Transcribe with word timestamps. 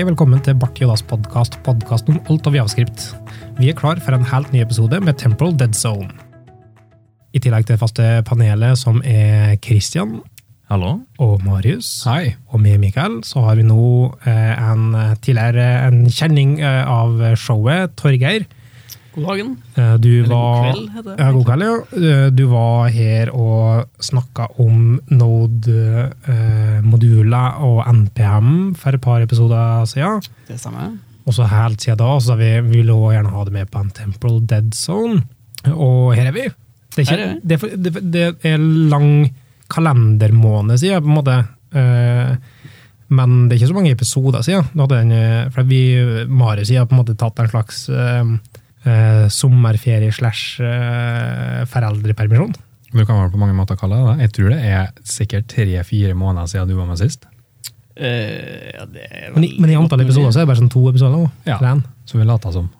Hei, 0.00 0.06
velkommen 0.08 0.40
til 0.40 0.54
Bart 0.56 0.78
Jodas 0.80 1.02
podkast, 1.04 1.58
podkasten 1.60 2.14
om 2.14 2.28
alt 2.32 2.46
av 2.48 2.54
javskript. 2.56 3.02
Vi 3.58 3.66
er 3.68 3.74
klar 3.76 3.98
for 4.00 4.16
en 4.16 4.22
helt 4.24 4.48
ny 4.48 4.62
episode 4.64 4.96
med 5.04 5.18
Temporal 5.20 5.52
Dead 5.60 5.74
Zone. 5.76 6.08
I 7.36 7.42
tillegg 7.44 7.66
til 7.66 7.74
det 7.74 7.82
faste 7.82 8.06
panelet 8.24 8.80
som 8.80 9.02
er 9.04 9.58
Christian 9.60 10.22
Hallo? 10.72 10.94
og 11.20 11.44
Marius, 11.44 11.90
Hei. 12.08 12.32
og 12.48 12.64
med 12.64 12.80
Mikael, 12.80 13.18
så 13.28 13.44
har 13.44 13.60
vi 13.60 13.66
nå 13.68 13.84
eh, 14.24 14.64
en 14.70 14.96
tidligere 15.20 15.68
en 15.90 16.06
kjenning 16.08 16.56
eh, 16.64 16.80
av 16.80 17.20
showet, 17.36 17.92
Torgeir. 18.00 18.48
God 19.14 19.24
dagen. 19.26 19.56
Eh, 19.76 19.94
du 19.98 20.08
Eller 20.22 20.28
god 20.28 20.62
kveld, 20.64 20.90
heter 20.94 21.10
det. 21.10 21.16
Ja, 21.24 21.30
god 21.34 21.44
kveld, 21.48 21.62
ja. 21.66 21.74
Eh, 22.10 22.30
Du 22.30 22.44
var 22.46 22.88
her 22.94 23.30
og 23.34 23.88
snakka 24.00 24.46
om 24.62 25.00
Node-moduler 26.30 27.48
og 27.66 27.84
NPM 27.94 28.74
for 28.78 28.90
et 28.96 29.00
par 29.04 29.20
episoder 29.24 29.84
siden. 29.90 30.20
Det 30.48 30.58
stemmer. 30.60 30.92
Og 31.26 31.34
så 31.36 31.42
helt 31.50 31.80
siden 31.82 31.98
da 32.00 32.18
så 32.22 32.36
vi 32.38 32.50
vi 32.70 32.80
også 32.86 33.12
gjerne 33.14 33.30
ha 33.34 33.44
det 33.44 33.52
med 33.52 33.70
på 33.70 33.78
en 33.84 33.90
Temporal 33.90 34.40
Dead 34.46 34.72
Zone. 34.74 35.22
Og 35.74 36.14
her 36.16 36.26
er 36.30 36.32
vi. 36.32 36.46
Det 36.96 37.04
er, 37.04 37.12
ikke, 37.12 37.40
det 37.44 37.52
er, 37.62 37.76
det, 37.76 37.90
det 38.12 38.24
er 38.50 38.58
lang 38.90 39.30
kalendermåned 39.70 40.78
siden, 40.80 41.02
på 41.04 41.08
en 41.08 41.14
måte. 41.20 41.36
Eh, 41.72 42.30
men 43.10 43.48
det 43.48 43.52
er 43.54 43.58
ikke 43.60 43.68
så 43.70 43.74
mange 43.76 43.92
episoder 43.94 44.42
siden. 44.46 44.64
Da 44.74 44.80
hadde 44.86 44.98
den, 45.02 45.12
eh, 45.14 45.50
for 45.54 45.62
vi, 45.66 45.80
Marius 46.26 46.70
har 46.74 46.86
på 46.86 46.94
en 46.96 47.00
måte 47.04 47.16
tatt 47.18 47.38
en 47.42 47.48
slags 47.52 47.76
eh, 48.84 49.26
sommerferie 49.28 50.12
slash 50.12 50.60
eh, 50.60 51.64
foreldrepermisjon. 51.70 52.54
Du 52.92 53.04
kan 53.06 53.20
vel 53.22 53.30
på 53.30 53.38
mange 53.38 53.54
måter 53.54 53.76
kalle 53.78 53.98
det 54.00 54.06
det. 54.16 54.24
Jeg 54.26 54.32
tror 54.36 54.48
det 54.50 54.62
er 54.66 54.88
sikkert 55.06 55.46
tre-fire 55.52 56.14
måneder 56.18 56.48
siden 56.50 56.68
du 56.68 56.74
var 56.78 56.88
med 56.90 56.98
sist. 56.98 57.26
Eh, 58.00 58.72
ja, 58.74 58.86
det 58.88 59.04
er 59.10 59.30
Men, 59.34 59.44
i- 59.44 59.56
men 59.60 59.70
i 59.70 59.76
antall 59.76 60.00
episoder 60.02 60.32
så 60.32 60.40
er 60.40 60.46
det 60.46 60.50
bare 60.54 60.62
sånn 60.62 60.70
to 60.72 60.88
episoder. 60.88 61.16
nå. 61.18 61.30
Ja. 61.46 61.58
som. 61.60 61.84
Så 62.06 62.18
vi 62.18 62.24
later 62.24 62.52
som. 62.52 62.70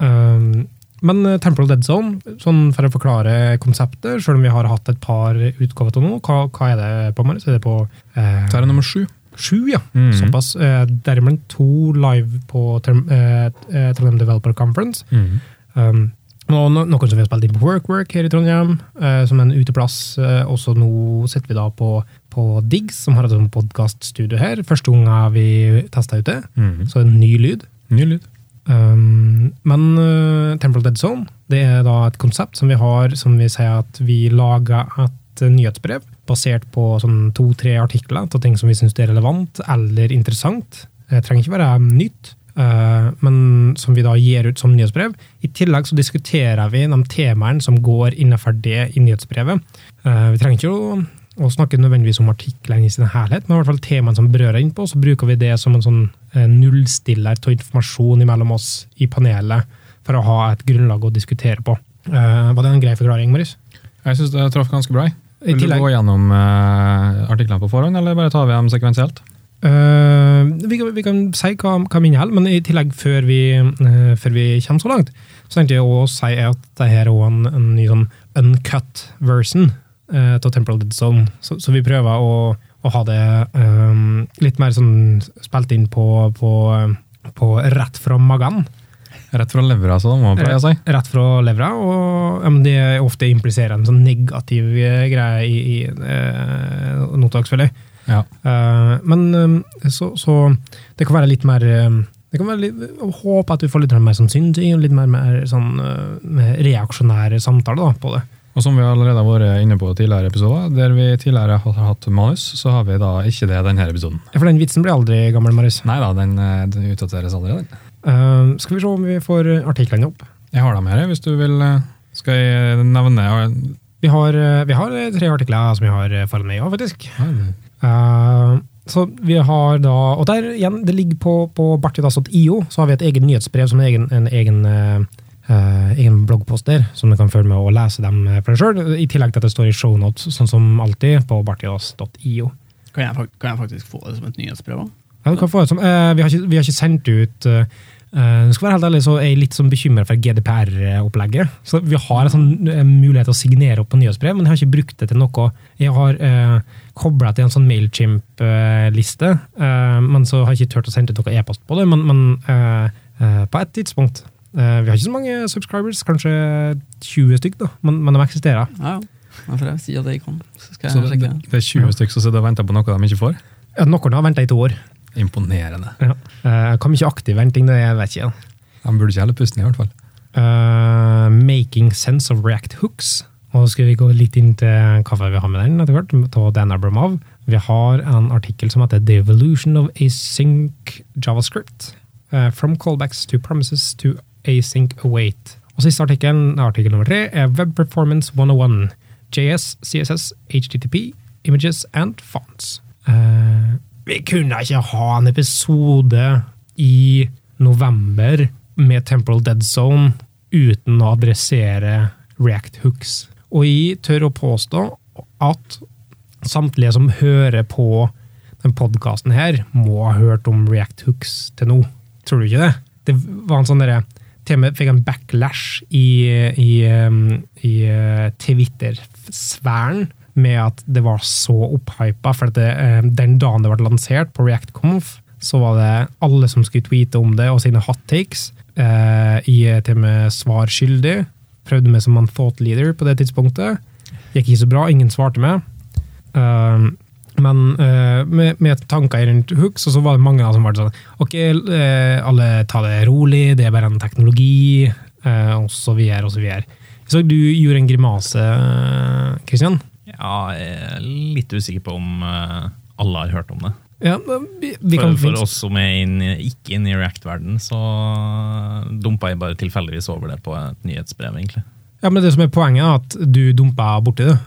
Um, 0.00 0.68
men 1.02 1.26
eh, 1.26 1.38
Temporal 1.42 1.68
Dead 1.68 1.82
Zone, 1.84 2.20
sånn 2.38 2.72
for 2.72 2.86
å 2.86 2.92
forklare 2.92 3.58
konseptet, 3.58 4.22
selv 4.22 4.36
om 4.38 4.42
vi 4.46 4.52
har 4.54 4.68
hatt 4.70 4.88
et 4.88 5.00
par 5.02 5.34
utgaver 5.34 5.90
til 5.92 6.02
nå, 6.06 6.20
hva, 6.22 6.44
hva 6.54 6.68
er 6.70 6.76
det 6.78 7.14
på, 7.16 7.24
Marius? 7.26 7.48
Er 7.48 7.56
det 7.58 7.62
på 7.64 7.74
eh, 8.14 8.46
Så 8.48 8.56
er 8.56 8.60
det 8.62 8.68
nummer 8.70 8.86
sju. 8.86 9.06
Sju, 9.36 9.68
ja? 9.70 9.80
Mhm. 9.94 10.12
Såpass. 10.20 10.54
Eh, 10.56 10.86
dermed 11.04 11.38
to 11.48 11.92
live 11.92 12.40
på 12.48 12.80
eh, 12.86 13.46
eh, 13.46 13.92
Trondheim 13.94 14.18
Developer 14.18 14.52
Conference. 14.52 15.04
Mhm. 15.10 15.40
Um, 15.74 16.12
og 16.52 16.72
no, 16.72 16.82
noen 16.84 17.08
som 17.08 17.16
vi 17.16 17.22
har 17.22 17.28
spilt 17.30 17.44
inn 17.46 17.54
på 17.54 17.62
Work 17.64 17.88
Work 17.88 18.12
her 18.12 18.24
i 18.24 18.28
Trondheim, 18.28 18.80
eh, 19.00 19.24
som 19.26 19.40
en 19.40 19.52
uteplass. 19.54 20.18
Eh, 20.18 20.42
også 20.44 20.74
nå 20.76 21.26
sitter 21.30 21.48
vi 21.48 21.54
da 21.54 21.68
på, 21.70 22.02
på 22.30 22.60
Diggs, 22.68 22.96
som 23.04 23.14
har 23.14 23.24
et 23.24 23.30
sånt 23.30 23.50
podkaststudio 23.54 24.36
her. 24.38 24.56
Første 24.66 24.90
gang 24.92 25.32
vi 25.32 25.82
testa 25.90 26.18
ut 26.18 26.24
det, 26.26 26.42
Mhm. 26.56 26.88
så 26.90 27.00
en 27.00 27.18
ny 27.20 27.38
lyd. 27.38 27.62
Ny 27.90 28.04
lyd. 28.04 28.20
Um, 28.68 29.52
men 29.66 29.98
uh, 29.98 30.56
Temple 30.62 30.82
Dead 30.82 30.96
Zone 30.96 31.26
det 31.50 31.64
er 31.66 31.82
da 31.82 32.06
et 32.06 32.18
konsept 32.22 32.56
som 32.56 32.68
vi 32.70 32.76
har, 32.78 33.10
som 33.18 33.34
vi 33.36 33.48
sier 33.50 33.80
at 33.80 33.98
vi 33.98 34.28
lager 34.30 34.86
et 35.02 35.42
nyhetsbrev 35.50 36.02
basert 36.28 36.68
på 36.74 36.96
sånn 37.02 37.32
to-tre 37.36 37.76
artikler 37.82 38.28
til 38.30 38.42
ting 38.42 38.58
som 38.58 38.70
vi 38.70 38.76
syns 38.78 38.94
er 38.98 39.10
relevant 39.10 39.62
eller 39.70 40.14
interessant. 40.14 40.86
Det 41.10 41.24
trenger 41.26 41.44
ikke 41.44 41.56
være 41.56 41.70
nytt, 41.82 42.34
uh, 42.56 43.10
men 43.24 43.74
som 43.80 43.96
vi 43.96 44.04
da 44.06 44.14
gir 44.16 44.48
ut 44.48 44.60
som 44.60 44.72
nyhetsbrev. 44.76 45.16
I 45.42 45.50
tillegg 45.52 45.88
så 45.88 45.98
diskuterer 45.98 46.70
vi 46.72 46.86
de 46.86 47.00
temaene 47.12 47.64
som 47.64 47.80
går 47.84 48.16
innenfor 48.16 48.56
det 48.64 48.92
i 48.94 49.02
nyhetsbrevet. 49.02 49.60
Uh, 50.06 50.30
vi 50.32 50.40
trenger 50.40 50.60
ikke 50.60 51.10
å 51.40 51.48
snakke 51.52 51.78
nødvendigvis 51.80 52.20
om 52.20 52.30
artiklene 52.32 52.86
i 52.86 52.92
sin 52.92 53.08
helhet, 53.08 53.46
men 53.46 53.56
i 53.56 53.58
hvert 53.60 53.70
fall 53.70 53.80
temaene 53.84 54.18
som 54.18 54.28
berører 54.32 54.60
innpå, 54.60 54.84
så 54.88 55.00
bruker 55.00 55.30
vi 55.30 55.38
det 55.40 55.54
som 55.60 55.76
en 55.76 55.84
sånn 55.84 56.02
eh, 56.34 56.48
nullstiller 56.50 57.40
til 57.40 57.56
informasjon 57.56 58.24
mellom 58.28 58.52
oss 58.58 58.84
i 59.00 59.08
panelet, 59.10 59.64
for 60.04 60.18
å 60.18 60.24
ha 60.26 60.38
et 60.50 60.64
grunnlag 60.68 61.04
å 61.06 61.12
diskutere 61.14 61.64
på. 61.64 61.76
Eh, 62.10 62.52
var 62.52 62.60
det 62.60 62.72
en 62.72 62.82
grei 62.84 62.94
forklaring, 62.98 63.32
Marius? 63.32 63.56
Jeg 64.02 64.18
syns 64.18 64.34
det 64.34 64.50
traff 64.52 64.70
ganske 64.72 64.92
bra. 64.92 65.06
Vil 65.44 65.60
du 65.60 65.78
gå 65.80 65.90
gjennom 65.92 66.30
uh, 66.30 67.28
artiklene 67.32 67.60
på 67.62 67.70
forhånd, 67.72 67.98
eller 67.98 68.16
bare 68.18 68.32
tar 68.32 68.48
vi 68.48 68.56
dem 68.56 68.70
sekvensielt? 68.72 69.22
Uh, 69.62 70.50
vi, 70.66 70.78
kan, 70.78 70.90
vi 70.94 71.04
kan 71.06 71.20
si 71.38 71.52
hva, 71.60 71.76
hva 71.82 72.00
de 72.00 72.10
inneholder, 72.10 72.34
men 72.38 72.50
i 72.50 72.62
tillegg, 72.64 72.94
før 72.98 73.26
vi, 73.28 73.42
uh, 73.58 74.12
før 74.18 74.34
vi 74.34 74.46
kommer 74.64 74.82
så 74.82 74.92
langt, 74.92 75.12
så 75.46 75.60
tenkte 75.60 75.78
jeg 75.78 75.86
å 75.86 76.02
si 76.10 76.34
at 76.42 76.66
det 76.80 76.90
her 76.90 77.10
er 77.10 77.24
en, 77.28 77.44
en 77.50 77.70
ny 77.76 77.86
sånn 77.90 78.08
uncut 78.38 79.06
version 79.22 79.70
av 79.72 79.78
til 80.12 80.52
Temporal 80.52 80.76
Dead 80.82 80.92
Zone. 80.92 81.22
Så, 81.40 81.56
så 81.62 81.72
vi 81.72 81.80
prøver 81.84 82.20
å, 82.20 82.32
å 82.52 82.90
ha 82.92 83.00
det 83.08 83.22
um, 83.56 84.26
litt 84.44 84.58
mer 84.60 84.74
sånn 84.76 85.22
spilt 85.40 85.72
inn 85.72 85.86
på, 85.88 86.04
på, 86.36 86.50
på 87.38 87.48
rett 87.72 87.96
fra 88.02 88.18
magen. 88.20 88.66
Rett 89.32 89.52
fra 89.54 89.62
levra, 89.64 89.96
så 90.00 90.10
da 90.12 90.16
må 90.20 90.32
man 90.32 90.40
pleie 90.40 90.58
si. 90.60 90.72
Rett 90.92 91.08
fra 91.08 91.26
levra, 91.44 91.70
og 91.80 92.44
um, 92.44 92.58
det 92.64 92.76
ofte 93.00 93.30
impliserer 93.32 93.78
en 93.78 93.86
sånn 93.88 94.02
negativ 94.04 94.74
eh, 94.76 95.06
greie 95.12 95.46
i, 95.48 95.62
i 95.72 95.78
uh, 95.88 97.06
notat. 97.16 97.48
Ja. 98.08 98.24
Uh, 98.44 98.98
men 99.08 99.24
um, 99.32 99.56
så, 99.88 100.12
så 100.20 100.36
det 100.98 101.08
kan 101.08 101.16
være 101.20 101.30
litt 101.32 101.46
mer 101.48 101.64
um, 101.86 102.02
det 102.32 102.40
kan 102.40 102.48
være 102.48 102.62
litt, 102.62 102.84
jeg 102.84 103.14
håper 103.22 103.56
at 103.56 103.64
du 103.64 103.68
får 103.68 103.82
litt 103.84 103.96
mer 104.00 104.16
sånn 104.16 104.30
synsing 104.32 104.78
litt 104.80 104.94
mer, 104.96 105.08
mer 105.10 105.42
sånn, 105.48 105.74
uh, 105.80 106.54
reaksjonære 106.64 107.40
samtaler 107.44 107.82
da, 107.84 107.98
på 108.00 108.14
det. 108.14 108.22
Og 108.52 108.64
som 108.64 108.76
vi 108.76 108.84
allerede 108.84 109.16
har 109.16 109.24
vært 109.24 109.62
inne 109.64 109.78
på 109.80 109.94
tidligere 109.96 110.28
episoder, 110.28 110.68
der 110.76 110.92
vi 110.92 111.06
tidligere 111.16 111.56
har 111.64 111.78
hatt 111.86 112.08
manus, 112.12 112.44
så 112.60 112.74
har 112.74 112.84
vi 112.84 112.98
da 113.00 113.14
ikke 113.28 113.48
det 113.48 113.56
i 113.56 113.64
denne 113.64 113.86
episoden. 113.88 114.20
Ja, 114.28 114.36
For 114.36 114.48
den 114.48 114.60
vitsen 114.60 114.84
blir 114.84 114.92
aldri 114.92 115.22
gammel, 115.32 115.54
Marius. 115.56 115.80
Nei 115.88 115.96
da, 116.02 116.10
den, 116.16 116.34
eh, 116.36 116.66
den 116.68 116.90
utdateres 116.92 117.36
aldri. 117.38 117.62
Eh, 118.06 118.56
skal 118.58 118.76
vi 118.76 118.82
se 118.82 118.90
om 118.90 119.04
vi 119.06 119.20
får 119.22 119.50
artiklene 119.70 120.10
opp. 120.10 120.24
Jeg 120.52 120.62
har 120.64 120.74
dem 120.76 120.90
her, 120.90 121.06
hvis 121.08 121.22
du 121.24 121.34
vil. 121.36 121.60
eh, 121.62 121.80
Skal 122.12 122.34
jeg 122.34 122.84
nevne 122.84 123.22
eh, 123.24 123.54
Vi 124.02 124.08
har, 124.12 124.34
eh, 124.36 124.64
vi 124.68 124.76
har 124.76 124.90
tre 125.14 125.30
artikler 125.32 125.74
som 125.78 125.86
vi 125.86 125.92
har 125.92 126.12
eh, 126.12 126.26
foran 126.26 126.46
meg 126.46 126.62
òg, 126.62 126.72
faktisk. 126.76 127.08
ja, 127.18 127.52
Eh, 127.82 128.58
så 128.86 129.06
vi 129.26 129.34
har 129.34 129.78
da 129.82 129.90
Og 129.90 130.26
der 130.26 130.52
igjen, 130.54 130.84
det 130.86 130.94
ligger 130.94 131.16
på, 131.16 131.34
på 131.54 131.80
bartidas.io, 131.82 132.64
så 132.70 132.82
har 132.82 132.86
vi 132.86 132.92
et 132.92 133.02
eget 133.02 133.22
nyhetsbrev 133.22 133.66
som 133.66 133.80
en 133.80 133.86
egen, 133.86 134.08
en 134.12 134.28
egen, 134.28 134.64
uh, 134.66 135.02
eh, 135.48 135.98
egen 135.98 136.24
bloggpost 136.26 136.66
der, 136.66 136.86
som 136.94 137.10
du 137.10 137.16
kan 137.16 137.30
følge 137.30 137.48
med 137.48 137.58
og 137.58 137.72
lese 137.74 138.02
dem 138.02 138.26
eh, 138.26 138.40
for 138.42 138.54
deg 138.54 138.62
sjøl. 138.62 138.94
I 138.98 139.06
tillegg 139.06 139.34
til 139.34 139.42
at 139.42 139.46
det 139.48 139.52
står 139.54 139.70
i 139.70 139.74
shownotes, 139.74 140.30
sånn 140.34 140.50
som 140.50 140.80
alltid, 140.82 141.26
på 141.26 141.42
bartidas.io. 141.42 142.50
Kan 142.94 143.14
kan 143.38 143.50
jeg 143.50 143.58
faktisk 143.58 143.86
få 143.86 144.02
det 144.06 144.16
som 144.18 144.26
et 144.30 144.38
nyhetsbrev? 144.38 144.84
også? 144.86 145.01
Ja, 145.22 145.32
du 145.32 145.38
kan 145.38 145.50
få 145.50 145.62
det 145.62 145.70
som, 145.70 145.78
uh, 145.78 146.12
vi, 146.16 146.22
har 146.22 146.30
ikke, 146.30 146.48
vi 146.50 146.58
har 146.58 146.66
ikke 146.66 146.76
sendt 146.76 147.08
ut 147.08 147.46
uh, 147.50 147.64
uh, 148.16 148.50
skal 148.52 148.66
være 148.66 148.76
helt 148.76 148.86
ærlig, 148.88 149.02
så 149.04 149.16
er 149.18 149.28
jeg 149.30 149.40
litt 149.40 149.56
sånn 149.56 149.70
bekymret 149.72 150.08
for 150.08 150.20
GDPR-opplegget. 150.20 151.52
Så 151.68 151.80
Vi 151.84 151.98
har 151.98 152.26
en 152.26 152.32
sånn 152.32 152.48
mulighet 152.88 153.28
til 153.28 153.34
å 153.34 153.38
signere 153.38 153.84
opp 153.84 153.92
på 153.92 154.00
nyhetsbrev, 154.00 154.36
men 154.36 154.46
jeg 154.46 154.52
har 154.52 154.60
ikke 154.60 154.74
brukt 154.76 154.98
det 155.00 155.10
til 155.12 155.20
noe. 155.22 155.46
Jeg 155.80 155.94
har 155.96 156.18
uh, 156.18 156.82
kobla 156.98 157.32
til 157.36 157.46
en 157.46 157.54
sånn 157.54 157.68
Mailchimp-liste, 157.70 159.32
eh, 159.56 160.00
men 160.04 160.26
så 160.28 160.42
har 160.42 160.52
jeg 160.52 160.66
ikke 160.66 160.74
turt 160.74 160.90
å 160.90 160.92
sende 160.92 161.14
ut 161.14 161.22
noe 161.22 161.38
e-post 161.38 161.62
på 161.64 161.78
det. 161.78 161.86
Men, 161.88 162.04
men 162.04 163.48
på 163.48 163.60
et 163.60 163.70
tidspunkt 163.76 164.24
Vi 164.52 164.60
har 164.60 164.92
ikke 164.92 165.06
så 165.06 165.12
mange 165.14 165.34
subscribers, 165.48 166.02
kanskje 166.04 166.32
20 167.06 167.38
stykk, 167.40 167.56
da, 167.62 167.70
men, 167.86 168.02
men 168.04 168.18
de 168.18 168.24
eksisterer. 168.26 168.68
Ja, 168.76 168.98
ja. 168.98 169.22
Får 169.48 169.64
jeg 169.64 169.80
si 169.80 169.94
at 169.96 170.08
jeg 170.10 170.20
kom, 170.20 170.42
Så 170.60 170.74
skal 170.74 170.90
jeg 170.90 171.00
det, 171.00 171.14
sjekke. 171.14 171.30
det 171.46 171.56
er 171.56 171.64
20 171.64 171.96
stykk 171.96 172.12
som 172.12 172.24
sitter 172.26 172.42
og 172.42 172.48
venter 172.50 172.66
på 172.68 172.76
noe 172.76 172.84
de 172.84 173.08
ikke 173.08 173.20
får? 173.22 173.38
Ja, 173.78 173.86
Noen 173.88 174.16
har 174.18 174.24
venta 174.26 174.44
i 174.44 174.50
to 174.50 174.58
år. 174.60 174.74
Imponerende. 175.16 175.92
Ja. 176.00 176.14
Uh, 176.44 176.78
kan 176.80 176.94
mye 176.94 177.08
aktiv 177.08 177.36
venting 177.36 177.68
det 177.68 177.76
er, 177.80 177.96
vet 177.98 178.16
ikke. 178.16 178.32
Han 178.86 178.98
burde 178.98 179.12
ikke 179.12 179.24
heller 179.24 179.38
pusten, 179.38 179.60
i 179.60 179.66
hvert 179.66 179.80
fall. 179.80 179.90
Uh, 180.32 181.28
making 181.30 181.92
sense 181.92 182.32
of 182.32 182.44
React 182.44 182.80
hooks. 182.80 183.22
Og 183.52 183.68
så 183.68 183.72
skal 183.74 183.90
vi 183.90 183.98
gå 184.00 184.08
litt 184.16 184.36
inn 184.40 184.54
til 184.56 185.02
hva 185.04 185.28
vi 185.28 185.40
har 185.40 185.50
med 185.52 185.60
den 185.60 185.82
etter 185.82 185.92
hvert, 185.92 186.14
til 186.32 186.52
Dan 186.56 186.72
Abramov. 186.72 187.18
Vi 187.44 187.58
har 187.60 188.00
en 188.00 188.30
artikkel 188.32 188.70
som 188.72 188.80
heter 188.84 189.02
The 189.04 189.18
Evolution 189.20 189.76
of 189.76 189.90
Async 190.00 191.02
JavaScript. 191.16 191.92
Uh, 192.32 192.48
from 192.50 192.76
callbacks 192.76 193.26
to 193.26 193.38
promises 193.38 193.92
to 193.94 194.14
async 194.48 194.96
await. 195.04 195.58
Og 195.76 195.82
siste 195.82 196.02
artikkel, 196.02 196.58
artikkel 196.60 196.90
nummer 196.92 197.04
tre, 197.04 197.28
er 197.28 197.48
Web 197.48 197.76
Performance 197.76 198.32
101. 198.32 198.88
JS, 199.36 199.76
CSS, 199.84 200.32
HTTP, 200.48 201.12
images 201.44 201.84
and 201.92 202.14
fonts. 202.20 202.80
Uh, 203.08 203.51
vi 204.08 204.18
kunne 204.26 204.62
ikke 204.62 204.82
ha 204.92 205.08
en 205.18 205.30
episode 205.30 206.26
i 206.80 207.28
november 207.62 208.48
med 208.80 209.06
Temporal 209.06 209.42
Dead 209.46 209.62
Zone 209.62 210.12
uten 210.52 211.02
å 211.02 211.12
adressere 211.14 212.12
React 212.42 212.80
Hooks. 212.82 213.12
Og 213.52 213.68
jeg 213.68 214.00
tør 214.04 214.28
å 214.28 214.34
påstå 214.34 214.86
at 215.44 215.78
samtlige 216.48 216.96
som 216.96 217.12
hører 217.20 217.62
på 217.68 218.08
den 218.62 218.74
podkasten 218.78 219.34
her, 219.34 219.64
må 219.74 220.04
ha 220.06 220.14
hørt 220.16 220.48
om 220.50 220.64
React 220.70 221.06
Hooks 221.06 221.36
til 221.58 221.70
nå. 221.70 221.78
Tror 222.26 222.42
du 222.42 222.48
ikke 222.48 222.62
det? 222.62 222.74
Det 223.10 223.16
var 223.18 223.58
en 223.58 223.66
sånn 223.66 223.82
derre 223.82 224.04
Til 224.46 224.56
og 224.56 224.60
med 224.62 224.76
fikk 224.78 224.88
en 224.90 225.04
backlash 225.06 225.84
i, 225.94 226.26
i, 226.58 226.70
i, 226.82 227.66
i 227.66 227.72
uh, 227.86 228.24
Twitter-sfæren 228.42 230.08
med 230.34 230.58
at 230.62 230.82
det 230.86 231.02
var 231.04 231.20
så 231.26 231.56
opphypa. 231.76 232.32
For 232.36 232.52
det, 232.54 232.70
eh, 232.78 233.02
den 233.02 233.38
dagen 233.42 233.64
det 233.64 233.72
ble 233.72 233.88
lansert 233.88 234.32
på 234.36 234.46
ReactConf, 234.48 235.18
så 235.42 235.58
var 235.58 235.78
det 235.78 235.94
alle 236.22 236.48
som 236.48 236.64
skulle 236.64 236.86
tweete 236.86 237.18
om 237.18 237.34
det, 237.36 237.50
og 237.50 237.60
sine 237.64 237.82
hot 237.82 238.00
takes. 238.10 238.52
Eh, 238.78 239.38
I 239.50 239.58
til 239.84 239.98
og 239.98 240.02
med 240.04 240.32
svar 240.32 240.70
skyldig. 240.70 241.26
Prøvde 241.68 241.90
meg 241.90 242.02
som 242.04 242.16
en 242.18 242.30
thought 242.30 242.60
leader 242.62 242.94
på 242.94 243.06
det 243.08 243.18
tidspunktet. 243.20 243.82
Gikk 244.32 244.46
ikke 244.46 244.62
så 244.62 244.70
bra, 244.70 244.88
ingen 244.90 245.10
svarte 245.12 245.42
meg. 245.42 245.62
Eh, 246.34 246.90
men 247.40 247.62
eh, 247.80 248.24
med, 248.28 248.60
med 248.60 248.82
tanker 248.90 249.26
rundt 249.26 249.52
hooks, 249.56 249.86
og 249.88 249.96
så 249.96 250.02
var 250.04 250.18
det 250.18 250.24
mange 250.24 250.48
som 250.52 250.66
var 250.66 250.76
sånn 250.76 250.92
Ok, 251.22 251.36
eh, 251.38 252.18
alle 252.20 252.48
tar 252.70 252.86
det 252.86 253.06
rolig, 253.08 253.56
det 253.58 253.66
er 253.66 253.74
bare 253.74 253.88
en 253.88 254.00
teknologi, 254.02 254.84
eh, 254.88 255.54
og 255.56 255.70
så 255.72 255.96
videre, 255.96 256.26
og 256.28 256.34
så 256.34 256.42
videre. 256.42 256.80
Så 257.08 257.24
du 257.26 257.36
gjorde 257.36 257.80
en 257.80 257.88
grimase, 257.88 258.44
Kristian? 259.48 259.80
Ja, 260.22 260.34
jeg 260.54 260.74
er 260.86 261.02
litt 261.02 261.52
usikker 261.52 261.82
på 261.88 261.96
om 261.98 262.22
eh, 262.22 262.68
alle 263.02 263.24
har 263.24 263.34
hørt 263.34 263.50
om 263.50 263.64
det. 263.64 263.72
Ja, 264.02 264.16
vi, 264.60 264.72
vi 264.80 264.98
For, 264.98 265.14
for 265.18 265.42
oss 265.44 265.54
som 265.62 265.76
er 265.78 266.00
inn, 266.02 266.16
ikke 266.22 266.74
inne 266.76 266.90
i 266.90 266.96
React-verden, 266.98 267.58
så 267.62 267.78
dumpa 269.02 269.30
jeg 269.30 269.38
bare 269.42 269.58
tilfeldigvis 269.58 270.10
over 270.10 270.32
det 270.32 270.40
på 270.42 270.56
et 270.58 270.88
nyhetsbrev, 270.88 271.36
egentlig. 271.38 271.62
Ja, 272.02 272.10
men 272.10 272.22
det 272.24 272.32
som 272.34 272.42
er 272.42 272.50
poenget, 272.50 272.82
er 272.82 272.98
at 272.98 273.30
du 273.30 273.44
dumpa 273.54 273.94
borti 274.02 274.26
det. 274.26 274.40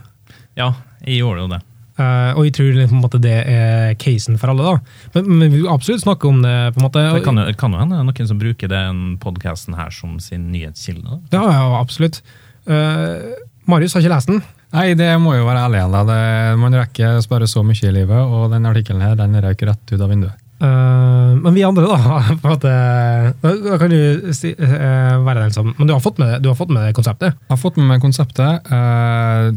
Ja, 0.60 0.74
jeg 1.04 1.22
gjorde 1.22 1.46
jo 1.46 1.48
det. 1.54 1.62
Uh, 1.96 2.36
og 2.36 2.42
jeg 2.44 2.52
tror 2.58 2.74
det, 2.76 2.88
på 2.90 2.96
en 2.98 3.00
måte, 3.00 3.20
det 3.24 3.36
er 3.48 3.94
casen 3.96 4.36
for 4.36 4.52
alle. 4.52 4.66
da. 4.66 5.06
Men, 5.14 5.30
men 5.30 5.46
vi 5.46 5.62
vil 5.62 5.70
absolutt 5.72 6.04
snakke 6.04 6.28
om 6.28 6.42
det. 6.44 6.52
på 6.74 6.82
en 6.82 6.84
måte. 6.84 7.04
Det 7.16 7.24
kan 7.24 7.40
jo, 7.40 7.46
kan 7.56 7.72
jo 7.72 7.80
hende 7.80 8.02
noen 8.04 8.28
som 8.28 8.40
bruker 8.40 8.68
den 8.68 9.16
podkasten 9.22 9.78
her 9.78 9.88
som 9.94 10.18
sin 10.20 10.50
nyhetskilde. 10.52 11.08
da. 11.08 11.40
Ja, 11.40 11.46
ja, 11.56 11.80
absolutt. 11.80 12.20
Uh, 12.68 13.32
Marius 13.64 13.96
har 13.96 14.04
ikke 14.04 14.12
lest 14.12 14.28
den. 14.28 14.44
Nei, 14.74 14.94
det 14.98 15.12
må 15.22 15.36
jo 15.36 15.44
være 15.46 15.62
ærlig 15.68 15.78
igjen. 15.78 15.92
da. 15.94 16.02
Det, 16.08 16.58
man 16.58 16.74
rekker 16.74 17.20
bare 17.30 17.46
så 17.48 17.62
mye 17.64 17.86
i 17.88 17.92
livet, 17.94 18.18
og 18.18 18.50
den 18.52 18.66
artikkelen 18.66 19.00
her, 19.04 19.14
den 19.16 19.36
røyk 19.40 19.62
rett 19.68 19.92
ut 19.94 20.00
av 20.02 20.10
vinduet. 20.10 20.34
Uh, 20.56 21.36
men 21.36 21.52
vi 21.52 21.62
andre, 21.68 21.84
da 21.84 21.96
på 22.40 22.48
en 22.48 22.52
måte, 22.54 22.70
da, 23.42 23.76
kan 23.78 23.90
du 23.92 24.32
si, 24.32 24.54
uh, 24.56 25.18
være 25.26 25.42
den 25.44 25.52
som 25.52 25.74
Men 25.76 25.84
du 25.86 25.92
har 25.92 26.00
fått 26.00 26.16
med, 26.22 26.38
du 26.40 26.48
har 26.48 26.56
fått 26.56 26.72
med 26.72 26.94
konseptet? 26.96 27.34
Jeg 27.36 27.52
har 27.52 27.60
fått 27.60 27.76
med 27.76 27.90
meg 27.90 28.00
konseptet. 28.00 28.70
Uh, 28.72 29.50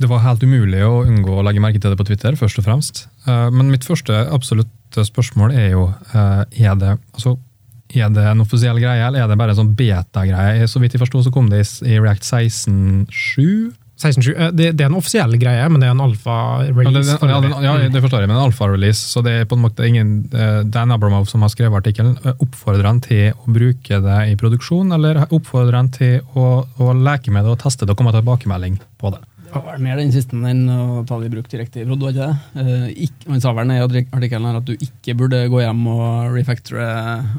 Det 0.00 0.08
var 0.10 0.22
helt 0.24 0.42
umulig 0.42 0.80
å 0.86 1.02
unngå 1.04 1.38
å 1.38 1.42
legge 1.46 1.60
merke 1.62 1.78
til 1.82 1.92
det 1.92 1.98
på 2.00 2.06
Twitter, 2.08 2.32
først 2.40 2.58
og 2.58 2.64
fremst. 2.64 3.02
Men 3.28 3.68
mitt 3.68 3.84
første 3.84 4.14
absolutte 4.32 5.04
spørsmål 5.04 5.52
er 5.52 5.74
jo 5.74 5.82
er 6.16 6.78
det, 6.80 6.94
altså, 7.12 7.34
er 7.92 8.08
det 8.08 8.24
en 8.30 8.40
offisiell 8.40 8.80
greie, 8.80 9.02
eller 9.06 9.20
er 9.20 9.28
det 9.28 9.36
bare 9.36 9.52
en 9.52 9.58
sånn 9.60 9.74
beta-greie? 9.76 10.64
Så 10.72 10.80
vidt 10.80 10.96
jeg 10.96 11.02
forsto, 11.02 11.20
så 11.26 11.30
kom 11.34 11.50
det 11.52 11.60
i- 11.66 11.92
i 11.92 11.98
React 12.00 12.24
16.7. 12.24 13.74
16.7. 14.00 14.30
Eh, 14.32 14.50
det, 14.56 14.70
det 14.78 14.84
er 14.84 14.90
en 14.90 14.98
offisiell 14.98 15.36
greie, 15.40 15.66
men 15.68 15.82
det 15.82 15.88
er 15.90 15.94
en 15.94 16.04
alfa-release. 16.04 17.18
ja, 17.20 17.40
det, 17.44 17.50
ja, 17.66 17.74
det 17.92 18.02
forstår 18.02 18.24
jeg, 18.24 18.30
men 18.30 18.38
en 18.38 18.46
alfa-release, 18.48 19.02
så 19.12 19.22
det 19.24 19.34
er 19.42 19.48
på 19.50 19.58
en 19.58 19.64
måte 19.66 19.86
ingen 19.86 20.14
eh, 20.32 20.60
Dan 20.64 20.94
Abramov 20.94 21.28
som 21.30 21.44
har 21.44 21.52
skrevet 21.52 21.82
artikkelen, 21.82 22.16
eh, 22.24 22.36
oppfordrer 22.40 22.88
han 22.88 23.02
til 23.04 23.36
å 23.36 23.56
bruke 23.56 24.00
det 24.06 24.20
i 24.32 24.38
produksjon, 24.40 24.94
eller 24.96 25.24
oppfordrer 25.28 25.76
han 25.76 25.92
til 25.94 26.20
å, 26.32 26.48
å 26.64 26.94
leke 26.96 27.34
med 27.34 27.44
det 27.44 27.54
og 27.56 27.60
teste 27.64 27.84
det 27.84 27.94
og 27.94 28.00
komme 28.00 28.14
tilbakemelding 28.16 28.80
på 29.00 29.12
det? 29.14 29.22
Det 29.50 29.60
var 29.66 29.78
mer 29.82 29.96
den 29.98 30.12
siste 30.14 30.36
enn 30.46 30.62
å 30.70 31.00
ta 31.08 31.16
det 31.18 31.26
i 31.26 31.32
bruk 31.32 31.48
direkte 31.50 31.80
i 31.82 31.84
prod, 31.88 32.00
var 32.04 32.12
ikke 32.14 32.26
det? 32.28 32.62
Eh, 32.62 32.86
ikk- 33.06 33.26
han 33.32 33.40
sa 33.42 33.52
vel 33.56 33.72
i 33.74 33.78
artik- 33.82 34.12
artikkelen 34.14 34.46
her 34.46 34.58
at 34.60 34.64
du 34.68 34.74
ikke 34.76 35.16
burde 35.18 35.40
gå 35.50 35.60
hjem 35.64 35.80
og 35.90 36.34
refactore 36.36 36.86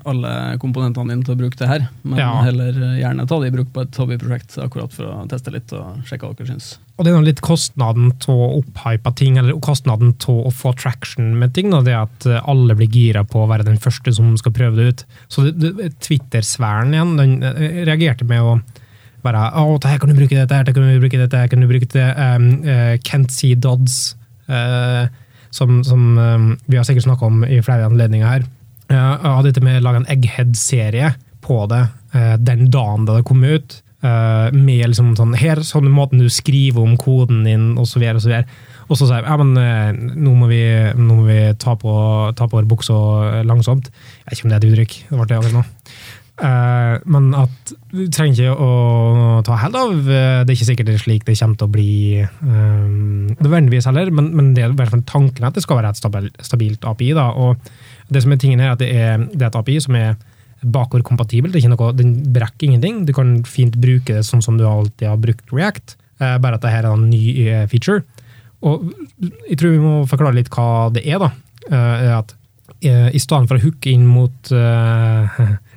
alle 0.05 0.33
komponentene 0.59 1.13
dine 1.15 1.23
til 1.23 1.35
å 1.35 1.39
bruke 1.39 1.55
det 1.57 1.69
her, 1.69 1.87
men 2.03 2.19
Ja. 2.19 2.41
heller 2.43 2.73
gjerne 2.99 3.27
ta 3.27 3.39
det 3.39 3.53
i 3.53 3.55
bruk 3.55 3.71
på 3.71 3.81
et 3.85 3.91
hobbyprosjekt 3.95 4.57
akkurat 4.59 4.91
for 4.91 5.05
å 5.05 5.27
teste 5.29 5.51
litt 5.55 5.71
og 5.73 6.03
sjekke 6.03 6.27
hva 6.27 6.35
dere 6.35 6.47
syns. 6.51 6.77
Og 6.99 7.05
det 7.05 7.13
er 7.13 7.17
noe 7.17 7.25
litt 7.31 7.41
kostnaden 7.41 8.11
av 8.11 8.35
å 8.35 8.61
opphype 8.61 9.15
ting, 9.15 9.37
eller 9.37 9.53
kostnaden 9.63 10.11
av 10.27 10.45
å 10.45 10.51
få 10.53 10.75
traction 10.75 11.39
med 11.39 11.53
ting. 11.53 11.71
Da, 11.71 11.81
det 11.81 11.95
at 11.95 12.25
eh, 12.27 12.41
alle 12.45 12.75
blir 12.75 12.91
gira 12.91 13.23
på 13.23 13.45
å 13.45 13.47
være 13.49 13.63
den 13.65 13.77
første 13.79 14.13
som 14.13 14.35
skal 14.37 14.51
prøve 14.51 14.75
det 14.75 14.87
ut. 14.91 15.05
Så 15.29 15.47
Twitter-sfæren 15.99 16.93
igjen, 16.93 17.15
den 17.17 17.43
eh, 17.43 17.85
reagerte 17.87 18.27
med 18.27 18.41
å 18.41 18.59
bare 19.25 19.47
Å, 19.61 19.77
det 19.81 19.91
her 19.91 19.99
kan 20.01 20.11
du 20.11 20.17
bruke 20.17 20.37
dette, 20.37 20.57
her 20.57 20.67
kan 20.67 20.87
du 20.87 21.01
bruke 21.01 21.19
dette, 21.19 21.43
her 21.43 21.51
kan 21.51 21.61
du 21.63 21.69
bruke 21.69 21.89
det. 21.93 22.07
Um, 22.17 22.47
uh, 22.65 22.95
Kent 23.07 23.33
C. 23.35 23.53
Dodds, 23.55 24.15
uh, 24.49 25.05
som, 25.51 25.81
som 25.87 26.17
um, 26.17 26.49
vi 26.67 26.79
har 26.79 26.87
sikkert 26.87 27.07
snakka 27.09 27.27
om 27.27 27.45
i 27.45 27.61
flere 27.65 27.87
anledninger 27.89 28.27
her, 28.27 28.47
uh, 28.93 29.37
hadde 29.37 29.53
til 29.55 29.65
med 29.67 29.81
å 29.81 29.85
lage 29.85 30.03
en 30.03 30.11
Egghead-serie 30.11 31.13
på 31.45 31.63
det 31.71 31.85
uh, 32.15 32.35
den 32.41 32.69
dagen 32.73 33.07
da 33.07 33.19
det 33.19 33.27
kom 33.29 33.45
ut. 33.45 33.81
eh, 34.01 34.51
med 34.53 34.91
liksom 34.91 35.13
sånn 35.17 35.35
Her, 35.37 35.61
sånn 35.65 35.89
måten 35.93 36.21
du 36.21 36.29
skriver 36.31 36.83
om 36.83 36.97
koden 36.99 37.43
din, 37.45 37.71
og 37.77 37.87
så 37.89 38.01
videre, 38.01 38.19
og 38.19 38.25
så 38.25 38.31
videre. 38.31 38.47
Og 38.87 38.97
så 38.99 39.07
sier 39.07 39.21
jeg 39.21 39.29
ja, 39.29 39.37
men 39.39 40.15
nå 40.19 40.33
må 40.35 40.49
vi, 40.49 40.63
nå 40.97 41.19
må 41.19 41.27
vi 41.29 41.39
ta 41.61 41.77
på, 41.79 41.93
på 42.35 42.63
buksa 42.67 42.95
langsomt. 43.47 43.87
Jeg 43.91 44.25
vet 44.25 44.39
ikke 44.39 44.47
om 44.47 44.51
det 44.51 44.57
er 44.57 44.63
et 44.65 44.71
uttrykk. 44.71 44.95
Det 45.05 45.19
ble 45.19 45.27
det 45.29 45.37
akkurat 45.37 45.55
nå. 45.59 45.63
Eh, 46.41 46.93
men 47.05 47.27
at 47.37 47.73
du 47.91 48.07
trenger 48.09 48.47
ikke 48.47 48.65
å 48.65 49.41
ta 49.45 49.57
hell 49.61 49.75
av. 49.77 49.93
Eh, 49.99 50.41
Det 50.41 50.49
er 50.49 50.55
ikke 50.55 50.69
sikkert 50.71 50.89
det 50.89 50.95
er 50.97 51.03
slik 51.03 51.25
det 51.27 51.37
kommer 51.37 51.59
til 51.59 51.67
å 51.67 51.73
bli 51.75 51.93
uh, 52.25 52.87
nødvendigvis 53.37 53.87
heller, 53.89 54.09
men, 54.09 54.31
men 54.37 54.53
det 54.55 54.63
er 54.63 54.73
i 54.73 54.77
hvert 54.79 54.93
fall 54.95 55.05
tanken 55.05 55.45
at 55.45 55.57
det 55.57 55.63
skal 55.65 55.77
være 55.77 55.93
et 55.93 56.01
stabil, 56.01 56.29
stabilt 56.41 56.87
API. 56.89 57.11
Da. 57.17 57.29
Og 57.37 57.61
det 58.09 58.23
som 58.25 58.33
er 58.33 58.41
tingen 58.41 58.63
her, 58.63 58.71
er 58.71 58.77
at 58.77 58.81
det 58.81 58.89
er, 58.89 59.25
det 59.29 59.45
er 59.45 59.51
et 59.51 59.59
API 59.61 59.77
som 59.85 59.97
er 59.99 60.15
bakordkompatibelt. 60.61 61.57
Den 61.97 62.15
brekker 62.33 62.69
ingenting. 62.69 63.05
Du 63.05 63.13
kan 63.17 63.39
fint 63.45 63.77
bruke 63.81 64.17
det 64.19 64.25
sånn 64.25 64.43
som 64.45 64.57
du 64.57 64.65
alltid 64.69 65.07
har 65.09 65.21
brukt 65.21 65.53
React, 65.53 65.95
bare 66.21 66.57
at 66.57 66.61
dette 66.61 66.73
er 66.77 66.85
en 66.85 67.07
ny 67.09 67.31
feature. 67.71 68.03
Og 68.61 68.91
jeg 69.49 69.57
tror 69.57 69.73
vi 69.73 69.81
må 69.81 69.95
forklare 70.09 70.37
litt 70.37 70.51
hva 70.53 70.91
det 70.93 71.01
er. 71.09 71.17
da. 71.23 71.31
At 72.19 72.35
I 72.85 73.17
stedet 73.17 73.49
for 73.49 73.57
å 73.57 73.63
hooke 73.63 73.89
inn 73.89 74.05
mot 74.05 74.53
eh, 74.53 75.41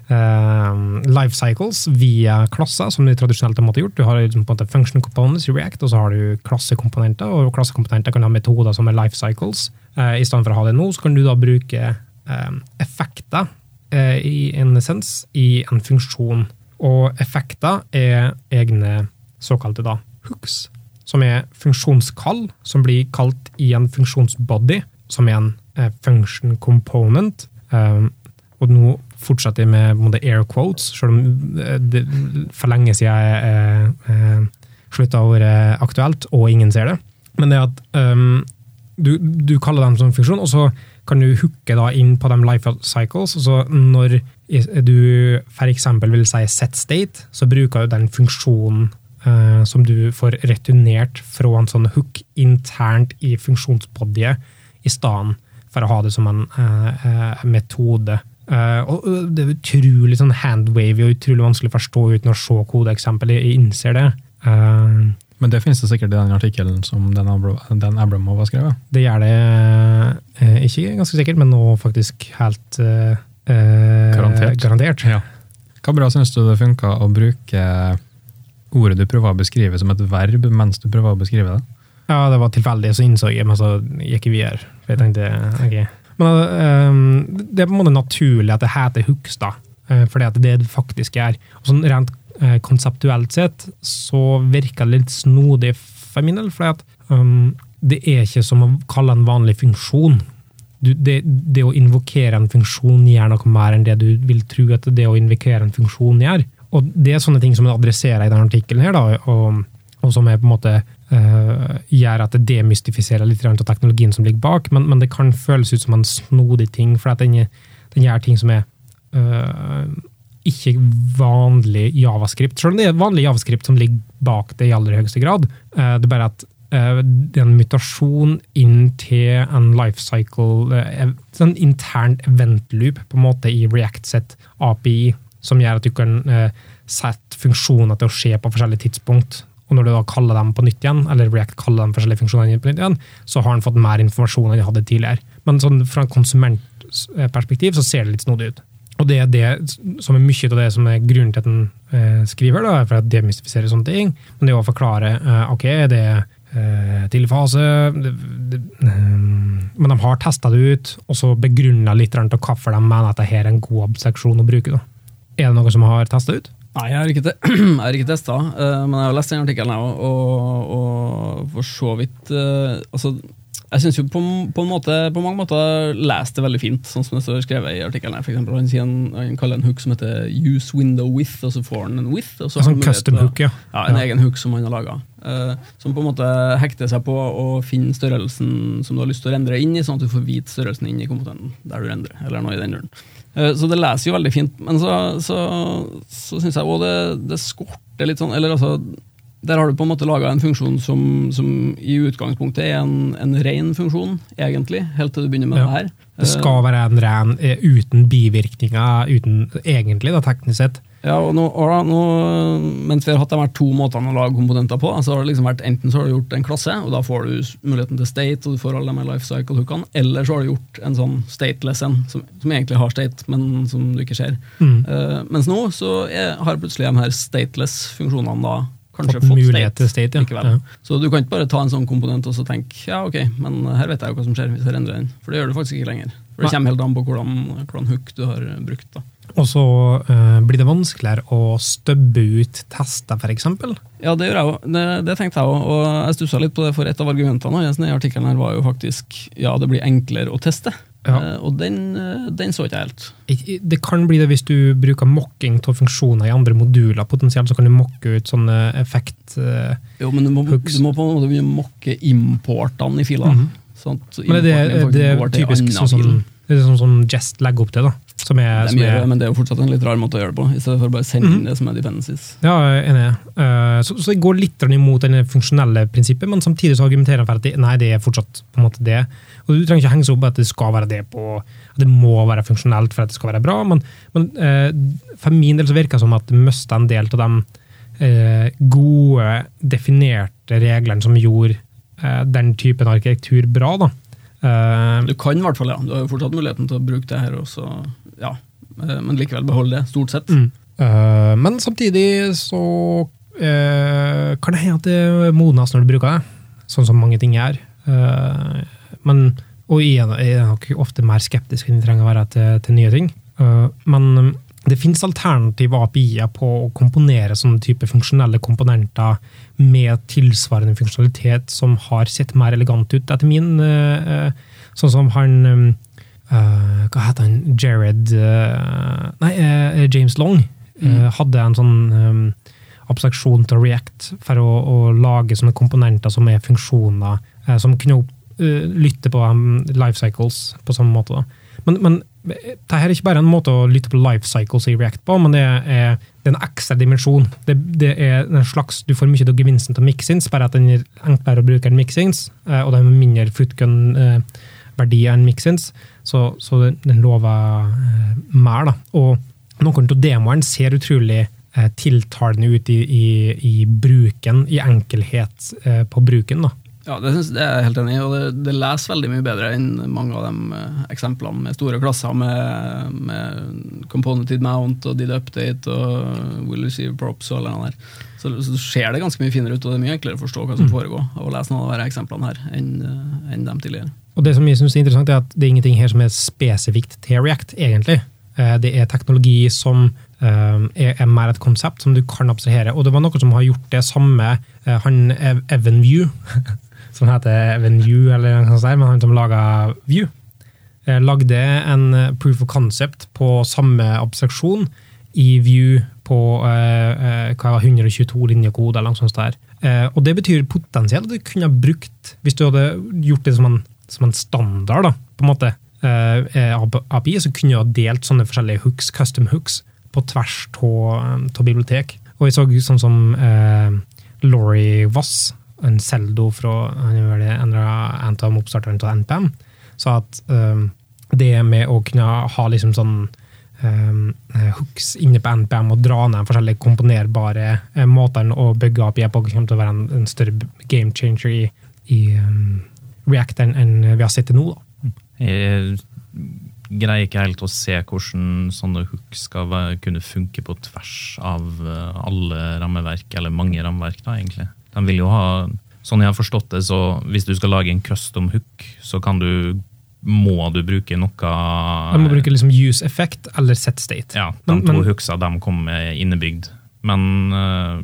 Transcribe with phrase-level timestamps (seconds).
[1.06, 3.96] life cycles via klasser, som de tradisjonelt har måttet gjort.
[3.96, 7.26] Du har liksom på en måte function components i React, og så har du klassekomponenter.
[7.30, 9.70] Og klassekomponenter kan ha metoder som er life cycles.
[9.96, 12.52] Eh, I stedet for å ha det nå, så kan du da bruke eh,
[12.82, 13.48] effekter
[13.94, 16.46] eh, i en essens i en funksjon.
[16.84, 19.06] Og effekter er egne
[19.44, 20.68] såkalte da hooks,
[21.04, 27.48] som er funksjonskall, som blir kalt i en funksjonsbody, som er en eh, function component.
[27.70, 28.12] Um,
[28.62, 28.94] og nå
[29.24, 32.04] fortsetter jeg med air quotes, selv om eh, det
[32.54, 35.52] for lenge siden jeg eh, eh, slutta å være
[35.84, 36.98] aktuelt, og ingen ser det.
[37.40, 38.44] Men det at um,
[38.94, 40.68] du, du kaller dem som funksjon, og så
[41.08, 43.34] kan du hooke da inn på de life cycles.
[43.36, 44.20] og så når
[44.86, 45.88] du f.eks.
[46.02, 48.90] vil si set state, så bruker du den funksjonen
[49.26, 54.40] eh, som du får returnert fra en sånn hook internt i funksjonsbodyet,
[54.84, 55.36] i stedet
[55.72, 58.20] for å ha det som en eh, eh, metode.
[58.44, 62.38] Eh, og øh, Det er utrolig sånn handwavy og utrolig vanskelig å forstå uten å
[62.38, 63.32] se kodeeksempel.
[63.36, 64.06] Jeg innser det.
[64.44, 68.80] Uh, Men det finnes det sikkert i den artikkelen som Abra Dan Abramov har skrevet.
[68.92, 69.36] Det gjør det
[70.42, 72.80] uh, ikke ganske sikkert, men nå faktisk helt
[73.44, 74.56] Garantert.
[74.56, 75.02] garantert.
[75.04, 75.18] Ja.
[75.84, 77.64] Hva bra syns du det funka å bruke
[78.74, 81.74] ordet du prøver å beskrive som et verb mens du prøver å beskrive det?
[82.08, 84.72] Ja, det var tilfeldig, så innså jeg, men så gikk jeg videre.
[84.84, 85.28] For jeg tenkte,
[85.64, 85.76] ok.
[86.20, 86.98] Men eh,
[87.50, 90.60] det er på en måte naturlig at det heter Hugstad, eh, fordi at det er
[90.60, 91.38] det det faktisk er.
[91.62, 96.74] Og sånn rent eh, konseptuelt sett så virker det litt snodig for min del, fordi
[96.76, 97.54] at um,
[97.84, 100.20] det er ikke som å kalle en vanlig funksjon.
[100.84, 104.66] Du, det, det å invokere en funksjon gjør noe mer enn det du vil tro
[104.76, 106.44] at det å invokere en funksjon gjør.
[106.74, 109.62] Og det er sånne ting som jeg adresserer i denne artikkelen her, da, og,
[110.02, 110.74] og som er på en måte
[111.14, 115.70] gjør at det demystifiserer litt av teknologien som ligger bak, men, men det kan føles
[115.70, 117.44] ut som en snodig ting, for den,
[117.94, 118.64] den gjør ting som er
[119.14, 119.84] eh,
[120.48, 120.74] ikke
[121.18, 122.58] vanlig javascript.
[122.60, 125.46] Selv om det er vanlig javascript som ligger bak det i aller høyeste grad.
[125.76, 126.44] Eh, det er bare at
[126.74, 133.00] eh, det er en mutasjon inn til en lifecycle, cycle, en sånn intern event loop
[133.08, 137.98] på en måte i React set API, som gjør at du kan eh, sette funksjoner
[137.98, 139.44] til å skje på forskjellige tidspunkt.
[139.70, 142.60] Og når du da kaller dem på nytt igjen, eller React kaller dem forskjellige funksjonene
[142.60, 145.24] på nytt igjen, så har den fått mer informasjon enn de hadde tidligere.
[145.48, 148.64] Men sånn, fra en konsumentperspektiv så ser det litt snodig ut.
[149.02, 151.62] Og det er det som er mye av det som er grunnen til at den
[151.90, 154.12] eh, skriver, da, er for å demystifisere sånne ting.
[154.38, 156.20] Men det å forklare eh, ok, det er
[156.54, 157.64] eh, tidlig fase,
[157.96, 158.14] det,
[158.52, 159.16] det, eh,
[159.74, 163.18] men de har testa det ut, og så begrunna litt til hvorfor de mener at
[163.18, 164.76] dette er en god abstraksjon å bruke.
[164.76, 164.84] Da.
[165.40, 166.53] Er det noe som har testa ut?
[166.74, 167.34] Nei, jeg har ikke,
[167.94, 172.32] jeg testa, eh, men jeg har lest den artikkelen, jeg òg, og, for så vidt
[172.34, 173.14] eh, altså,
[173.74, 174.20] Jeg syns jo på,
[174.54, 177.80] på, måte, på mange måter leser det veldig fint, sånn som det står skrevet i
[177.82, 178.22] artikkelen.
[178.22, 181.62] For eksempel, han, en, han kaller en hook som heter 'use window with', og så
[181.66, 182.36] får han en with.
[182.38, 183.50] Og så En sånn custom hook, ja.
[183.72, 184.04] Ja, En Ja.
[184.04, 185.00] egen hook som han har laga.
[185.78, 186.26] som på en måte
[186.60, 189.82] hekter seg på å finne størrelsen som du har lyst til å rendre inn i,
[189.82, 192.14] sånn at du får vite størrelsen inn i komponenten der du rendrer.
[192.26, 192.90] eller noe i den duren.
[193.36, 195.38] Eh, Så det leser jo veldig fint, men så, så,
[196.08, 196.94] så syns jeg òg det,
[197.32, 198.76] det skorter litt sånn Eller altså,
[199.44, 201.00] der har du på en måte laga en funksjon som,
[201.34, 205.66] som i utgangspunktet er en, en ren funksjon, egentlig, helt til du begynner med Ja.
[205.66, 205.90] det her.
[206.22, 210.80] Det skal være en ren eh, uten bivirkninger, uten, egentlig, da, teknisk sett.
[211.04, 211.44] Ja, og nå,
[211.84, 212.00] nå,
[212.88, 215.32] mens vi har hatt de her to måtene å lage komponenter på, så har det
[215.32, 218.08] liksom vært enten så har du gjort en klasse, og da får du muligheten til
[218.08, 220.96] state, og du får alle de her life cycle-hookene, eller så har du gjort en
[220.96, 224.38] sånn stateless en, som, som egentlig har state, men som du ikke ser.
[224.62, 224.78] Mm.
[224.88, 228.56] Uh, mens nå så er, har plutselig de her stateless-funksjonene da
[228.94, 230.42] kanskje Fått fått, state, state, ja.
[230.46, 230.58] Ja.
[230.86, 233.64] Så du kan ikke bare ta en sånn komponent og så tenke ja, ok, men
[233.74, 235.08] her vet jeg jo hva som skjer hvis jeg endrer den.
[235.24, 236.14] For det gjør du faktisk ikke lenger.
[236.34, 237.34] For det kommer helt an på hvordan,
[237.70, 238.88] hvordan hook du har brukt.
[238.94, 239.02] da.
[239.34, 239.64] Og så
[240.06, 243.48] eh, blir det vanskeligere å støbbe ut tester, f.eks.
[244.04, 244.66] Ja, det gjør jeg òg.
[244.76, 245.68] Det, det tenkte jeg òg.
[245.74, 248.54] Og jeg stussa litt på det, for et av argumentene hans i artikkelen her var
[248.54, 250.74] jo faktisk ja, det blir enklere å teste.
[251.04, 251.18] Ja.
[251.18, 253.58] Eh, og den, eh, den så ikke jeg helt.
[253.70, 257.04] Det kan bli det hvis du bruker mokking av funksjoner i andre moduler.
[257.08, 259.36] Potensielt så kan du mokke ut sånne effekt...
[259.36, 263.34] eh, Jo, men du må, du må på en måte begynne mokke importene i fila.
[263.34, 263.52] -hmm.
[263.84, 267.66] Sånn Men det, det, det er typisk sånn som, det er sånn som Jest legger
[267.66, 267.82] opp til.
[267.82, 267.92] da.
[268.24, 269.98] Som er, De som gjør er det, men det er jo fortsatt en litt rar
[270.00, 271.76] måte å gjøre det på, i stedet for å bare sende inn det som er
[271.76, 272.22] dependencies.
[272.40, 273.08] Ja, jeg er enig.
[273.36, 277.28] Uh, Så, så det går litt imot det funksjonelle prinsippet, men samtidig så argumenterer jeg
[277.28, 279.02] for at det, nei, det er fortsatt på en måte det.
[279.44, 281.90] Og Du trenger ikke henge seg opp at det skal være det på, at det
[281.90, 283.84] må være funksjonelt for at det skal være bra, men,
[284.16, 284.70] men uh,
[285.20, 287.28] for min del så virker det som at det mister en del av de
[288.00, 289.28] uh, gode,
[289.60, 291.56] definerte reglene som gjorde
[292.02, 293.76] eh, den typen arkitektur bra.
[293.80, 293.88] da.
[294.44, 295.78] Eh, Du kan i hvert fall, ja.
[295.80, 297.64] Du har jo fortsatt muligheten til å bruke det her, også,
[298.20, 298.34] ja.
[298.82, 300.30] Eh, men likevel beholde det, stort sett.
[300.30, 300.50] Mm.
[300.74, 302.60] Uh, men samtidig så
[303.06, 307.36] uh, kan det hende at det modnes når du bruker det, sånn som mange ting
[307.36, 307.60] gjør.
[309.04, 309.18] Men,
[309.68, 312.60] og jeg er jeg er nok ofte mer skeptisk enn jeg trenger å være til,
[312.64, 313.10] til nye ting.
[313.84, 314.32] Men
[314.64, 319.18] det finnes alternative API-er på å komponere sånne type funksjonelle komponenter
[319.60, 325.10] med tilsvarende funksjonalitet som har sett mer elegant ut, etter min eh, eh, Sånn som
[325.14, 327.36] han eh, Hva heter han?
[327.60, 328.10] Jared
[329.20, 329.32] Nei,
[329.86, 331.76] James Long eh, hadde en sånn
[332.90, 337.22] abstraksjon til React for å, å lage sånne komponenter som er funksjoner,
[337.62, 338.02] som kunne
[338.36, 341.16] lytte på um, life cycles på samme måte.
[341.16, 341.62] Da.
[341.64, 345.02] Men, men dette er ikke bare en måte å lytte på life cycles i React
[345.04, 347.26] på, men det er, det er en ekstra dimensjon.
[347.44, 350.70] Det, det er en slags, Du får mye av gevinsten av mixins, bare at den
[350.72, 355.70] er enklere å bruke enn mixins, eh, og den er mindre footgun-verdi enn mixins,
[356.04, 358.70] så, så den, lover eh, mer.
[358.70, 358.76] da.
[358.96, 365.52] Og noen av demoene ser utrolig eh, tiltalende ut i, i, i bruken, i enkelhet
[365.64, 366.48] eh, på bruken.
[366.48, 366.56] da.
[366.84, 369.22] Ja, det, synes, det er jeg helt enig i, og det, det leser veldig mye
[369.24, 374.98] bedre enn mange av de eh, eksemplene med store klasser med, med componented mount og
[375.00, 378.00] did update og will receive props og alle de der.
[378.20, 380.44] Så, så ser det ganske mye finere ut, og det er mye enklere å forstå
[380.48, 383.60] hva som foregår av å lese noen av de eksemplene her enn eh, enn dem
[383.64, 383.88] tidligere.
[384.14, 386.12] Og det som jeg synes er interessant, er at det er ingenting her som er
[386.14, 388.02] spesifikt til React, egentlig.
[388.36, 389.88] Eh, Det er teknologi som
[390.24, 392.72] er, er mer et konsept som du kan abstrahere.
[392.72, 396.06] Og det var noe som har gjort det samme han Ev- Evan View,
[396.94, 399.42] som heter Venue, eller noe sånt, der, men han som laga
[399.90, 400.08] View,
[400.86, 404.68] eh, lagde en eh, proof of concept på samme abstraksjon
[405.20, 409.36] i View på eh, eh, hva var 122 linjekode, eller noe sånt der.
[409.64, 412.66] Eh, og det betyr potensielt at du kunne ha brukt, hvis du hadde
[413.06, 416.56] gjort det som en, som en standard, da, på en måte, eh,
[416.90, 419.62] API, så kunne du ha delt sånne forskjellige hooks, custom hooks,
[419.94, 421.96] på tvers av bibliotek.
[422.18, 423.76] Og jeg så sånn som eh,
[424.26, 425.32] Laurie Voss,
[425.64, 429.28] en Seldo fra en av oppstarterne av NPM,
[429.80, 430.68] sa at um,
[431.14, 432.94] det med å kunne ha liksom sånn
[433.62, 434.14] um,
[434.58, 439.24] hooks inne på NPM og dra ned forskjellige komponerbare uh, måter å bygge API på,
[439.30, 440.36] kommer til å være en, en større
[440.70, 441.42] game changer i,
[441.94, 442.62] i um,
[443.10, 444.54] React enn, en vi har sett til nå.
[444.54, 444.94] Da.
[445.20, 445.76] Jeg
[446.70, 452.04] greier ikke helt å se hvordan sånne hooks skal kunne funke på tvers av eh,
[452.08, 454.48] alle rammeverk, eller mange rammeverk, da, egentlig.
[454.74, 455.26] De vil jo ha
[455.84, 456.76] Sånn jeg har forstått det, så
[457.12, 459.60] hvis du skal lage en custom hook, så kan du
[460.04, 461.32] må du bruke noe
[461.92, 464.16] Du må bruke liksom use effect eller set state.
[464.16, 466.50] Ja, de to hooksa de kommer innebygd.
[466.84, 467.80] Men uh,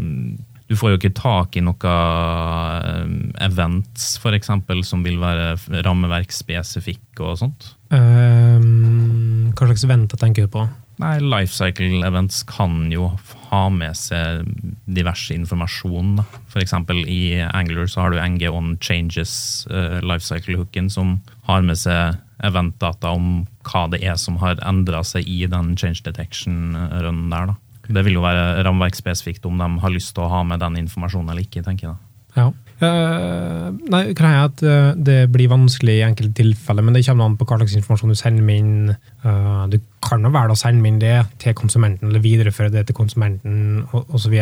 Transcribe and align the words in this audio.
du 0.69 0.77
får 0.79 0.93
jo 0.93 1.01
ikke 1.01 1.13
tak 1.17 1.57
i 1.57 1.65
noe 1.65 1.93
uh, 1.93 3.05
events, 3.43 4.13
f.eks., 4.21 4.53
som 4.87 5.05
vil 5.07 5.17
være 5.21 5.83
rammeverksspesifikk 5.87 7.25
og 7.25 7.41
sånt. 7.41 7.73
Um, 7.91 9.51
hva 9.57 9.71
slags 9.71 9.85
eventer 9.89 10.21
tenker 10.21 10.47
du 10.47 10.53
på? 10.53 10.69
Nei, 11.01 11.17
Lifecycle 11.25 12.05
events 12.05 12.45
kan 12.49 12.85
jo 12.93 13.15
ha 13.50 13.64
med 13.75 13.97
seg 13.99 14.47
diverse 14.87 15.35
informasjon. 15.35 16.21
F.eks. 16.50 16.75
I 17.11 17.23
Angler 17.47 17.90
så 17.90 18.04
har 18.04 18.14
du 18.14 18.21
NG 18.23 18.47
on 18.50 18.76
changes, 18.78 19.66
uh, 19.71 19.99
lifecycle-hooken, 20.07 20.90
som 20.92 21.19
har 21.49 21.64
med 21.66 21.78
seg 21.80 22.21
eventdata 22.47 23.12
om 23.12 23.45
hva 23.66 23.87
det 23.92 24.00
er 24.07 24.16
som 24.21 24.38
har 24.40 24.61
endra 24.66 25.02
seg 25.04 25.28
i 25.28 25.42
den 25.50 25.75
change 25.76 26.04
detection-runden 26.07 27.28
der. 27.33 27.52
Da. 27.52 27.59
Det 27.90 28.04
vil 28.07 28.21
jo 28.21 28.25
være 28.25 28.62
rammeverksspesifikt 28.64 29.47
om 29.50 29.59
de 29.61 29.69
har 29.83 29.92
lyst 29.92 30.14
til 30.14 30.25
å 30.25 30.33
ha 30.33 30.45
med 30.47 30.62
den 30.62 30.78
informasjonen 30.85 31.33
eller 31.33 31.47
ikke. 31.47 31.64
tenker 31.66 31.88
jeg 31.88 31.97
da. 31.97 32.00
Ja. 32.38 32.50
Uh, 32.81 33.69
nei, 33.93 34.07
greia 34.17 34.39
er 34.39 34.47
at 34.47 34.63
uh, 34.65 34.93
Det 34.97 35.27
blir 35.29 35.51
vanskelig 35.53 35.99
i 35.99 36.05
enkelte 36.07 36.39
tilfeller, 36.39 36.85
men 36.87 36.95
det 36.97 37.03
kommer 37.05 37.29
an 37.29 37.37
på 37.37 37.45
hva 37.45 37.59
slags 37.61 37.75
informasjon 37.77 38.15
du 38.15 38.17
sender 38.17 38.55
inn. 38.55 38.95
Uh, 39.21 39.67
du 39.69 39.77
kan 40.05 40.25
jo 40.25 40.33
velge 40.33 40.57
å 40.57 40.59
sende 40.59 40.89
inn 40.89 41.01
det 41.03 41.19
til 41.43 41.57
konsumenten, 41.59 42.09
eller 42.09 42.25
videreføre 42.25 42.73
det 42.73 42.87
til 42.89 42.97
konsumenten 42.97 43.83
osv. 43.93 44.37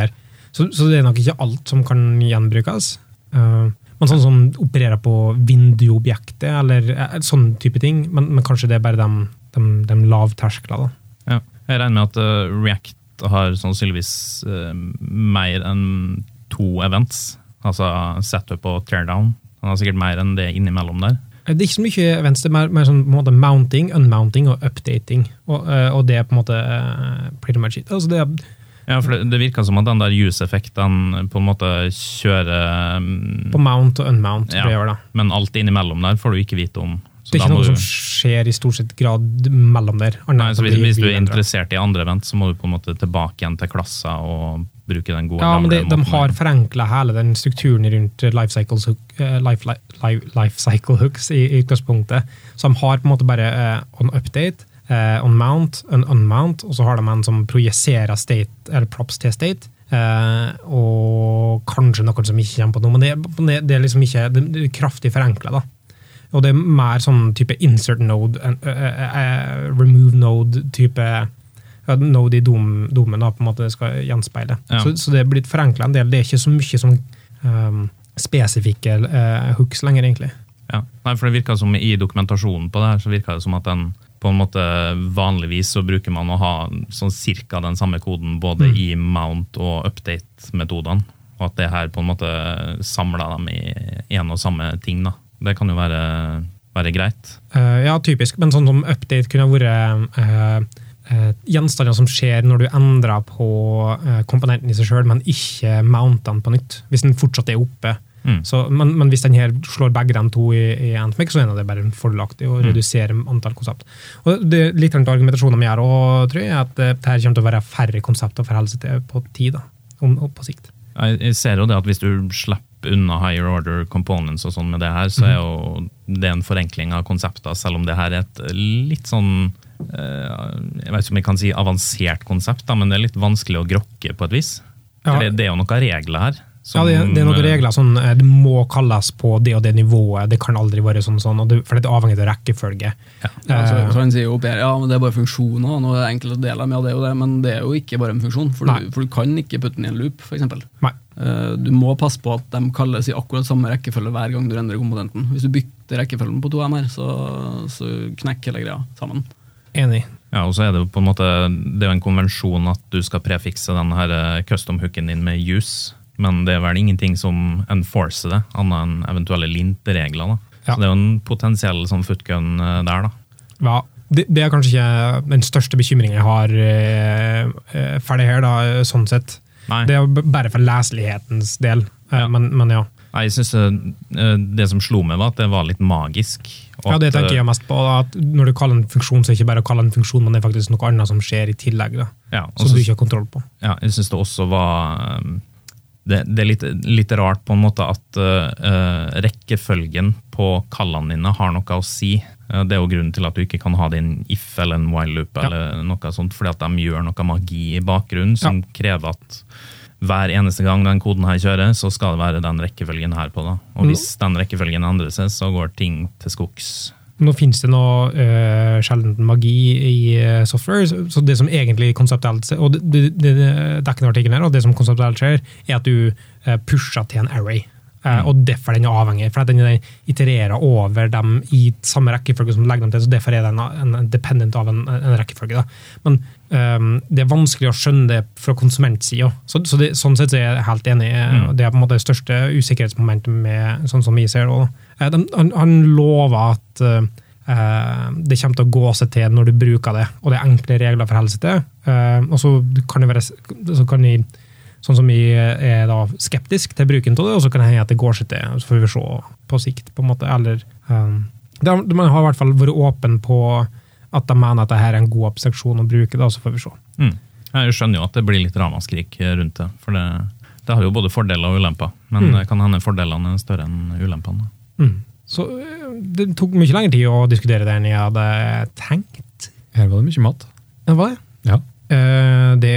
Så, 0.53 0.69
så 0.69 0.69
Så 0.71 0.87
det 0.91 1.01
er 1.01 1.09
nok 1.09 1.19
ikke 1.19 1.39
alt 1.43 1.75
som 1.75 1.83
kan 1.87 2.23
gjenbrukes. 2.23 2.97
men 3.35 4.09
sånn 4.09 4.23
som 4.23 4.39
opererer 4.63 5.01
på 5.03 5.35
vinduobjektet, 5.35 6.49
eller 6.49 7.19
sånn 7.27 7.57
type 7.61 7.83
ting. 7.83 8.07
Men, 8.15 8.31
men, 8.31 8.45
kanskje 8.47 8.71
det 8.71 8.79
er 8.79 8.87
bare 8.87 9.03
de, 9.03 9.27
de, 9.59 9.65
de 9.91 9.99
lavtersklene. 10.09 10.93
Ja. 11.27 11.43
Jeg 11.69 11.83
regner 11.83 11.99
med 11.99 12.07
at 12.07 12.55
React 12.55 13.27
har 13.29 13.59
sannsynligvis 13.59 14.13
mer 15.03 15.67
enn 15.67 16.25
to 16.55 16.79
events 16.87 17.35
Altså 17.67 17.89
setup 18.23 18.67
og 18.69 18.85
teardown. 18.87 19.33
Han 19.63 19.73
har 19.73 19.81
sikkert 19.81 19.99
mer 19.99 20.21
enn 20.23 20.37
det 20.39 20.53
innimellom 20.55 21.01
der. 21.03 21.19
Det 21.49 21.57
er 21.57 21.65
ikke 21.65 21.79
så 21.79 21.87
mye 21.87 22.09
venstre, 22.27 22.51
det 22.51 22.53
er 22.53 22.59
mer, 22.59 22.73
mer 22.77 22.87
sånn 22.87 23.01
måte 23.09 23.33
mounting, 23.33 23.89
unmounting 23.97 24.51
og 24.53 24.65
updating. 24.67 25.25
Og, 25.49 25.65
eh, 25.65 25.89
og 25.89 26.05
det 26.11 26.19
er 26.21 26.27
på 26.29 26.37
en 26.37 26.41
måte 26.43 26.59
uh, 26.61 27.31
pretty 27.41 27.63
much 27.63 27.81
it. 27.81 27.89
Altså 27.89 28.11
det 28.13 28.21
ja, 28.89 29.03
for 29.05 29.13
det, 29.13 29.27
det 29.29 29.41
virker 29.43 29.65
som 29.69 29.77
at 29.81 29.85
den 29.85 30.01
der 30.01 30.15
use-effekten 30.17 31.29
på 31.29 31.41
en 31.41 31.45
måte 31.45 31.69
kjører 31.93 32.97
um, 32.97 33.51
På 33.53 33.61
mount 33.61 34.01
og 34.01 34.09
unmount. 34.09 34.55
Ja, 34.57 34.65
det, 34.65 34.97
men 35.13 35.33
alt 35.35 35.57
innimellom 35.61 36.05
der 36.07 36.21
får 36.21 36.33
du 36.33 36.41
ikke 36.41 36.57
vite 36.57 36.81
om. 36.81 36.95
Så 37.29 37.35
det 37.35 37.43
er 37.43 37.45
ikke 37.45 37.57
noe 37.59 37.65
du, 37.67 37.75
som 37.75 37.83
skjer 37.83 38.49
i 38.49 38.53
stort 38.57 38.79
sett 38.79 38.93
grad 38.97 39.49
mellom 39.53 39.99
der. 40.01 40.15
Nei, 40.33 40.47
så 40.57 40.65
hvis, 40.65 40.79
hvis, 40.81 40.97
du 40.97 41.11
er 41.11 41.19
interessert 41.19 41.75
i 41.77 41.81
andre 41.81 42.07
event, 42.07 42.25
så 42.25 42.39
må 42.41 42.49
du 42.49 42.57
på 42.57 42.65
en 42.65 42.73
måte 42.79 42.95
tilbake 42.97 43.45
igjen 43.45 43.59
til 43.61 43.69
klasser 43.69 44.25
og 44.25 44.65
bruke 44.89 45.13
den 45.13 45.29
gode 45.29 45.45
Ja, 45.45 45.59
men 45.61 45.69
det, 45.69 45.83
de 45.93 45.99
har 46.09 46.33
forenkla 46.33 46.89
hele 46.89 47.13
den 47.19 47.35
strukturen 47.37 47.85
rundt 47.93 48.25
life, 48.33 48.49
cycles, 48.55 48.89
uh, 48.89 49.37
life, 49.45 49.69
life, 49.69 50.33
life 50.33 50.57
cycle 50.57 50.97
hooks 51.03 51.29
i, 51.29 51.45
i 51.45 51.61
utgangspunktet. 51.61 52.33
Så 52.57 52.73
de 52.73 52.81
har 52.81 53.03
på 53.03 53.11
en 53.11 53.13
måte 53.13 53.29
bare 53.29 53.53
uh, 53.53 54.01
on 54.01 54.09
update, 54.17 54.65
uh, 54.89 55.21
on 55.21 55.37
mount, 55.37 55.83
on 55.93 56.09
unmount, 56.09 56.65
og 56.65 56.81
så 56.81 56.89
har 56.89 56.97
de 56.97 57.05
en 57.13 57.27
som 57.29 57.45
projiserer 57.51 58.17
state, 58.17 58.73
eller 58.73 58.89
props 58.89 59.21
til 59.21 59.37
state. 59.37 59.69
Uh, 59.93 60.57
og 60.65 61.69
kanskje 61.69 62.09
noen 62.09 62.25
som 62.25 62.41
ikke 62.41 62.63
kommer 62.63 62.79
på 62.81 62.87
noe, 62.89 62.97
men 62.97 63.05
det, 63.05 63.67
det 63.69 63.77
er 63.77 63.85
liksom 63.85 64.09
ikke 64.09 64.31
det 64.33 64.49
er 64.49 64.73
kraftig 64.81 65.13
forenkla. 65.13 65.61
Og 66.37 66.45
det 66.45 66.53
er 66.53 66.59
mer 66.61 67.01
sånn 67.01 67.33
type 67.37 67.57
insert 67.65 68.03
node, 68.05 68.41
remove 69.79 70.17
node-type 70.19 71.11
Node 71.89 72.37
i 72.37 72.43
dom, 72.45 72.83
domen 72.93 73.23
da, 73.23 73.31
på 73.33 73.41
en 73.41 73.47
måte 73.49 73.65
skal 73.73 74.03
gjenspeile. 74.05 74.59
Ja. 74.69 74.83
Så, 74.85 74.91
så, 75.01 75.09
det 75.15 75.23
er 75.23 75.31
blitt 75.31 75.47
forenkla 75.49 75.87
en 75.87 75.95
del. 75.95 76.11
Det 76.13 76.19
er 76.19 76.27
ikke 76.27 76.41
så 76.43 76.51
mye 76.53 76.81
som 76.83 76.93
um, 77.41 77.87
spesifikke 78.21 78.99
uh, 79.07 79.55
hooks 79.57 79.81
lenger, 79.87 80.05
egentlig. 80.05 80.29
Ja, 80.69 80.83
Nei, 81.07 81.15
for 81.17 81.31
det 81.31 81.39
virker 81.39 81.57
som 81.57 81.73
I 81.73 81.95
dokumentasjonen 81.97 82.69
på 82.69 82.83
det 82.83 82.91
her, 82.91 83.01
så 83.01 83.13
virker 83.15 83.39
det 83.39 83.47
som 83.47 83.57
at 83.57 83.65
den 83.65 83.87
på 84.21 84.29
en 84.29 84.41
måte 84.41 84.63
Vanligvis 85.17 85.71
så 85.77 85.83
bruker 85.87 86.13
man 86.13 86.29
å 86.35 86.37
ha 86.41 86.53
sånn 86.93 87.13
cirka 87.15 87.63
den 87.65 87.79
samme 87.79 88.01
koden 88.03 88.37
både 88.43 88.69
mm. 88.69 88.77
i 88.77 88.89
mount- 88.99 89.61
og 89.63 89.87
update-metodene. 89.89 91.07
Og 91.39 91.45
at 91.47 91.57
det 91.57 91.71
her 91.71 91.89
på 91.95 92.03
en 92.03 92.11
måte 92.11 92.31
samler 92.85 93.37
dem 93.37 93.49
i 93.53 93.61
én 94.19 94.35
og 94.35 94.41
samme 94.43 94.73
ting. 94.83 95.05
da. 95.07 95.15
Det 95.45 95.55
kan 95.59 95.71
jo 95.71 95.77
være, 95.79 96.01
være 96.77 96.93
greit. 96.95 97.37
Uh, 97.55 97.85
ja, 97.87 97.95
typisk. 98.03 98.41
Men 98.43 98.53
sånn 98.55 98.69
som 98.69 98.83
update 98.83 99.31
kunne 99.31 99.49
vært 99.53 100.19
uh, 100.19 100.67
uh, 101.13 101.31
gjenstander 101.49 101.97
som 101.97 102.09
skjer 102.11 102.47
når 102.47 102.65
du 102.65 102.67
endrer 102.73 103.25
på 103.29 103.49
komponenten 104.31 104.71
i 104.71 104.77
seg 104.77 104.91
sjøl, 104.91 105.09
men 105.09 105.25
ikke 105.25 105.81
mountene 105.87 106.39
den 106.39 106.45
på 106.45 106.55
nytt. 106.57 106.83
Hvis 106.93 107.07
den 107.07 107.17
fortsatt 107.19 107.53
er 107.53 107.63
oppe. 107.63 107.97
Mm. 108.29 108.43
Så, 108.45 108.65
men, 108.69 108.91
men, 108.99 109.09
hvis 109.09 109.23
den 109.25 109.37
her 109.39 109.55
slår 109.65 109.93
begge 109.95 110.13
de 110.13 110.23
to 110.35 110.51
i, 110.53 110.65
i 110.91 110.93
Antmic, 111.01 111.31
så 111.33 111.41
er 111.41 111.53
det 111.55 111.65
bare 111.69 111.87
fordelaktig 111.97 112.49
å 112.51 112.59
mm. 112.59 112.65
redusere 112.67 113.17
antall 113.31 113.57
konsept. 113.57 113.87
Og 114.27 114.43
det 114.45 114.75
Litt 114.77 114.99
av 114.99 115.09
argumentasjonen 115.09 115.63
vi 115.63 115.69
gjør, 115.69 115.85
også, 115.87 116.31
tror 116.35 116.45
jeg, 116.45 116.57
at 116.59 116.75
det 116.77 116.91
her 117.09 117.23
kommer 117.23 117.39
til 117.39 117.45
å 117.45 117.49
være 117.49 117.65
færre 117.65 118.03
konsept 118.05 118.43
å 118.43 118.47
forholde 118.47 118.75
seg 118.75 118.85
til 118.85 119.05
på 119.09 119.23
tid, 119.33 119.57
da, 119.57 119.65
om, 120.05 120.19
på 120.35 120.45
sikt. 120.47 120.73
Jeg 120.99 121.39
ser 121.39 121.63
jo 121.63 121.69
det 121.71 121.79
at 121.79 121.87
hvis 121.89 122.03
du 122.03 122.11
slipper 122.35 122.68
unna 122.87 123.19
higher 123.23 123.49
order 123.51 123.87
components 123.91 124.47
og 124.47 124.55
sånn 124.55 124.71
med 124.71 124.85
det 124.85 124.93
her, 124.95 125.11
så 125.11 125.25
er 125.27 125.39
jo 125.39 125.87
det 126.07 126.31
en 126.31 126.45
forenkling 126.47 126.93
av 126.95 127.07
konsepter, 127.09 127.57
selv 127.59 127.81
om 127.81 127.89
det 127.89 127.97
her 127.99 128.15
er 128.15 128.27
et 128.27 128.45
litt 128.55 129.11
sånn 129.11 129.51
Eh, 129.79 130.51
jeg 130.83 130.93
vet 130.93 131.07
ikke 131.07 131.15
om 131.15 131.21
jeg 131.21 131.29
kan 131.29 131.41
si 131.41 131.55
avansert 131.55 132.27
konsept, 132.29 132.67
da, 132.69 132.77
men 132.79 132.91
det 132.91 132.99
er 132.99 133.07
litt 133.07 133.21
vanskelig 133.21 133.63
å 133.63 133.69
grokke 133.69 134.15
på 134.15 134.29
et 134.29 134.37
vis. 134.41 134.59
Ja. 135.07 135.17
Det, 135.21 135.35
det, 135.39 135.47
er 135.47 135.53
jo 135.53 135.59
noen 135.61 135.83
regler 135.85 136.25
her. 136.27 136.45
Som, 136.69 136.83
ja, 136.83 136.99
det, 136.99 137.15
det, 137.15 137.23
er 137.23 137.29
noen 137.31 137.45
regler 137.47 137.73
sånn, 137.73 137.95
eh, 137.97 138.11
det 138.19 138.27
må 138.27 138.67
kalles 138.69 139.13
på 139.17 139.37
det 139.45 139.55
og 139.57 139.63
det 139.65 139.73
nivået. 139.79 140.29
Det 140.33 140.41
kan 140.43 140.59
aldri 140.61 140.83
være 140.85 141.01
sånn, 141.05 141.21
sånn 141.23 141.41
for 141.65 141.79
det 141.79 141.87
er 141.87 141.95
avhengig 141.95 142.19
av 142.19 142.29
rekkefølge. 142.33 142.93
Ja. 143.23 143.33
Ja, 143.49 143.61
så, 143.65 143.79
så 143.95 144.03
han 144.03 144.13
sier 144.13 144.27
jo 144.27 144.37
ja, 144.43 144.73
men 144.77 144.91
det 144.91 144.99
er 144.99 145.05
bare 145.07 145.17
funksjoner, 145.17 145.79
nå 145.81 145.95
er 145.95 146.03
det 146.03 146.09
enkelte 146.17 146.41
deler 146.43 146.69
med 146.69 146.85
det 146.85 146.97
og 146.99 147.07
det, 147.07 147.15
men 147.23 147.39
det 147.47 147.55
er 147.57 147.65
jo 147.65 147.73
ikke 147.79 148.01
bare 148.03 148.17
en 148.17 148.25
funksjon. 148.25 148.53
For, 148.59 148.69
du, 148.69 148.91
for 148.95 149.07
du, 149.07 149.13
kan 149.15 149.39
ikke 149.41 149.63
putte 149.63 149.79
den 149.79 149.89
i 149.89 149.93
en 149.95 150.03
loop, 150.03 150.27
f.eks. 150.27 150.45
Uh, 151.19 151.57
du 151.59 151.73
må 151.75 151.97
passe 151.99 152.21
på 152.23 152.37
at 152.37 152.47
de 152.55 152.61
kalles 152.75 153.11
i 153.11 153.17
akkurat 153.17 153.47
samme 153.47 153.73
rekkefølge 153.73 154.13
hver 154.15 154.37
gang 154.37 154.47
du 154.47 154.55
endrer 154.59 154.79
komponenten. 154.79 155.27
Hvis 155.33 155.47
du 155.47 155.53
bytter 155.57 156.05
rekkefølgen 156.05 156.39
på 156.45 156.53
to 156.53 156.63
MR, 156.63 156.87
så, 156.93 157.09
så 157.73 157.91
knekker 158.21 158.53
hele 158.53 158.65
greia 158.67 158.79
sammen. 159.01 159.25
Enig. 159.79 160.05
Ja, 160.33 160.45
og 160.45 160.55
så 160.57 160.67
er 160.67 160.73
Det 160.73 160.83
jo 160.83 160.91
på 160.93 161.01
en 161.01 161.09
måte, 161.09 161.25
det 161.49 161.87
er 161.87 161.93
jo 161.93 161.97
en 161.97 162.05
konvensjon 162.05 162.69
at 162.69 162.81
du 162.93 163.01
skal 163.05 163.25
prefikse 163.25 163.73
den 163.73 163.93
eh, 163.93 164.43
custom-hooken 164.49 165.09
din 165.09 165.25
med 165.25 165.41
use, 165.41 165.95
men 166.19 166.45
det 166.45 166.57
er 166.57 166.65
vel 166.65 166.77
ingenting 166.77 167.17
som 167.17 167.65
enforcer 167.71 168.35
det, 168.35 168.43
annet 168.59 168.83
enn 168.83 168.97
eventuelle 169.09 169.49
linteregler. 169.49 170.35
da. 170.35 170.61
Ja. 170.67 170.75
Så 170.75 170.81
Det 170.81 170.85
er 170.85 170.93
jo 170.93 170.99
en 170.99 171.21
potensiell 171.21 171.87
sånn 171.89 172.05
footgun 172.05 172.61
eh, 172.61 172.83
der. 172.85 173.09
da. 173.09 173.11
Ja, 173.61 173.83
det, 174.11 174.27
det, 174.29 174.43
er 174.43 174.53
kanskje 174.53 174.73
ikke 174.73 175.31
den 175.33 175.45
største 175.45 175.77
bekymringen 175.77 176.17
jeg 176.17 176.27
har 176.27 176.53
eh, 176.53 177.99
ferdig 178.05 178.29
her, 178.29 178.45
da, 178.45 178.85
sånn 178.85 179.09
sett. 179.09 179.41
Nei. 179.69 179.83
Det 179.89 179.97
er 179.99 180.07
bare 180.23 180.51
for 180.53 180.65
leselighetens 180.65 181.57
del, 181.63 181.85
ja. 182.13 182.27
men, 182.33 182.49
men 182.57 182.73
ja. 182.73 182.85
Jeg 183.19 183.33
synes 183.35 183.51
det, 183.55 184.27
det 184.59 184.67
som 184.71 184.81
slo 184.85 185.01
meg, 185.07 185.19
var 185.21 185.33
at 185.33 185.41
det 185.41 185.49
var 185.51 185.67
litt 185.67 185.81
magisk. 185.81 186.47
Ja, 186.85 186.99
Det 187.01 187.11
tenker 187.15 187.35
jeg 187.35 187.47
mest 187.49 187.65
på. 187.67 187.79
at 187.91 188.15
Når 188.15 188.51
du 188.51 188.55
kaller 188.55 188.79
en 188.79 188.89
funksjon, 188.89 189.25
så 189.25 189.33
er 189.33 189.35
det 189.35 189.41
ikke 189.41 189.49
bare 189.51 189.65
å 189.65 189.67
kalle 189.67 189.87
en 189.87 189.95
funksjon, 189.95 190.23
men 190.23 190.37
det 190.37 190.43
er 190.43 190.47
faktisk 190.47 190.73
noe 190.75 190.91
annet 190.91 191.11
som 191.11 191.21
skjer 191.25 191.51
i 191.51 191.57
tillegg. 191.59 191.97
da, 191.99 192.09
ja, 192.33 192.45
Som 192.57 192.75
du 192.75 192.81
ikke 192.81 192.95
har 192.95 193.01
kontroll 193.01 193.27
på. 193.27 193.43
Ja, 193.65 193.75
jeg 193.83 193.97
syns 193.97 194.13
det 194.13 194.21
også 194.21 194.47
var 194.53 195.25
Det, 196.09 196.23
det 196.25 196.43
er 196.43 196.49
litt, 196.49 196.63
litt 196.89 197.13
rart 197.21 197.43
på 197.45 197.53
en 197.53 197.63
måte 197.67 197.85
at 197.85 198.17
uh, 198.17 199.09
rekkefølgen 199.25 200.15
på 200.33 200.49
kallene 200.73 201.13
dine 201.15 201.33
har 201.37 201.53
noe 201.53 201.79
å 201.79 201.85
si. 201.85 202.15
Uh, 202.49 202.63
det 202.65 202.77
er 202.77 202.81
jo 202.81 202.89
grunnen 202.89 203.13
til 203.13 203.29
at 203.29 203.37
du 203.37 203.45
ikke 203.45 203.61
kan 203.61 203.77
ha 203.77 203.91
det 203.93 204.01
i 204.01 204.05
en 204.07 204.15
if 204.33 204.47
eller 204.59 204.81
en 204.81 204.89
while 204.95 205.21
loop, 205.21 205.37
Ja. 205.37 205.49
eller 205.51 205.83
noe 205.85 206.13
sånt, 206.15 206.33
fordi 206.37 206.55
at 206.55 206.65
de 206.65 206.87
gjør 206.87 207.05
noe 207.05 207.29
magi 207.29 207.77
i 207.77 207.85
bakgrunnen 207.85 208.39
som 208.41 208.63
krever 208.73 209.13
at 209.13 209.43
hver 209.99 210.31
eneste 210.31 210.63
gang 210.63 210.85
den 210.87 211.01
koden 211.03 211.27
her 211.27 211.41
kjører, 211.43 211.73
så 211.75 211.91
skal 211.91 212.15
det 212.15 212.23
være 212.23 212.43
den 212.45 212.61
rekkefølgen 212.63 213.17
her 213.19 213.33
på. 213.35 213.43
da. 213.43 213.57
Og 213.75 213.89
hvis 213.91 214.13
den 214.21 214.39
rekkefølgen 214.39 214.87
endrer 214.87 215.11
seg, 215.11 215.27
så 215.35 215.51
går 215.51 215.75
ting 215.75 216.05
til 216.23 216.31
skogs. 216.31 216.69
Nå 217.19 217.35
finnes 217.35 217.63
det 217.65 217.71
noe 217.73 218.11
uh, 218.15 218.79
sjelden 218.85 219.17
magi 219.27 219.55
i 219.79 219.97
uh, 220.23 220.45
software, 220.47 220.87
så 220.87 221.01
så 221.11 221.23
det 221.27 221.39
som 221.41 221.49
egentlig 221.49 221.95
konseptuelt 221.99 222.47
og 222.59 222.77
det, 222.77 222.83
det, 222.85 223.03
det, 223.19 223.33
det 223.87 223.97
er 224.05 224.31
her, 224.31 224.45
og 224.47 224.53
det 224.55 224.63
som 224.63 224.77
konseptuelt 224.77 225.19
skjer, 225.19 225.41
er 225.67 225.81
at 225.81 225.89
du 225.89 226.13
uh, 226.13 226.57
pusher 226.67 227.05
til 227.11 227.25
en 227.25 227.33
array. 227.35 227.65
Eh, 228.07 228.27
Og 228.27 228.47
derfor 228.47 228.77
den 228.77 228.85
er 228.87 228.95
avhengig, 228.95 229.33
for 229.35 229.45
den 229.45 229.59
den 229.59 229.81
itererer 230.07 230.55
over 230.55 231.09
dem 231.09 231.43
i 231.53 231.73
samme 231.83 232.13
rekkefølge 232.15 232.55
som 232.55 232.63
du 232.63 232.69
legger 232.69 232.87
dem 232.87 232.93
til, 232.93 233.03
så 233.03 233.11
derfor 233.11 233.35
er 233.35 233.43
den 233.43 233.59
en, 233.59 233.95
en 233.95 234.11
dependent 234.11 234.57
av 234.57 234.69
en, 234.69 234.85
en 234.89 235.17
rekkefølge. 235.19 235.57
Da. 235.57 235.65
Men 236.05 236.21
um, 236.51 236.93
det 237.11 237.25
er 237.25 237.31
vanskelig 237.33 237.71
å 237.71 237.77
skjønne 237.77 238.09
det 238.09 238.21
fra 238.39 238.55
konsumentsida. 238.55 239.33
Så, 239.47 239.65
så 239.67 239.81
det, 239.81 239.97
sånn 239.99 240.17
sett 240.17 240.37
er 240.37 240.47
jeg 240.47 240.67
helt 240.69 240.87
enig. 240.87 241.11
Mm. 241.11 241.49
Det 241.59 241.67
er 241.67 241.75
på 241.75 241.81
en 241.81 241.85
måte 241.85 241.99
det 241.99 242.07
største 242.07 242.39
usikkerhetsmomentet 242.55 243.35
med 243.35 243.91
sånn 243.91 244.07
som 244.07 244.15
vi 244.15 244.29
ser 244.31 244.47
det. 244.47 244.69
Eh, 245.01 245.11
de- 245.11 245.29
Han, 245.37 245.51
han 245.57 245.73
lover 245.97 246.53
at 246.57 246.81
eh, 246.81 247.07
eh, 247.49 248.11
det 248.19 248.39
kommer 248.41 248.57
til 248.57 248.67
å 248.67 248.71
gå 248.71 248.95
seg 248.95 249.11
til 249.15 249.31
når 249.31 249.45
du 249.47 249.53
bruker 249.53 249.93
det, 249.99 250.07
og 250.23 250.31
det 250.33 250.39
er 250.41 250.49
enkle 250.49 250.79
regler 250.79 251.07
for 251.07 251.21
helse 251.21 251.39
til. 251.43 251.63
Eh, 251.87 252.21
og 252.31 252.39
så 252.43 252.53
kan 252.91 253.03
det 253.03 253.09
være 253.15 253.23
så 253.77 253.87
kan 253.89 254.05
jeg, 254.05 254.25
Sånn 254.81 254.95
som 254.95 255.09
vi 255.11 255.33
er 255.35 255.89
da 255.91 256.05
skeptisk 256.23 256.77
til 256.79 256.87
bruken 256.87 257.17
av 257.19 257.27
det, 257.27 257.33
og 257.35 257.41
så 257.43 257.51
kan 257.51 257.61
det 257.65 257.67
hende 257.73 257.81
at 257.83 257.89
det 257.91 257.97
går 257.99 258.13
seg 258.15 258.29
til. 258.31 258.61
Så 258.63 258.69
får 258.69 258.79
vi 258.85 258.87
se 258.93 259.01
på 259.51 259.59
sikt, 259.59 259.89
på 259.93 260.05
en 260.05 260.07
måte. 260.13 260.23
Eller 260.31 260.61
det 261.61 261.95
Man 261.97 262.07
har 262.13 262.21
i 262.23 262.27
hvert 262.29 262.39
fall 262.39 262.53
vært 262.55 262.71
åpen 262.71 263.17
på 263.19 263.39
at 264.15 264.27
de 264.31 264.37
mener 264.39 264.63
at 264.63 264.71
dette 264.71 264.79
er 264.87 264.95
en 265.01 265.09
god 265.11 265.33
abstraksjon 265.33 265.83
å 265.83 265.89
bruke, 265.89 266.17
da, 266.17 266.29
så 266.31 266.39
får 266.41 266.55
vi 266.55 266.59
se. 266.63 266.71
Mm. 267.03 267.17
Jeg 267.53 267.75
skjønner 267.75 267.99
jo 267.99 268.05
at 268.07 268.13
det 268.15 268.23
blir 268.29 268.41
litt 268.45 268.55
ramaskrik 268.57 269.19
rundt 269.21 269.59
det, 269.59 269.67
for 269.83 269.99
det, 269.99 270.05
det 270.65 270.77
har 270.79 270.87
jo 270.87 270.95
både 270.95 271.11
fordeler 271.11 271.51
og 271.51 271.59
ulemper. 271.59 271.91
Men 272.15 272.31
Mm. 272.31 272.47
kan 272.47 272.61
hende 272.63 272.81
fordelene 272.81 273.35
er 273.35 273.39
større 273.43 273.67
enn 273.67 273.99
ulempene. 273.99 274.47
Mm. 274.79 274.95
Så 275.29 275.45
øh, 275.45 275.89
det 276.17 276.31
tok 276.39 276.55
mye 276.57 276.73
lengre 276.73 276.93
tid 276.95 277.07
å 277.11 277.27
diskutere 277.29 277.67
det 277.67 277.75
enn 277.77 277.89
jeg 277.91 277.99
hadde 277.99 278.27
tenkt. 278.79 279.51
Her 279.77 279.89
var 279.91 280.01
det 280.03 280.09
mye 280.13 280.25
mat. 280.25 280.47
Det 280.89 280.97
var 280.97 281.11
det. 281.15 281.19
Ja. 281.51 281.59
Eh, 281.93 282.55
Det 282.63 282.73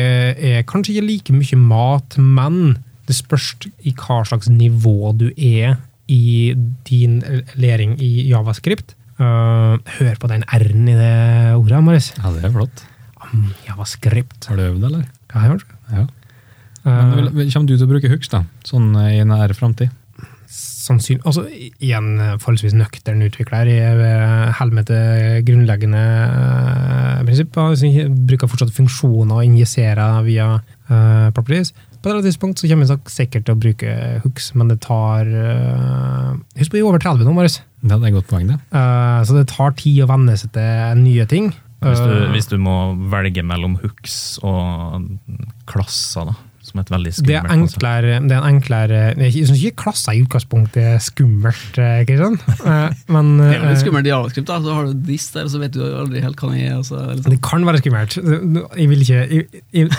er 0.52 0.64
kanskje 0.68 0.96
ikke 0.98 1.08
like 1.08 1.34
mye 1.34 1.58
mat, 1.62 2.18
men 2.18 2.78
det 3.08 3.16
spørs 3.18 3.54
i 3.84 3.94
hva 3.98 4.22
slags 4.28 4.50
nivå 4.52 5.14
du 5.18 5.30
er 5.36 5.78
i 6.12 6.54
din 6.88 7.22
læring 7.56 7.96
i 8.04 8.28
javascript. 8.30 8.96
Eh, 9.22 9.78
hør 9.98 10.16
på 10.20 10.28
den 10.32 10.44
R-en 10.52 10.88
i 10.92 10.96
det 10.98 11.56
ordet, 11.56 11.84
Marius. 11.84 12.12
ja, 12.18 12.32
det 12.36 12.44
er 12.50 12.52
flott. 12.56 12.84
Javascript. 13.68 14.46
Har 14.50 14.58
du 14.60 14.64
øvd, 14.66 14.84
eller? 14.90 15.06
Ja, 15.32 15.40
jeg 15.40 15.50
har 15.52 15.58
det. 15.62 15.78
Ja. 15.92 16.06
Eh, 16.82 17.32
Men 17.32 17.52
kommer 17.54 17.68
du 17.70 17.78
til 17.78 17.86
å 17.88 17.92
bruke 17.92 18.10
Hux, 18.12 18.28
da? 18.32 18.44
Sånn 18.68 18.96
eh, 18.98 19.20
i 19.22 19.24
nær 19.28 19.54
framtid? 19.56 19.92
Sannsynlig, 20.52 21.24
altså 21.28 21.46
i 21.52 21.92
en 21.96 22.10
eh, 22.20 22.34
forholdsvis 22.42 22.76
nøktern 22.76 23.24
utvikler 23.26 23.70
i 23.72 23.78
eh, 23.80 24.50
helmete 24.58 24.98
grunnleggende 25.48 26.02
eh, 26.02 27.22
prinsipper. 27.28 27.72
Altså, 27.72 28.10
bruker 28.28 28.52
fortsatt 28.52 28.74
funksjoner 28.76 29.40
og 29.40 29.48
injiserer 29.48 30.22
via 30.26 30.50
uh, 30.58 31.30
properties. 31.36 31.72
På 31.72 32.10
et 32.10 32.10
eller 32.10 32.20
annet 32.20 32.30
tidspunkt 32.32 32.60
så 32.60 32.70
kommer 32.70 32.90
vi 32.90 33.14
sikkert 33.14 33.46
til 33.46 33.56
å 33.56 33.62
bruke 33.62 33.96
hooks, 34.24 34.52
men 34.58 34.72
det 34.72 34.80
tar 34.84 35.30
uh, 35.30 36.32
Husk 36.58 36.72
på, 36.74 36.80
vi 36.80 36.82
er 36.82 36.90
over 36.90 37.02
30 37.04 37.28
nå, 37.28 37.36
Marius. 37.38 37.60
Ja, 37.86 37.96
det 37.96 38.02
er 38.02 38.08
et 38.10 38.18
godt 38.18 38.32
poeng, 38.32 38.48
det. 38.50 38.58
Uh, 38.74 39.22
så 39.28 39.38
det 39.38 39.48
tar 39.54 39.76
tid 39.80 40.02
å 40.04 40.10
venne 40.10 40.38
seg 40.40 40.54
til 40.58 41.04
nye 41.06 41.28
ting. 41.30 41.52
Hvis 41.82 42.02
du, 42.06 42.14
hvis 42.30 42.50
du 42.50 42.60
må 42.62 42.94
velge 43.10 43.42
mellom 43.46 43.80
hooks 43.82 44.38
og 44.46 45.08
klasser, 45.70 46.30
da, 46.30 46.36
som 46.72 46.80
et 46.82 46.92
veldig 46.92 47.12
det 47.28 47.36
er 47.36 47.44
skummelt 47.44 47.74
enklere 47.76 48.18
det 48.24 48.36
er 48.36 48.40
en 48.40 48.48
enklere 48.56 49.00
Jeg 49.20 49.46
syns 49.50 49.62
ikke 49.62 49.84
klasser 49.84 50.16
i 50.16 50.22
utgangspunktet 50.24 50.88
er 50.94 51.02
skummelt, 51.04 51.80
eh, 51.82 52.02
Kristian. 52.08 52.38
Eh, 52.64 53.02
men 53.12 53.32
Det 53.42 53.48
er 53.50 53.58
jo 53.58 53.68
litt 53.68 53.76
eh, 53.76 53.82
skummelt 53.84 54.08
i 54.08 54.14
javascript, 54.14 54.48
da. 54.50 54.60
Så 54.64 54.76
har 54.78 54.88
du 54.90 55.04
this 55.10 55.28
der, 55.36 55.50
så 55.52 55.62
vet 55.62 55.76
du 55.76 55.84
aldri 55.86 56.24
helt 56.24 56.40
hva 56.42 56.52
det 56.54 56.64
er. 56.70 56.78
og 56.80 56.88
så 56.88 56.98
er 57.02 57.12
det 57.12 57.18
liksom- 57.20 57.36
Det 57.36 57.42
kan 57.50 57.68
være 57.68 57.82
skummelt. 57.84 58.18
Jeg 58.80 58.90
vil 58.92 59.06
ikke 59.06 59.22
Jeg, 59.22 59.46
jeg, 59.74 59.90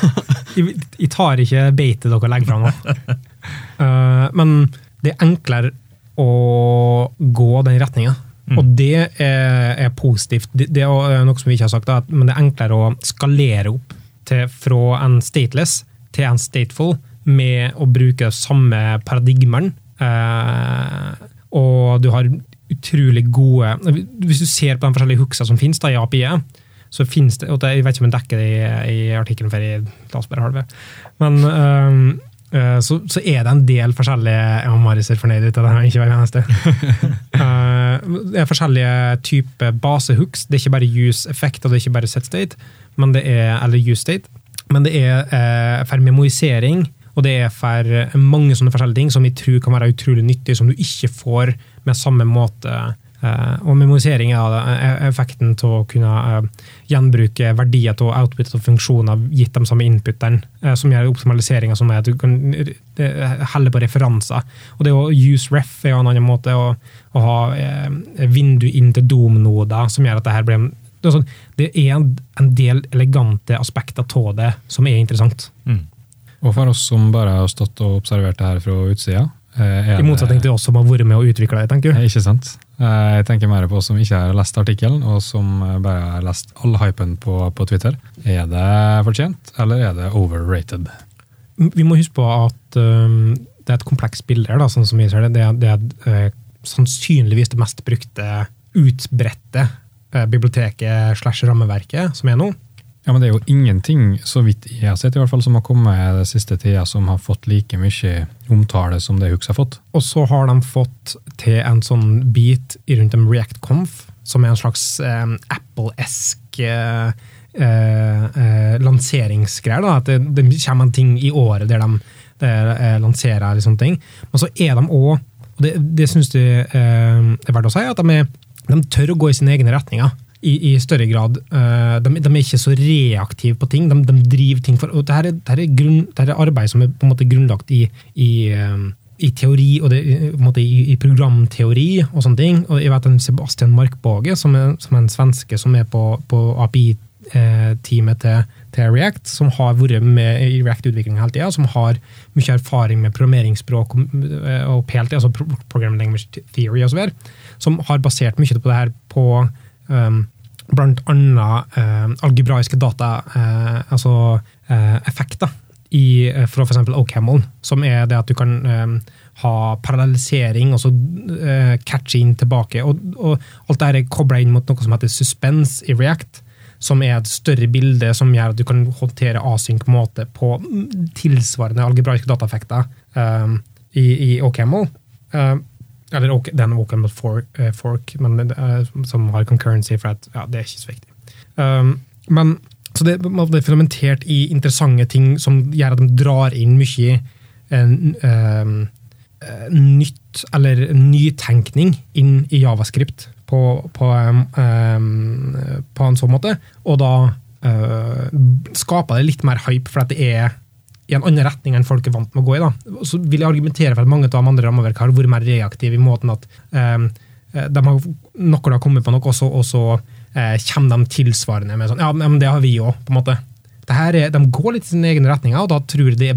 jeg, 0.57 0.75
jeg 0.99 1.11
tar 1.13 1.45
ikke 1.45 1.67
beitet 1.77 2.11
dere 2.13 2.33
legger 2.33 2.53
fram 2.53 2.67
nå. 2.69 2.73
Eh, 3.83 4.27
men 4.39 4.69
det 5.03 5.17
er 5.17 5.25
enklere 5.25 5.73
å 6.21 7.09
gå 7.19 7.63
den 7.67 7.81
retninga. 7.81 8.13
Mm. 8.47 8.59
Og 8.61 8.69
det 8.79 8.93
er, 9.19 9.73
er 9.87 9.91
positivt. 9.99 10.51
Det, 10.55 10.69
det 10.71 10.85
er 10.85 11.25
noe 11.27 11.41
som 11.41 11.51
vi 11.51 11.57
ikke 11.57 11.67
har 11.67 11.73
sagt, 11.73 11.89
da, 11.89 11.97
men 12.13 12.29
det 12.29 12.37
er 12.37 12.43
enklere 12.45 12.79
å 12.79 12.91
skalere 13.03 13.73
opp 13.73 13.97
til, 14.29 14.47
fra 14.47 15.01
en 15.03 15.19
stateless 15.25 15.81
til 16.13 16.29
en 16.29 16.41
stateful 16.41 16.97
med 17.29 17.77
å 17.79 17.87
bruke 17.91 18.33
samme 18.35 18.81
paradigmen. 19.07 19.73
Eh, 20.03 21.29
og 21.53 22.03
du 22.03 22.11
har 22.15 22.31
utrolig 22.73 23.27
gode 23.29 23.75
Hvis 24.25 24.41
du 24.41 24.49
ser 24.49 24.79
på 24.81 24.89
de 24.89 24.97
forskjellige 24.97 25.21
hooksa 25.21 25.45
som 25.45 25.59
finnes 25.61 25.79
da, 25.83 25.91
i 25.93 25.99
API-et, 26.01 26.61
så 26.93 27.05
finnes 27.09 27.39
det 27.41 27.51
og 27.53 27.63
Jeg 27.65 27.85
vet 27.85 27.97
ikke 27.97 28.05
om 28.05 28.11
jeg 28.11 28.17
dekker 28.17 28.41
det 28.41 28.49
i, 28.49 28.59
i 28.93 28.99
artikkelen, 29.17 29.53
for 29.53 29.65
jeg 29.65 29.85
la 29.85 30.21
oss 30.21 30.29
bare 30.29 30.45
halve. 30.45 30.65
Men 31.23 31.39
øh, 32.53 32.81
så, 32.85 32.99
så 33.09 33.23
er 33.25 33.45
det 33.45 33.53
en 33.53 33.65
del 33.69 33.95
forskjellige 33.97 34.43
Ja, 34.67 34.75
Mari 34.77 35.05
ser 35.05 35.21
fornøyd 35.21 35.47
ut 35.49 35.61
her, 35.63 35.81
ikke 35.89 36.03
hver 36.03 36.13
eneste. 36.13 36.45
Uh, 37.33 37.97
det 38.33 38.43
er 38.43 38.51
forskjellige 38.51 39.17
typer 39.25 39.73
basehooks. 39.73 40.47
Det 40.47 40.59
er 40.59 40.65
ikke 40.65 40.77
bare 40.77 41.09
use 41.09 41.31
effect 41.31 41.65
og 41.65 41.73
det 41.73 41.79
er 41.79 41.85
ikke 41.87 41.97
bare 41.97 42.13
set 42.13 42.29
state, 42.29 42.61
men 43.01 43.15
det 43.17 43.25
er, 43.25 43.57
eller 43.65 43.81
use 43.81 44.05
state. 44.05 44.29
Men 44.71 44.87
det 44.87 44.95
er 45.01 45.27
eh, 45.35 45.85
for 45.89 46.03
memorisering, 46.05 46.87
og 47.13 47.27
det 47.27 47.35
er 47.45 47.53
for 47.53 48.17
mange 48.17 48.57
sånne 48.57 48.73
forskjellige 48.73 49.01
ting 49.03 49.13
som 49.13 49.27
vi 49.27 49.35
tror 49.37 49.61
kan 49.65 49.75
være 49.77 49.91
utrolig 49.93 50.25
nyttig, 50.25 50.57
som 50.57 50.71
du 50.71 50.79
ikke 50.79 51.11
får 51.13 51.55
med 51.85 51.99
samme 51.99 52.25
måte. 52.29 52.77
Eh, 53.23 53.59
og 53.63 53.77
memorisering 53.79 54.33
er 54.35 54.55
er 54.59 55.05
effekten 55.07 55.53
til 55.55 55.77
å 55.77 55.83
kunne 55.87 56.11
eh, 56.11 56.47
gjenbruke 56.91 57.53
verdier 57.55 57.95
til 57.95 58.11
output 58.11 58.51
og 58.57 58.65
funksjoner 58.65 59.29
gitt 59.31 59.55
de 59.55 59.69
samme 59.69 59.87
inputene, 59.87 60.43
uh, 60.65 60.75
som 60.75 60.91
gjør 60.91 61.13
optimaliseringa 61.13 61.77
som 61.79 61.91
er 61.91 62.03
at 62.03 62.09
du 62.11 62.17
kan 62.19 62.35
uh, 62.51 63.45
helle 63.55 63.71
på 63.71 63.83
referanser. 63.85 64.43
Og 64.79 64.85
det 64.87 64.95
å 64.97 65.07
use 65.13 65.55
ref 65.55 65.85
er 65.87 65.95
jo 65.95 66.03
en 66.03 66.11
annen 66.11 66.27
måte 66.27 66.55
å, 66.57 66.73
å 67.15 67.23
ha 67.23 67.39
vindu 68.27 68.67
inn 68.67 68.91
til 68.97 69.07
dom-noder, 69.07 69.87
som 69.93 70.07
gjør 70.07 70.19
at 70.19 70.27
det 70.27 70.35
her 70.35 70.49
blir 70.49 70.59
en 70.59 70.71
det 71.03 71.11
er, 71.11 71.15
sånn, 71.17 71.29
det 71.59 71.71
er 71.75 71.95
en, 71.97 72.09
en 72.39 72.51
del 72.55 72.83
elegante 72.93 73.59
aspekter 73.59 74.07
av 74.07 74.35
det 74.39 74.53
som 74.71 74.87
er 74.87 75.01
interessant. 75.01 75.49
Mm. 75.67 75.85
Og 76.43 76.55
for 76.55 76.73
oss 76.73 76.83
som 76.89 77.11
bare 77.15 77.37
har 77.39 77.51
stått 77.51 77.81
og 77.85 78.01
observert 78.01 78.39
det 78.39 78.49
her 78.49 78.61
fra 78.63 78.75
utsida 78.91 79.21
eh, 79.59 79.93
I 79.95 80.07
motsetning 80.07 80.41
til 80.43 80.55
oss 80.55 80.65
som 80.67 80.79
har 80.79 80.87
vært 80.89 81.07
med 81.07 81.21
å 81.21 81.27
utvikle 81.27 81.61
det, 81.61 81.71
tenker 81.71 81.95
du. 81.95 82.03
Ikke 82.03 82.23
sant? 82.25 82.55
Eh, 82.79 83.19
Jeg 83.19 83.29
tenker 83.29 83.51
mer 83.51 83.69
på 83.71 83.79
oss 83.79 83.91
som 83.91 84.01
ikke 84.01 84.19
har 84.25 84.35
lest 84.35 84.59
artikkelen, 84.59 85.05
og 85.07 85.23
som 85.23 85.63
eh, 85.67 85.79
bare 85.83 86.17
har 86.17 86.27
lest 86.27 86.55
all 86.63 86.75
hypen 86.83 87.15
på, 87.23 87.39
på 87.55 87.69
Twitter. 87.71 87.99
Er 88.25 88.51
det 88.51 88.67
fortjent, 89.07 89.55
eller 89.63 89.87
er 89.91 89.99
det 89.99 90.11
overrated? 90.19 90.91
Vi 91.63 91.87
må 91.87 91.99
huske 91.99 92.17
på 92.17 92.27
at 92.27 92.79
um, 92.81 93.35
det 93.63 93.71
er 93.71 93.79
et 93.79 93.87
komplekst 93.87 94.27
bilde 94.27 94.51
her, 94.51 94.59
da, 94.59 94.71
sånn 94.73 94.89
som 94.89 94.99
vi 94.99 95.07
ser 95.13 95.27
det. 95.27 95.35
Det 95.37 95.45
er, 95.45 95.59
det 95.61 95.71
er 95.77 96.31
uh, 96.31 96.39
sannsynligvis 96.67 97.53
det 97.53 97.61
mest 97.61 97.85
brukte, 97.87 98.29
utbredte 98.79 99.69
biblioteket 100.13 101.19
slash 101.19 101.47
rammeverket 101.49 102.19
som 102.19 102.29
er 102.29 102.37
nå. 102.41 102.53
Ja, 103.03 103.11
men 103.11 103.19
det 103.19 103.29
er 103.29 103.33
jo 103.35 103.43
ingenting, 103.51 104.21
så 104.23 104.45
vidt 104.47 104.69
jeg 104.71 104.87
har 104.87 104.99
sett, 105.01 105.17
i 105.17 105.19
hvert 105.19 105.31
fall, 105.33 105.43
som 105.43 105.57
har 105.59 105.65
kommet 105.67 105.99
den 106.21 106.29
siste 106.29 106.55
tida, 106.61 106.85
som 106.87 107.09
har 107.11 107.19
fått 107.19 107.49
like 107.51 107.79
mye 107.81 108.13
omtale 108.53 109.01
som 109.03 109.19
det 109.19 109.33
Hux 109.33 109.51
har 109.51 109.59
fått. 109.59 109.81
Og 109.91 110.05
så 110.07 110.23
har 110.31 110.47
de 110.47 110.55
fått 110.63 111.17
til 111.43 111.59
en 111.65 111.83
sånn 111.83 112.21
bit 112.35 112.77
rundt 112.93 113.17
en 113.19 113.27
React-conf, 113.27 114.05
som 114.23 114.47
er 114.47 114.53
en 114.53 114.61
slags 114.61 114.85
eh, 115.03 115.35
Apple-esk 115.51 116.61
eh, 116.63 117.11
eh, 117.59 118.77
lanseringsgreier. 118.87 119.83
da, 119.83 119.97
At 119.99 120.13
det, 120.13 120.21
det 120.39 120.47
kommer 120.63 120.87
en 120.87 120.95
ting 120.95 121.17
i 121.19 121.33
året 121.35 121.67
der 121.73 121.83
de, 121.83 121.99
der, 122.43 122.71
uh, 122.71 122.97
lanserer 123.03 123.49
eller 123.51 123.65
sånne 123.65 123.83
ting. 123.83 123.99
Men 124.31 124.45
så 124.45 124.51
er 124.55 124.79
de 124.79 124.87
òg, 124.87 125.19
og 125.53 125.63
det, 125.67 125.75
det 125.99 126.07
syns 126.11 126.31
uh, 126.39 126.63
er 126.71 127.51
verdt 127.51 127.71
å 127.71 127.75
si, 127.75 127.83
at 127.83 127.99
de, 127.99 128.15
er, 128.15 128.31
de 128.69 128.81
tør 128.93 129.15
å 129.15 129.19
gå 129.19 129.31
i 129.31 129.37
sine 129.37 129.57
egne 129.57 129.75
retninger. 129.75 130.13
I, 130.43 130.57
i 130.73 130.79
større 130.83 131.07
grad. 131.07 131.37
Uh, 131.55 132.01
de, 132.03 132.17
de, 132.19 132.27
er 132.27 132.41
ikke 132.41 132.59
så 132.59 132.73
reaktive 132.75 133.55
på 133.61 133.69
ting. 133.71 133.85
De, 133.87 134.01
de 134.09 134.17
driver 134.27 134.65
ting 134.67 134.81
for 134.81 134.91
og 134.91 135.05
Dette 135.07 135.21
er, 135.21 135.37
dette 135.37 135.55
er, 135.55 135.77
grunn, 135.79 136.01
dette 136.09 136.33
er 136.35 136.43
arbeid 136.43 136.73
som 136.73 136.83
er 136.83 136.91
på 136.91 137.07
en 137.07 137.13
måte 137.13 137.29
grunnlagt 137.31 137.71
i, 137.71 137.85
i, 138.19 138.31
um, 138.59 138.89
i 139.23 139.31
teori, 139.39 139.69
og 139.83 139.93
det, 139.93 140.01
måte, 140.43 140.59
i, 140.63 140.89
i 140.91 140.99
programteori 140.99 141.87
og 142.09 142.25
sånne 142.25 142.41
ting. 142.41 142.59
Og 142.67 142.83
jeg 142.83 142.91
vet 142.91 143.07
en 143.07 143.23
Sebastian 143.23 143.75
Markbåge, 143.77 144.35
som 144.39 144.59
er, 144.59 144.75
som 144.83 144.99
er 144.99 145.05
en 145.05 145.13
svenske 145.13 145.59
som 145.63 145.79
er 145.79 145.87
på, 145.93 146.03
på 146.27 146.41
API-teamet 146.67 148.23
til, 148.25 148.51
til 148.75 148.91
React, 148.97 149.23
som 149.31 149.53
har 149.61 149.79
vært 149.79 150.03
med 150.03 150.43
i 150.49 150.59
React-utvikling 150.65 151.23
hele 151.23 151.37
tida, 151.37 151.53
som 151.55 151.71
har 151.71 152.03
mye 152.35 152.59
erfaring 152.59 152.99
med 153.05 153.15
programmeringsspråk 153.15 153.95
og, 153.95 154.19
og 154.75 154.85
PLT, 154.91 155.21
altså 155.21 155.31
Pro- 155.31 155.63
Program 155.71 155.95
Language 156.03 156.43
Theory 156.57 156.83
osv., 156.89 157.07
som 157.63 157.79
har 157.89 158.03
basert 158.03 158.41
mye 158.41 158.59
på 158.59 158.69
det 158.69 158.79
her 158.79 158.93
på 159.13 159.27
um, 159.89 160.23
annet 160.73 161.77
eh, 161.77 162.07
algebraiske 162.25 162.79
data, 162.81 163.19
uh, 163.35 163.93
altså 163.93 164.13
uh, 164.71 164.99
effekter, 165.09 165.51
i, 165.93 166.31
uh, 166.33 166.47
fra 166.49 166.65
f.eks. 166.65 166.89
OCaml, 166.97 167.43
som 167.61 167.85
er 167.85 168.07
det 168.09 168.17
at 168.17 168.31
du 168.31 168.35
kan 168.39 168.55
um, 168.65 168.95
ha 169.43 169.57
parallellisering 169.85 170.73
og 170.73 170.81
så 170.81 170.93
uh, 170.93 171.75
catche 171.85 172.23
inn 172.23 172.33
tilbake. 172.41 172.85
Og, 172.87 173.03
og 173.19 173.37
alt 173.69 173.83
dette 173.83 174.01
er 174.01 174.09
kobla 174.09 174.41
inn 174.41 174.55
mot 174.55 174.65
noe 174.65 174.87
som 174.87 174.97
heter 174.97 175.13
suspense 175.13 175.85
i 175.85 175.99
React, 175.99 176.41
som 176.83 177.03
er 177.05 177.19
et 177.19 177.31
større 177.31 177.69
bilde 177.71 178.09
som 178.17 178.33
gjør 178.35 178.55
at 178.55 178.59
du 178.59 178.65
kan 178.67 178.87
håndtere 178.99 179.43
async 179.53 179.85
måte 179.93 180.25
på 180.35 180.57
tilsvarende 181.19 181.85
algebraiske 181.85 182.27
dataeffekter 182.31 182.89
um, 183.15 183.61
i, 183.93 184.07
i 184.33 184.33
OCaml. 184.43 184.89
Eh, 185.33 185.55
eller 186.13 186.53
den 186.53 186.77
Walken 186.77 187.07
fork, 187.09 187.49
eh, 187.59 187.73
fork 187.77 188.15
men, 188.21 188.51
er, 188.51 188.87
som 189.09 189.31
har 189.35 189.45
concurrency, 189.49 189.97
for 189.97 190.15
at, 190.15 190.29
ja, 190.35 190.47
det 190.47 190.61
er 190.61 190.69
ikke 190.69 190.85
så 190.85 190.93
viktig. 190.93 191.09
Um, 191.57 192.01
men 192.29 192.57
så 192.93 193.05
det, 193.05 193.19
det 193.23 193.59
er 193.59 193.65
fundamentert 193.65 194.25
i 194.29 194.47
interessante 194.53 195.07
ting 195.09 195.37
som 195.41 195.63
gjør 195.73 195.97
at 195.97 196.03
de 196.03 196.09
drar 196.17 196.57
inn 196.57 196.77
mye 196.81 197.15
eh, 197.73 197.85
um, 197.85 198.75
eh, 199.41 199.69
nytt, 199.73 200.45
eller 200.53 200.89
nytenkning, 200.97 201.95
inn 202.19 202.35
i 202.51 202.63
javascript 202.65 203.31
på, 203.49 203.63
på, 203.97 204.11
um, 204.13 204.45
um, 204.57 205.79
på 205.97 206.09
en 206.09 206.19
sånn 206.21 206.33
måte. 206.33 206.57
Og 206.85 207.01
da 207.01 207.15
uh, 207.65 208.27
skaper 208.77 209.21
det 209.21 209.29
litt 209.31 209.47
mer 209.49 209.61
hype, 209.67 209.89
for 209.93 210.05
at 210.05 210.13
det 210.13 210.21
er 210.33 210.59
i 211.13 211.19
en 211.19 211.27
annen 211.29 211.45
retning 211.47 211.77
enn 211.77 211.85
folk 211.87 212.07
er 212.09 212.15
vant 212.17 212.33
med 212.35 212.43
å 212.43 212.47
gå 212.47 212.57
i. 212.57 212.63
da. 212.63 212.71
Så 213.07 213.21
vil 213.21 213.43
jeg 213.45 213.51
argumentere 213.51 213.93
for 213.95 214.03
at 214.07 214.11
mange 214.11 214.31
av 214.31 214.35
de 214.35 214.41
andre 214.43 214.67
rammeverkene 214.71 215.05
har 215.07 215.15
vært 215.21 215.33
mer 215.37 215.45
reaktive 215.47 215.99
i 215.99 216.03
måten 216.03 216.33
at 216.33 216.49
um, 216.73 217.07
de 217.53 217.85
har, 217.85 218.03
noen 218.41 218.73
har 218.73 218.81
kommet 218.81 219.05
på 219.05 219.13
noe, 219.13 219.21
og 219.29 219.35
så, 219.37 219.47
og 219.53 219.65
så 219.69 219.81
eh, 220.33 220.55
kommer 220.73 221.03
de 221.03 221.11
tilsvarende 221.13 221.77
med 221.77 221.91
sånn 221.91 222.01
Ja, 222.01 222.09
men 222.17 222.39
det 222.41 222.49
har 222.49 222.63
vi 222.65 222.79
òg, 222.81 222.97
på 223.05 223.13
en 223.13 223.19
måte. 223.21 223.35
Er, 223.93 224.17
de 224.33 224.41
går 224.57 224.79
litt 224.79 224.87
i 224.87 224.93
sin 224.95 225.05
egen 225.05 225.27
retning, 225.29 225.53
og 225.61 225.69
da 225.69 225.77
tror 225.85 226.15
jeg 226.15 226.17
det 226.23 226.31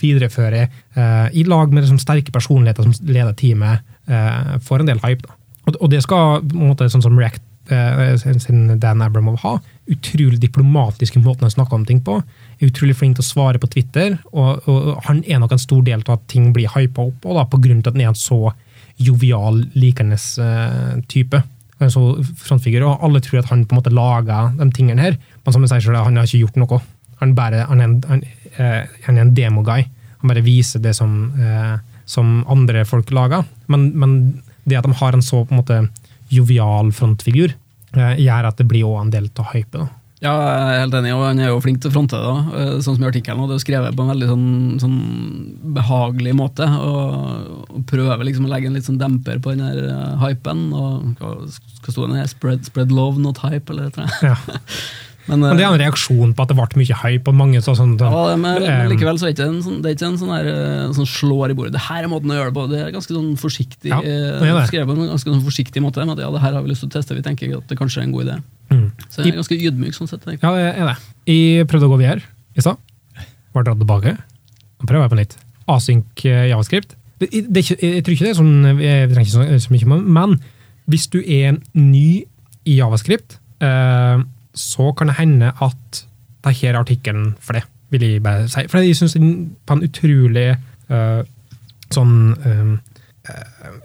viderefører, 0.00 0.66
eh, 0.96 1.28
i 1.38 1.44
lag 1.46 1.72
med 1.72 1.84
liksom, 1.84 2.00
sterke 2.02 2.32
personligheter 2.34 2.86
som 2.88 2.94
leder 3.06 3.34
teamet, 3.38 3.84
eh, 4.08 4.56
får 4.66 4.82
en 4.82 4.90
del 4.90 5.02
hype. 5.04 5.26
da. 5.28 5.36
Og, 5.66 5.76
og 5.80 5.90
det 5.92 6.02
skal, 6.02 6.40
på 6.42 6.58
en 6.58 6.70
måte, 6.72 6.88
sånn 6.90 7.04
som 7.04 7.18
React 7.18 7.42
eh, 7.70 8.16
sin- 8.42 8.78
Dan 8.82 9.02
Abramov 9.02 9.38
ha, 9.42 9.56
utrolig 9.90 10.40
diplomatiske 10.42 11.22
måten 11.22 11.46
å 11.46 11.52
snakke 11.54 11.74
om 11.74 11.84
ting 11.86 12.00
på. 12.02 12.22
Er 12.56 12.70
utrolig 12.70 12.96
flink 12.96 13.18
til 13.18 13.24
å 13.24 13.28
svare 13.28 13.60
på 13.60 13.68
Twitter, 13.72 14.16
og, 14.32 14.64
og 14.70 15.02
han 15.08 15.22
er 15.28 15.42
nok 15.42 15.56
en 15.56 15.60
stor 15.60 15.82
del 15.84 16.04
til 16.06 16.16
at 16.16 16.24
ting 16.32 16.52
blir 16.56 16.72
hypa 16.72 17.04
opp, 17.10 17.26
og 17.26 17.36
da 17.36 17.44
på 17.50 17.60
grunn 17.64 17.82
til 17.82 17.92
at 17.92 17.98
han 17.98 18.06
er 18.06 18.12
en 18.12 18.18
så 18.20 18.40
jovial, 18.96 19.60
likende 19.76 20.16
uh, 20.40 20.96
type. 21.12 21.42
En 21.84 21.92
så 21.92 22.04
frontfigur, 22.40 22.86
og 22.86 23.04
alle 23.04 23.20
tror 23.24 23.42
at 23.42 23.50
han 23.50 23.66
på 23.68 23.76
en 23.76 23.82
måte 23.82 23.92
laga 23.92 24.46
de 24.56 24.70
tingene 24.72 25.04
her, 25.04 25.18
men 25.44 25.52
som 25.52 25.60
han 25.60 25.74
sier 25.74 25.84
selv, 25.84 26.00
han 26.06 26.16
har 26.16 26.28
ikke 26.28 26.46
gjort 26.46 26.56
noe. 26.62 26.80
Han, 27.20 27.36
bare, 27.36 27.66
han, 27.68 27.82
er, 27.82 27.92
en, 27.92 28.00
han, 28.08 28.24
uh, 28.56 28.96
han 29.04 29.20
er 29.20 29.26
en 29.26 29.36
demoguy. 29.36 29.84
Han 30.22 30.32
bare 30.32 30.44
viser 30.46 30.80
det 30.84 30.96
som, 30.96 31.12
uh, 31.36 31.76
som 32.08 32.40
andre 32.52 32.86
folk 32.88 33.12
lager. 33.12 33.44
Men, 33.72 33.90
men 34.00 34.16
det 34.64 34.80
at 34.80 34.88
de 34.88 34.96
har 34.96 35.14
en 35.14 35.24
så 35.24 35.44
på 35.44 35.54
en 35.54 35.60
måte 35.60 35.80
jovial 36.32 36.90
frontfigur, 36.94 37.54
eh, 37.94 38.16
gjør 38.18 38.48
at 38.48 38.58
det 38.58 38.66
blir 38.68 38.86
også 38.86 39.04
en 39.04 39.12
del 39.14 39.28
av 39.38 39.52
hypet. 39.52 39.78
da. 39.78 39.86
Ja, 40.26 40.32
jeg 40.42 40.74
er 40.74 40.80
helt 40.82 40.96
enig, 40.98 41.12
og 41.14 41.22
han 41.22 41.40
er 41.44 41.50
jo 41.52 41.60
flink 41.62 41.78
til 41.82 41.92
å 41.92 41.94
fronte 41.94 42.18
det. 42.18 42.34
Eh, 42.60 42.72
Sånn 42.84 42.96
som 42.98 43.04
i 43.04 43.08
artikkelen, 43.08 43.44
og 43.44 43.52
det 43.52 43.58
er 43.60 43.64
skrevet 43.64 43.96
på 43.96 44.02
en 44.04 44.10
veldig 44.10 44.28
sånn, 44.32 44.48
sånn 44.82 44.98
behagelig 45.76 46.34
måte. 46.36 46.66
Og, 46.66 47.66
og 47.70 47.84
prøver 47.90 48.26
liksom 48.26 48.48
å 48.48 48.52
legge 48.52 48.70
en 48.70 48.76
litt 48.78 48.88
sånn 48.88 49.00
demper 49.00 49.38
på 49.44 49.54
den 49.54 49.64
her 49.66 49.82
eh, 49.86 50.14
hypen. 50.24 50.66
og 50.74 51.16
Hva 51.22 51.34
hva 51.86 51.92
sto 51.94 52.06
det? 52.10 52.24
Spread, 52.32 52.64
spread 52.66 52.90
love, 52.90 53.20
not 53.22 53.38
hype, 53.44 53.70
eller 53.70 53.92
eller 53.92 54.06
annet. 54.06 54.22
Ja. 54.26 54.34
Men, 55.26 55.42
eh, 55.42 55.48
Men 55.50 55.58
det 55.58 55.64
er 55.66 55.72
en 55.74 55.80
reaksjon 55.80 56.32
på 56.38 56.42
at 56.44 56.50
det 56.52 56.56
ble 56.58 56.80
mye 56.80 56.96
hype, 57.02 57.28
og 57.32 57.34
mange 57.34 57.60
så 57.64 57.74
sånn 57.74 57.96
ja, 57.98 58.10
men, 58.36 58.44
men 58.44 58.62
eh, 58.62 58.84
likevel 58.92 59.18
så 59.18 59.26
er 59.26 59.32
det 59.32 59.36
ikke 59.40 59.48
en 59.50 59.62
sånn, 59.64 59.78
det 59.82 59.90
er 59.90 59.96
ikke 59.96 60.06
en 60.10 60.18
sånn, 60.20 60.32
her, 60.36 60.50
eh, 60.52 60.82
sånn 60.94 61.08
slår 61.10 61.50
i 61.50 61.56
bordet. 61.58 61.72
Det 61.74 61.82
her 61.88 62.06
er 62.06 62.10
måten 62.12 62.30
å 62.30 62.36
gjøre 62.38 62.52
det 62.52 62.56
på. 62.58 62.66
Det 62.70 62.82
er 62.84 62.92
ganske 62.94 63.16
sånn 63.16 63.32
forsiktig 63.40 63.90
Ja, 63.90 63.98
eh, 63.98 64.38
det 64.38 64.52
det. 64.54 64.66
skrevet 64.70 64.90
på 64.90 64.94
en 64.96 65.10
ganske 65.10 65.32
sånn 65.32 65.42
forsiktig 65.46 65.82
måte. 65.82 66.04
Men 66.04 66.14
at 66.14 66.22
ja, 66.22 66.30
det 66.30 66.42
her 66.44 66.54
har 66.58 66.62
vi 66.62 66.70
lyst 66.70 66.84
til 66.86 66.90
å 66.92 66.94
teste, 66.94 67.16
vi 67.18 67.24
tenker 67.26 67.56
at 67.58 67.66
det 67.72 67.78
kanskje 67.80 68.02
er 68.02 68.06
en 68.06 68.14
god 68.14 68.28
idé. 68.28 68.36
mm. 68.70 68.86
Så 69.10 69.22
jeg 69.24 69.32
er 69.34 69.40
ganske 69.42 69.58
ydmyk 69.70 69.98
sånn 69.98 70.10
sett. 70.12 70.24
jeg. 70.30 70.38
Ja, 70.42 70.52
det 70.54 70.68
er 70.76 70.92
det. 70.92 70.96
Jeg 71.32 71.66
prøvde 71.70 71.90
å 71.90 71.94
gå 71.96 71.98
videre 72.04 72.22
i 72.56 72.62
stad. 72.62 72.78
Ble 73.56 73.64
dratt 73.66 73.82
tilbake. 73.82 74.14
Nå 74.78 74.86
prøver 74.86 75.06
jeg 75.08 75.12
på 75.14 75.20
nytt. 75.22 75.36
Async 75.66 76.24
eh, 76.28 76.46
javascript. 76.52 76.94
Det, 77.18 77.30
ikke, 77.32 77.78
jeg 77.80 78.04
tror 78.04 78.12
ikke 78.12 78.26
det 78.26 78.32
er 78.34 78.36
sånn 78.36 78.66
eh, 78.68 79.06
Vi 79.08 79.14
trenger 79.14 79.24
ikke 79.24 79.58
så, 79.58 79.60
så 79.64 79.72
mye, 79.72 80.00
men 80.04 80.34
hvis 80.86 81.06
du 81.10 81.16
er 81.24 81.56
ny 81.74 82.26
i 82.68 82.74
javascript, 82.76 83.38
eh, 83.64 84.20
så 84.56 84.90
kan 84.96 85.12
det 85.12 85.18
hende 85.20 85.52
at 85.62 86.02
denne 86.46 86.78
artikkelen 86.78 87.32
for 87.42 87.58
det, 87.58 87.64
vil 87.90 88.04
jeg 88.06 88.22
bare 88.22 88.48
si. 88.50 88.66
For 88.70 88.82
jeg 88.82 88.96
syns 88.98 89.16
på 89.66 89.76
en 89.76 89.86
utrolig 89.86 90.48
uh, 90.90 91.22
sånn 91.94 92.14
uh, 92.42 92.76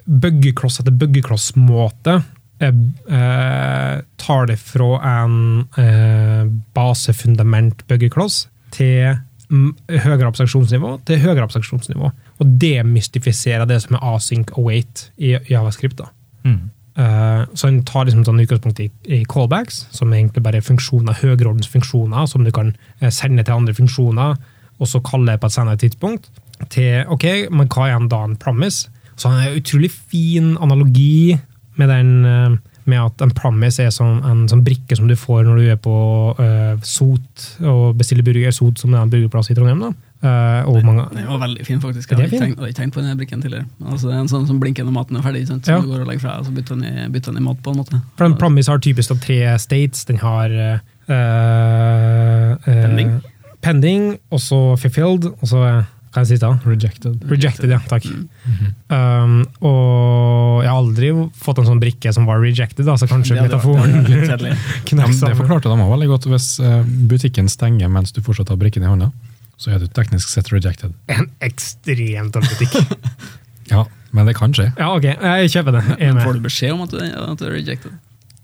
bøggekloss 0.05 0.81
etter 0.81 0.93
bøggekloss-måte 1.01 2.19
eh, 2.61 2.81
eh, 3.17 3.95
tar 4.21 4.47
det 4.49 4.57
fra 4.61 4.89
en 5.11 5.37
uh, 5.77 6.43
basefundament 6.75 7.85
bøggekloss 7.89 8.43
til 8.75 9.17
høyere 9.51 10.29
abstraksjonsnivå 10.29 10.93
til 11.09 11.19
høyere 11.25 11.43
abstraksjonsnivå. 11.47 12.11
Og 12.39 12.53
demystifiserer 12.61 13.67
det 13.67 13.81
som 13.83 13.97
er 13.97 14.05
async 14.13 14.53
await 14.55 15.09
i 15.17 15.33
javascript. 15.49 15.99
da. 15.99 16.11
Mm. 16.45 16.69
Eh, 16.99 17.43
så 17.53 17.69
han 17.69 17.81
tar 17.87 18.07
liksom 18.07 18.25
sånn 18.27 18.41
utgangspunkt 18.43 18.81
i, 18.83 18.89
i 19.07 19.21
callbacks, 19.29 19.85
som 19.95 20.11
egentlig 20.13 20.43
bare 20.43 20.59
er 20.59 20.65
funksjoner, 20.67 21.19
høyreordens 21.21 21.69
funksjoner, 21.71 22.25
som 22.27 22.43
du 22.45 22.51
kan 22.55 22.73
eh, 22.99 23.11
sende 23.13 23.45
til 23.47 23.55
andre 23.55 23.75
funksjoner, 23.77 24.39
og 24.81 24.89
så 24.89 25.03
kalle 25.05 25.37
på 25.39 25.47
et 25.47 25.55
senere 25.55 25.79
tidspunkt. 25.81 26.31
Til 26.73 27.07
ok, 27.09 27.27
men 27.53 27.69
hva 27.71 27.87
er 27.89 28.09
da 28.11 28.25
en 28.25 28.35
promise? 28.39 28.91
Så 29.15 29.29
han 29.29 29.39
har 29.39 29.53
en 29.53 29.61
utrolig 29.61 29.91
fin 29.93 30.53
analogi 30.61 31.37
med 31.79 31.89
den 31.89 32.11
eh, 32.25 32.59
med 32.89 32.97
at 32.97 33.21
en 33.21 33.33
promise 33.35 33.83
er 33.83 33.91
som 33.93 34.21
en 34.25 34.47
sånn 34.49 34.63
brikke 34.65 34.97
som 34.97 35.09
du 35.09 35.15
får 35.19 35.45
når 35.45 35.59
du 35.59 35.67
er 35.69 35.77
på 35.81 35.95
uh, 36.33 36.73
Sot 36.81 37.45
og 37.61 37.97
bestiller 37.99 38.25
burger. 38.25 38.53
Sot 38.55 38.81
som 38.81 38.95
er 38.95 39.03
en 39.03 39.11
burgerplass 39.11 39.51
i 39.51 39.57
Trondheim. 39.57 39.83
da. 39.85 39.91
Eh, 40.21 40.67
og 40.69 40.83
mange, 40.85 41.07
Den 41.15 41.25
var 41.25 41.39
veldig 41.41 41.63
fin, 41.65 41.79
faktisk. 41.81 42.11
Jeg 42.11 42.17
har 42.17 42.27
hadde 42.27 42.35
ikke 42.37 42.55
tenkt, 42.61 42.75
tenkt 42.77 42.93
på 42.93 43.01
den 43.01 43.17
brikken 43.17 43.41
tidligere. 43.41 43.65
Altså, 43.81 44.11
det 44.11 44.17
er 44.17 44.19
en 44.21 44.29
sånn 44.29 44.45
som 44.45 44.59
blinker 44.61 44.85
når 44.85 44.93
maten 44.93 45.17
er 45.17 45.23
ferdig. 45.25 45.47
Sant? 45.49 45.65
Så 45.65 45.73
Ja. 45.73 45.81
du 45.81 45.87
går 45.89 46.03
og 46.03 46.07
legger 46.11 46.21
fra, 46.21 46.35
og 46.39 46.45
så 46.45 46.53
bytter 46.53 46.77
den 46.77 46.85
i, 46.85 47.07
bytter 47.09 47.33
den 47.33 47.41
i 47.41 47.45
mat 47.47 47.57
på 47.63 47.71
en 47.73 47.79
måte. 47.81 48.01
For 48.17 48.25
en 48.25 48.35
promise 48.37 48.69
har 48.69 48.77
typisk 48.77 49.11
av 49.15 49.19
tre 49.19 49.57
states. 49.57 50.05
Den 50.05 50.17
har 50.21 50.49
uh, 50.49 50.77
uh, 51.09 52.55
Pending. 52.65 53.21
pending, 53.61 54.19
og 54.31 54.39
så 54.39 54.77
fulfilled, 54.77 55.25
og 55.25 55.47
så 55.49 55.57
hva 56.11 56.19
er 56.19 56.25
det 56.25 56.27
siste? 56.27 56.47
Rejected. 56.67 57.21
Rejected, 57.23 57.69
ja. 57.71 57.79
Takk. 57.87 58.03
Mm. 58.03 58.27
Um, 58.91 59.45
og 59.63 60.61
jeg 60.61 60.69
har 60.69 60.75
aldri 60.77 61.11
fått 61.33 61.57
en 61.63 61.65
sånn 61.69 61.79
brikke 61.79 62.11
som 62.13 62.25
var 62.27 62.37
rejected, 62.43 62.85
da, 62.85 62.97
så 62.99 63.07
kanskje 63.07 63.39
Det 63.39 63.47
metaforen 63.47 64.03
det 64.03 64.27
det, 64.27 64.37
det, 64.37 64.55
det 64.91 65.37
forklarte 65.39 65.71
de 65.71 65.77
òg 65.79 65.93
veldig 65.95 66.09
godt. 66.11 66.27
Hvis 66.27 66.59
butikken 67.07 67.47
stenger 67.47 67.87
mens 67.87 68.11
du 68.11 68.21
fortsatt 68.21 68.49
har 68.51 68.57
brikken 68.59 68.83
i 68.83 68.91
hånda, 68.91 69.09
så 69.61 69.75
er 69.75 69.81
du 69.83 69.87
teknisk 69.93 70.29
sett 70.33 70.49
rejected. 70.53 70.93
En 71.13 71.27
ekstremt 71.45 72.33
dårlig. 72.37 72.69
Ja, 73.71 73.85
men 74.11 74.27
det 74.27 74.33
kan 74.35 74.51
skje. 74.51 74.65
Ja, 74.75 74.89
ok, 74.97 75.05
jeg 75.07 75.51
kjøper 75.53 75.77
det. 75.77 75.81
Jeg 76.01 76.13
Men 76.17 76.25
får 76.25 76.33
du 76.35 76.41
beskjed 76.43 76.73
om 76.73 76.81
at 76.83 76.91
du, 76.91 76.97
at 76.99 77.39
du 77.39 77.45
er 77.47 77.53
rejected? 77.55 77.93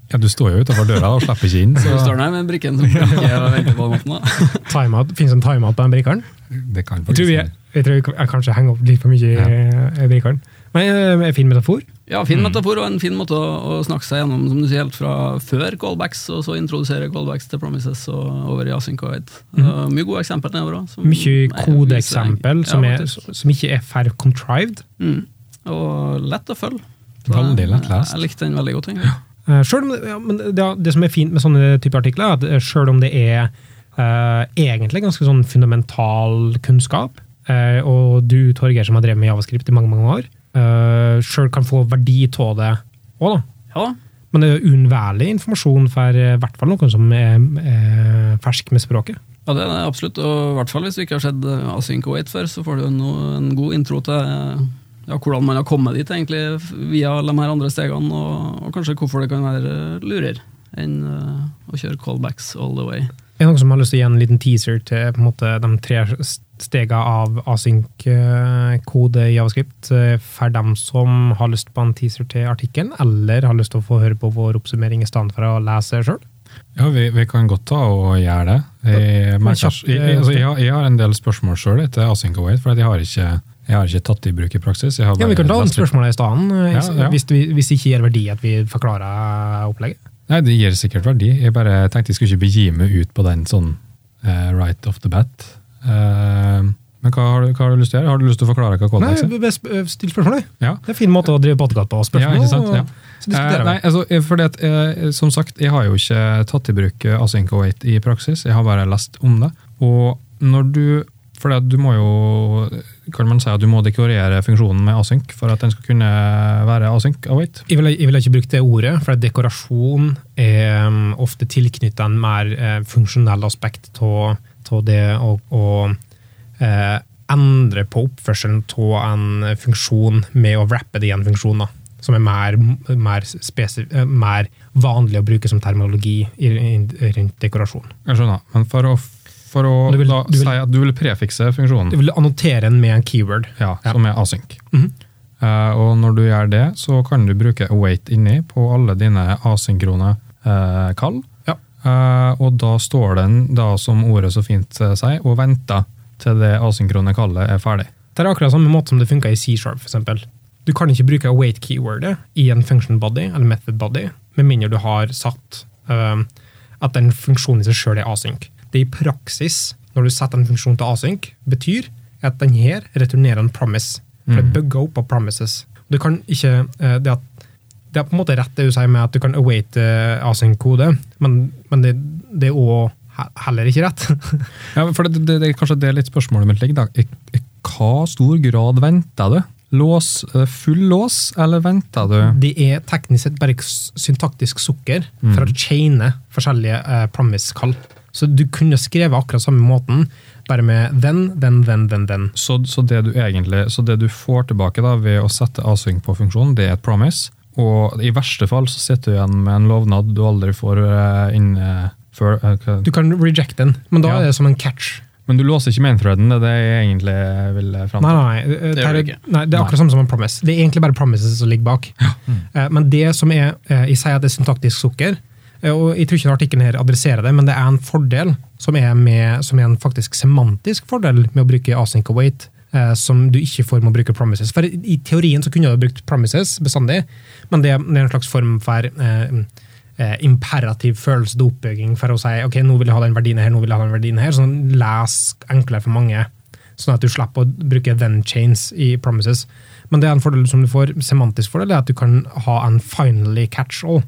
Ja, 0.07 0.19
Du 0.23 0.29
står 0.31 0.53
jo 0.53 0.61
utenfor 0.63 0.87
døra 0.87 1.09
og 1.17 1.25
slipper 1.25 1.49
ikke 1.49 1.63
inn. 1.65 1.73
Så 1.83 1.91
du 1.91 1.97
står 1.99 2.15
der 2.21 2.31
med 2.31 2.47
brikken 2.47 2.77
som 2.79 2.87
blinker 2.87 3.35
og 3.41 3.49
venter 3.57 3.75
på 3.75 3.89
maten. 3.91 4.13
da. 4.13 4.47
Timeout. 4.71 5.11
Finnes 5.19 5.33
det 5.33 5.39
en 5.41 5.43
timeout 5.43 5.75
på 5.75 5.83
den 5.83 5.95
brikkeren? 5.97 6.23
det 6.47 6.85
kan 6.87 7.01
Jeg 7.03 7.15
tror, 7.17 7.25
vi, 7.27 7.35
faktisk 7.35 7.75
jeg 7.75 7.83
tror 7.83 7.97
jeg, 7.97 8.03
jeg 8.21 8.29
kanskje 8.31 8.53
henger 8.55 8.71
opp 8.77 8.85
litt 8.87 9.01
for 9.03 9.11
mye 9.11 9.33
i 9.33 10.05
i 10.05 10.07
brikkeren. 10.13 10.39
Men 10.77 11.23
en 11.27 11.35
fin 11.35 11.49
metafor. 11.51 11.81
Ja, 12.07 12.21
fin 12.23 12.39
metafor 12.39 12.79
og 12.79 12.85
en 12.87 13.01
fin 13.03 13.15
måte 13.19 13.35
å, 13.35 13.47
å 13.67 13.77
snakke 13.83 14.07
seg 14.07 14.21
gjennom, 14.21 14.45
som 14.47 14.59
du 14.63 14.67
sier, 14.69 14.85
helt 14.85 14.95
fra 14.95 15.13
før 15.43 15.75
callbacks, 15.81 16.21
og 16.31 16.45
så 16.47 16.55
introdusere 16.55 17.09
callbacks 17.11 17.49
til 17.51 17.59
promises 17.59 18.05
og 18.07 18.51
over 18.53 18.69
i 18.69 18.75
async 18.75 19.03
og 19.03 19.11
wait. 19.11 19.33
Uh, 19.57 19.87
mye 19.91 20.07
gode 20.07 20.23
eksempler 20.23 20.55
nedover 20.55 20.79
òg. 20.79 20.95
Mye 21.03 21.49
kodeeksempel 21.51 22.63
som, 22.69 22.85
ja, 22.87 23.01
som 23.07 23.51
ikke 23.51 23.73
er 23.75 23.83
fair 23.83 24.13
contrived. 24.15 24.85
mm. 25.03 25.25
Og 25.67 26.23
lett 26.31 26.47
å 26.47 26.55
følge. 26.55 26.79
Så 27.25 27.33
Veldig 27.35 27.65
lett 27.73 27.89
lest. 27.91 28.13
Jeg 28.15 28.23
likte 28.23 28.45
den 28.45 28.55
veldig 28.55 28.77
godt. 28.77 28.87
egentlig. 28.93 29.15
Eh, 29.47 29.63
selv 29.67 29.83
om, 29.83 30.07
ja, 30.07 30.17
men 30.19 30.39
det, 30.55 30.67
det 30.83 30.93
som 30.95 31.03
er 31.03 31.11
fint 31.11 31.35
med 31.35 31.43
sånne 31.43 31.77
type 31.83 31.99
artikler, 31.99 32.31
er 32.31 32.37
at 32.37 32.45
eh, 32.47 32.63
selv 32.63 32.91
om 32.91 33.01
det 33.03 33.11
er 33.15 33.49
uh, 33.97 34.43
egentlig 34.59 35.03
ganske 35.05 35.27
sånn 35.27 35.43
fundamental 35.47 36.57
kunnskap, 36.63 37.21
uh, 37.51 37.79
og 37.87 38.27
du, 38.27 38.53
Torgeir, 38.57 38.87
som 38.87 38.99
har 38.99 39.05
drevet 39.05 39.19
med 39.19 39.31
javascript 39.31 39.71
i 39.71 39.75
mange 39.75 39.91
mange 39.91 40.17
år, 40.17 40.27
uh, 40.57 41.23
sjøl 41.25 41.51
kan 41.53 41.65
få 41.67 41.85
verdi 41.91 42.25
av 42.27 42.57
det 42.57 42.73
òg, 43.21 43.37
da. 43.37 43.39
Ja, 43.77 43.87
Men 44.33 44.43
det 44.43 44.49
er 44.49 44.57
jo 44.57 44.73
uunnværlig 44.73 45.29
informasjon 45.35 45.87
for 45.93 46.17
eh, 46.17 46.33
i 46.35 46.41
hvert 46.41 46.57
fall 46.59 46.69
noen 46.73 46.91
som 46.91 47.05
er, 47.15 47.37
er 47.61 48.39
fersk 48.43 48.73
med 48.75 48.83
språket. 48.83 49.21
Ja, 49.47 49.55
det 49.55 49.63
er 49.63 49.85
absolutt. 49.87 50.19
Og 50.19 50.51
i 50.51 50.55
hvert 50.57 50.73
fall 50.73 50.83
hvis 50.83 50.97
du 50.97 51.05
ikke 51.05 51.15
har 51.15 51.23
sett 51.23 51.45
eh, 51.47 51.69
Async 51.71 52.09
Wait 52.11 52.31
før, 52.31 52.49
så 52.51 52.63
får 52.65 52.77
du 52.77 52.83
jo 52.83 53.13
en 53.37 53.53
god 53.55 53.77
intro 53.77 54.01
til 54.03 54.17
eh, 54.19 54.65
ja, 55.07 55.15
hvordan 55.15 55.45
man 55.47 55.61
har 55.61 55.67
kommet 55.67 55.95
dit 55.95 56.11
egentlig 56.11 56.41
via 56.91 57.13
de 57.23 57.35
her 57.39 57.53
andre 57.53 57.71
stegene, 57.71 58.11
og, 58.11 58.59
og 58.67 58.75
kanskje 58.75 58.97
hvorfor 58.99 59.23
det 59.23 59.31
kan 59.31 59.47
være 59.47 59.71
eh, 59.71 60.03
lurere 60.03 60.43
enn 60.77 60.97
uh, 61.07 61.45
å 61.71 61.77
kjøre 61.79 61.97
callbacks 61.97 62.51
all 62.59 62.75
the 62.75 62.83
way. 62.85 63.05
Er 63.39 63.45
det 63.45 63.47
noen 63.47 63.61
som 63.61 63.71
har 63.71 63.79
lyst 63.79 63.93
til 63.93 63.97
å 63.97 64.01
gi 64.01 64.05
en 64.05 64.17
liten 64.19 64.41
teaser 64.43 64.81
til 64.85 65.13
på 65.15 65.21
en 65.21 65.27
måte, 65.29 65.53
de 65.63 65.69
tre 65.81 66.03
stegene 66.63 66.99
av 66.99 67.41
async-kode 67.49 69.25
i 69.27 69.35
javascript 69.35 69.91
eh, 69.95 70.15
for 70.21 70.53
dem 70.53 70.75
som 70.79 71.33
har 71.39 71.51
lyst 71.51 71.73
på 71.73 71.83
en 71.83 71.93
teaser 71.97 72.27
til 72.31 72.47
artikkelen, 72.49 72.93
eller 73.03 73.45
har 73.47 73.57
lyst 73.57 73.75
til 73.75 73.83
å 73.83 73.87
få 73.87 74.01
høre 74.03 74.17
på 74.19 74.31
vår 74.33 74.59
oppsummering 74.59 75.03
i 75.03 75.09
stedet 75.09 75.35
for 75.35 75.47
å 75.47 75.59
lese 75.63 76.03
sjøl? 76.05 76.23
Ja, 76.77 76.87
vi, 76.93 77.09
vi 77.13 77.25
kan 77.29 77.49
godt 77.49 77.65
ta 77.69 77.79
og 77.89 78.17
gjøre 78.21 78.45
det. 78.49 78.57
Jeg, 78.87 79.39
Men 79.41 79.57
jeg, 79.57 79.73
eh, 79.97 80.17
altså, 80.17 80.33
jeg, 80.33 80.55
jeg 80.63 80.73
har 80.73 80.87
en 80.87 80.99
del 80.99 81.13
spørsmål 81.17 81.59
sjøl 81.59 81.83
etter 81.83 82.07
Async 82.07 82.37
Await, 82.39 82.61
for 82.63 82.77
jeg 82.77 82.87
har 82.87 83.03
ikke 83.03 83.29
jeg 83.67 83.75
har 83.75 83.89
ikke 83.89 84.05
tatt 84.07 84.21
det 84.23 84.31
i 84.31 84.35
bruk 84.37 84.53
i 84.55 84.59
praksis. 84.63 84.99
Ja, 85.01 85.11
vi 85.11 85.35
kan 85.35 85.49
ta 85.49 85.57
om 85.59 85.67
spørsmålet 85.67 86.13
i 86.13 86.15
stedet, 86.15 86.51
eh, 86.55 86.69
Ja, 86.77 86.83
ja. 87.03 87.09
hvis, 87.11 87.25
hvis 87.27 87.67
det 87.67 87.75
ikke 87.75 87.89
gir 87.91 88.05
verdi 88.05 88.21
at 88.31 88.43
vi 88.43 88.53
forklarer 88.69 89.67
opplegget. 89.67 89.99
Nei, 90.31 90.39
det 90.43 90.55
gir 90.55 90.75
sikkert 90.75 91.07
verdi. 91.07 91.33
Jeg 91.43 91.53
bare 91.55 91.87
tenkte 91.91 92.11
jeg 92.11 92.19
skulle 92.19 92.35
ikke 92.35 92.45
begi 92.45 92.65
meg 92.75 92.95
ut 92.95 93.11
på 93.15 93.23
den 93.27 93.45
sånn 93.47 93.69
uh, 94.27 94.49
right 94.55 94.87
off 94.87 94.99
the 95.03 95.11
bat. 95.11 95.47
Eh, 95.87 96.67
men 97.05 97.13
hva 97.13 97.25
har, 97.29 97.43
du, 97.45 97.51
hva 97.53 97.67
har 97.67 97.75
du 97.75 97.81
lyst 97.83 97.93
til 97.93 97.99
å 97.99 98.01
gjøre? 98.01 98.09
Har 98.11 98.21
du 98.21 98.25
lyst 98.27 98.39
til 98.41 98.47
å 98.47 98.51
forklare 98.51 98.79
hva 98.81 98.89
Codex 98.91 99.21
er? 99.23 99.29
Nei, 99.31 99.51
sp- 99.53 99.91
Still 99.93 100.11
spørsmål, 100.11 100.39
du. 100.41 100.47
Ja. 100.65 100.73
Det 100.81 100.89
er 100.91 100.95
en 100.95 100.99
fin 100.99 101.13
måte 101.13 101.31
å 101.31 101.39
drive 101.39 101.59
podkast 101.61 101.91
på. 101.93 101.99
Spørsmål, 102.09 102.39
Ja, 102.41 102.47
sant? 102.51 102.71
Ja. 102.73 102.85
så 103.21 103.29
diskuterer 103.31 103.61
Eh, 103.61 103.67
nei, 103.69 103.75
altså, 103.83 104.01
eh, 104.09 104.23
fordi 104.25 104.43
at, 104.49 104.57
eh, 104.63 105.11
som 105.15 105.29
sagt, 105.31 105.61
jeg 105.61 105.71
har 105.71 105.85
jo 105.85 105.93
ikke 105.99 106.23
tatt 106.49 106.69
i 106.69 106.73
bruk 106.73 107.05
eh, 107.05 107.21
Async 107.21 107.53
Await 107.53 107.85
i 107.85 107.99
praksis, 108.03 108.43
jeg 108.45 108.53
har 108.57 108.63
bare 108.65 108.87
lest 108.89 109.17
om 109.21 109.39
det. 109.39 109.51
Og 109.79 110.17
når 110.41 110.71
du 110.73 111.03
For 111.37 111.53
du 111.61 111.77
må 111.77 111.91
jo 111.93 112.81
kan 113.13 113.27
man 113.29 113.39
si 113.39 113.47
at 113.47 113.61
du 113.61 113.67
må 113.69 113.83
dekorere 113.85 114.39
funksjonen 114.41 114.81
med 114.87 114.95
async 114.97 115.31
for 115.37 115.51
at 115.53 115.61
den 115.61 115.69
skal 115.69 115.85
kunne 115.85 116.07
være 116.65 116.89
async 116.89 117.27
await. 117.29 117.61
Jeg 117.69 117.77
ville 117.77 117.93
vil 117.93 118.17
ikke 118.17 118.31
brukt 118.33 118.49
det 118.49 118.61
ordet, 118.65 118.95
for 119.05 119.13
dekorasjon 119.15 120.17
er 120.35 120.87
um, 120.87 121.13
ofte 121.21 121.45
tilknyttet 121.45 122.01
en 122.03 122.17
mer 122.19 122.49
eh, 122.57 122.79
funksjonell 122.89 123.45
aspekt 123.45 123.91
av 124.01 124.39
det 124.81 125.17
å, 125.17 125.39
å 125.51 125.63
eh, 126.59 126.99
endre 127.29 127.83
på 127.85 128.05
oppførselen 128.07 128.61
av 128.77 128.93
en 129.13 129.57
funksjon 129.59 130.21
med 130.33 130.57
å 130.57 130.67
wrappe 130.69 130.99
det 130.99 131.09
i 131.09 131.11
en 131.15 131.25
funksjon, 131.27 131.59
da, 131.59 131.67
som 132.03 132.15
er 132.15 132.19
mer, 132.23 132.57
mer, 132.95 133.25
eh, 133.91 134.05
mer 134.05 134.47
vanlig 134.73 135.19
å 135.19 135.25
bruke 135.27 135.49
som 135.51 135.59
terminologi 135.63 136.21
i, 136.37 136.47
i, 136.47 137.11
rundt 137.17 137.35
dekorasjon. 137.43 137.83
Jeg 138.07 138.15
skjønner, 138.21 138.39
men 138.53 138.65
for 138.71 138.83
å, 138.93 138.93
for 139.47 139.63
å 139.67 139.91
Du 139.91 139.97
vil- 139.97 140.07
du 140.07 140.37
vil- 140.37 140.45
si 140.45 140.55
at 140.61 140.71
du 140.71 140.79
vil 140.79 140.93
prefikse 140.93 141.51
funksjonen, 141.55 141.91
Du 141.91 141.97
vil 141.97 142.11
annotere 142.15 142.61
den 142.69 142.79
med 142.81 142.95
en 142.95 143.03
keyword. 143.03 143.47
ja, 143.59 143.77
Ja. 143.83 143.91
som 143.91 144.05
er 144.05 144.13
async. 144.13 144.57
Mm 144.71 144.81
-hmm. 144.83 144.91
uh, 145.41 145.77
og 145.77 145.97
når 145.97 146.15
du 146.15 146.21
gjør 146.27 146.49
det, 146.49 146.77
så 146.77 147.03
kan 147.07 147.25
du 147.25 147.33
bruke 147.33 147.67
await 147.69 148.09
inni 148.09 148.41
på 148.41 148.73
alle 148.73 148.95
dine 148.95 149.37
asynkrone 149.43 150.15
uh, 150.45 150.93
kall. 150.93 151.23
Eh, 151.87 152.41
og 152.41 152.57
da 152.61 152.75
står 152.81 153.19
den, 153.21 153.37
da 153.55 153.73
som 153.79 154.03
ordet 154.09 154.33
så 154.35 154.43
fint 154.45 154.81
eh, 154.81 154.95
sier, 154.97 155.21
og 155.23 155.37
venter 155.39 155.85
til 156.21 156.41
det 156.41 156.55
asynkrone 156.63 157.13
kallet 157.15 157.51
er 157.53 157.61
ferdig. 157.61 157.87
Det 158.17 158.23
er 158.23 158.31
akkurat 158.31 158.53
samme 158.53 158.71
måte 158.71 158.91
som 158.91 159.01
det 159.01 159.09
funka 159.09 159.29
i 159.29 159.37
C-sharp, 159.37 159.83
eksempel. 159.85 160.23
Du 160.65 160.73
kan 160.75 160.89
ikke 160.91 161.05
bruke 161.07 161.29
await 161.29 161.59
keywordet 161.63 162.15
i 162.35 162.49
en 162.51 162.65
function 162.65 162.97
body 162.99 163.29
eller 163.29 163.45
method 163.45 163.77
body, 163.79 164.07
med 164.35 164.49
mindre 164.49 164.71
du 164.73 164.79
har 164.81 165.13
satt 165.15 165.61
uh, 165.89 166.25
at 166.81 166.95
den 166.97 167.11
funksjonen 167.13 167.61
i 167.61 167.67
seg 167.69 167.77
sjøl 167.77 168.01
er 168.01 168.09
async. 168.09 168.49
Det 168.73 168.81
i 168.81 168.89
praksis, 168.89 169.77
når 169.95 170.09
du 170.09 170.15
setter 170.15 170.41
en 170.41 170.49
funksjon 170.49 170.75
til 170.81 170.89
async, 170.89 171.29
betyr 171.47 171.87
at 172.25 172.41
den 172.41 172.57
her 172.57 172.89
returnerer 172.97 173.39
en 173.39 173.53
promise. 173.53 174.01
For 174.27 174.41
det 174.41 174.51
bugger 174.57 174.89
opp 174.89 174.97
av 174.99 175.05
promises. 175.07 175.61
Du 175.87 175.95
kan 176.03 176.17
ikke, 176.27 176.65
uh, 176.81 176.97
det, 176.99 177.13
at, 177.13 177.36
det 177.93 178.01
er 178.01 178.07
på 178.07 178.15
en 178.15 178.21
måte 178.21 178.35
rett 178.37 178.53
det 178.57 178.67
du 178.67 178.73
sier 178.75 178.89
med 178.91 179.05
at 179.05 179.13
du 179.15 179.21
kan 179.23 179.35
await 179.39 179.77
uh, 179.79 180.23
async-kode, 180.27 180.91
men, 181.23 181.37
men 181.71 181.83
det, 181.85 181.95
det 182.31 182.51
er 182.51 182.57
òg 182.57 182.91
heller 183.47 183.69
ikke 183.69 183.85
rett. 183.85 184.07
Ja, 184.77 184.87
for 184.93 185.07
det, 185.07 185.23
det, 185.25 185.39
det 185.41 185.55
kanskje 185.57 185.79
det 185.81 185.93
litt 185.97 186.09
spørsmålet 186.11 186.49
mitt 186.49 186.63
ligger 186.63 186.83
da. 186.83 186.87
I, 187.01 187.07
I 187.33 187.43
hva 187.67 188.05
stor 188.09 188.37
grad 188.43 188.81
venter 188.83 189.33
du? 189.33 189.39
Lås, 189.77 190.23
eh, 190.31 190.45
full 190.47 190.85
lås, 190.87 191.33
eller 191.37 191.59
venter 191.59 192.07
du? 192.07 192.17
Det 192.45 192.53
er 192.63 192.83
teknisk 192.87 193.25
sett 193.27 193.39
bare 193.41 193.57
syntaktisk 193.59 194.61
sukker 194.63 195.09
for 195.33 195.43
å 195.43 195.51
chaine 195.51 196.13
forskjellige 196.35 196.77
eh, 196.79 197.07
promise-kall. 197.11 197.75
Så 198.15 198.29
du 198.31 198.45
kunne 198.53 198.79
skrevet 198.79 199.17
akkurat 199.17 199.43
samme 199.43 199.61
måten, 199.61 200.07
bare 200.47 200.63
med 200.63 200.95
den, 201.03 201.39
den, 201.41 201.59
den, 201.67 201.87
den, 201.91 202.05
den. 202.07 202.29
Så, 202.33 202.61
så, 202.65 202.81
det 202.81 203.03
du 203.05 203.11
egentlig, 203.13 203.65
så 203.73 203.83
det 203.85 203.99
du 203.99 204.07
får 204.09 204.47
tilbake 204.53 204.81
da 204.81 204.95
ved 205.01 205.19
å 205.21 205.27
sette 205.29 205.65
async 205.67 205.99
på 206.05 206.15
funksjonen, 206.15 206.55
det 206.55 206.69
er 206.69 206.77
et 206.77 206.85
promise. 206.85 207.33
Og 207.57 207.97
i 208.03 208.11
verste 208.13 208.47
fall 208.49 208.67
så 208.69 208.79
sitter 208.79 209.11
du 209.11 209.17
igjen 209.17 209.43
med 209.43 209.55
en 209.55 209.67
lovnad 209.71 210.13
du 210.13 210.21
aldri 210.27 210.53
får 210.53 210.77
eh, 210.85 211.35
inn 211.37 211.55
eh, 211.57 211.89
før. 212.13 212.37
eh, 212.43 212.81
Du 212.85 212.91
kan 212.93 213.09
reject 213.17 213.57
den, 213.57 213.75
men 213.89 214.01
da 214.05 214.09
Ja. 214.09 214.19
er 214.21 214.25
det 214.29 214.35
som 214.35 214.45
en 214.45 214.55
catch. 214.55 215.01
Men 215.27 215.35
du 215.35 215.43
låser 215.43 215.71
ikke 215.73 215.81
mainthreaden, 215.83 216.29
det 216.29 216.37
er 216.37 216.39
det 216.39 216.51
jeg 216.55 216.83
egentlig 216.87 217.15
vil 217.57 217.73
fram 217.91 218.01
til. 218.01 218.07
nei, 218.07 218.13
nei, 218.15 218.73
Det 218.75 218.77
er- 218.85 219.17
nei, 219.27 219.45
det 219.45 219.53
er 219.57 219.63
akkurat 219.63 219.77
samme 219.81 219.91
som 219.91 219.99
en 219.99 220.07
promise. 220.07 220.39
Det 220.45 220.53
er 220.55 220.61
egentlig 220.63 220.81
bare 220.81 220.93
promises 220.93 221.37
som 221.39 221.49
ligger 221.49 221.63
bak. 221.65 221.91
Eh, 222.55 222.69
Men 222.69 222.89
det 222.89 223.13
som 223.15 223.31
er, 223.31 223.55
eh, 223.69 223.87
jeg 223.87 223.97
sier 223.97 224.15
at 224.15 224.21
det 224.21 224.31
er 224.31 224.43
syntaktisk 224.43 224.77
sukker, 224.79 225.17
eh, 225.63 225.69
og 225.71 225.97
jeg 225.97 226.07
tror 226.07 226.17
ikke 226.17 226.37
artikkelen 226.37 226.61
her 226.63 226.79
adresserer 226.79 227.21
det, 227.23 227.33
men 227.35 227.45
det 227.45 227.55
er 227.55 227.67
en 227.67 227.77
fordel 227.79 228.37
som 228.57 228.75
er, 228.77 228.93
med, 228.95 229.43
som 229.43 229.59
er 229.59 229.63
en 229.65 229.75
faktisk 229.77 230.15
semantisk 230.15 230.85
fordel 230.87 231.25
med 231.33 231.43
å 231.43 231.47
bruke 231.47 231.75
async 231.75 232.05
await, 232.09 232.47
eh, 232.77 232.93
som 232.99 233.27
du 233.33 233.39
ikke 233.41 233.65
får 233.67 233.81
med 233.81 233.91
å 233.91 233.97
bruke 233.97 234.15
promises. 234.17 234.53
For 234.55 234.67
i, 234.67 234.99
teorien 235.05 235.43
så 235.43 235.53
kunne 235.53 235.73
du 235.73 235.81
brukt 235.81 236.03
promises 236.09 236.57
bestandig, 236.63 237.03
men 237.51 237.65
det, 237.65 237.73
det 237.87 237.97
er 237.97 238.05
en 238.05 238.13
slags 238.13 238.29
form 238.31 238.57
for 238.63 238.87
eh, 238.87 239.41
eh, 239.97 240.15
imperativ 240.25 240.97
følelse 241.01 241.37
til 241.37 241.49
oppbygging 241.49 241.95
for 241.99 242.13
å 242.13 242.19
si 242.21 242.33
ok, 242.45 242.59
nå 242.65 242.77
vil 242.79 242.91
jeg 242.91 242.97
ha 242.97 243.05
den 243.05 243.17
verdien 243.17 243.41
her, 243.41 243.53
nå 243.53 243.61
vil 243.63 243.73
jeg 243.73 243.79
ha 243.79 243.87
den 243.87 243.95
verdien 243.97 244.21
her, 244.21 244.35
sånn 244.35 244.57
les 244.77 245.21
enklere 245.53 245.85
for 245.85 245.95
mange. 245.97 246.27
Sånn 246.77 246.93
at 246.93 247.01
du 247.01 247.09
slipper 247.09 247.45
å 247.45 247.69
bruke 247.71 247.95
then 247.97 248.19
chains 248.21 248.69
i 248.77 248.91
promises. 249.01 249.47
Men 249.89 250.03
det 250.03 250.09
er 250.09 250.17
en 250.17 250.21
fordel 250.21 250.45
som 250.49 250.61
du 250.61 250.69
får, 250.69 250.93
semantisk 251.01 251.55
fordel, 251.55 251.73
er 251.73 251.81
at 251.81 251.89
du 251.89 251.95
kan 251.97 252.21
ha 252.45 252.59
en 252.67 252.77
finally 252.83 253.47
catch-all 253.49 254.03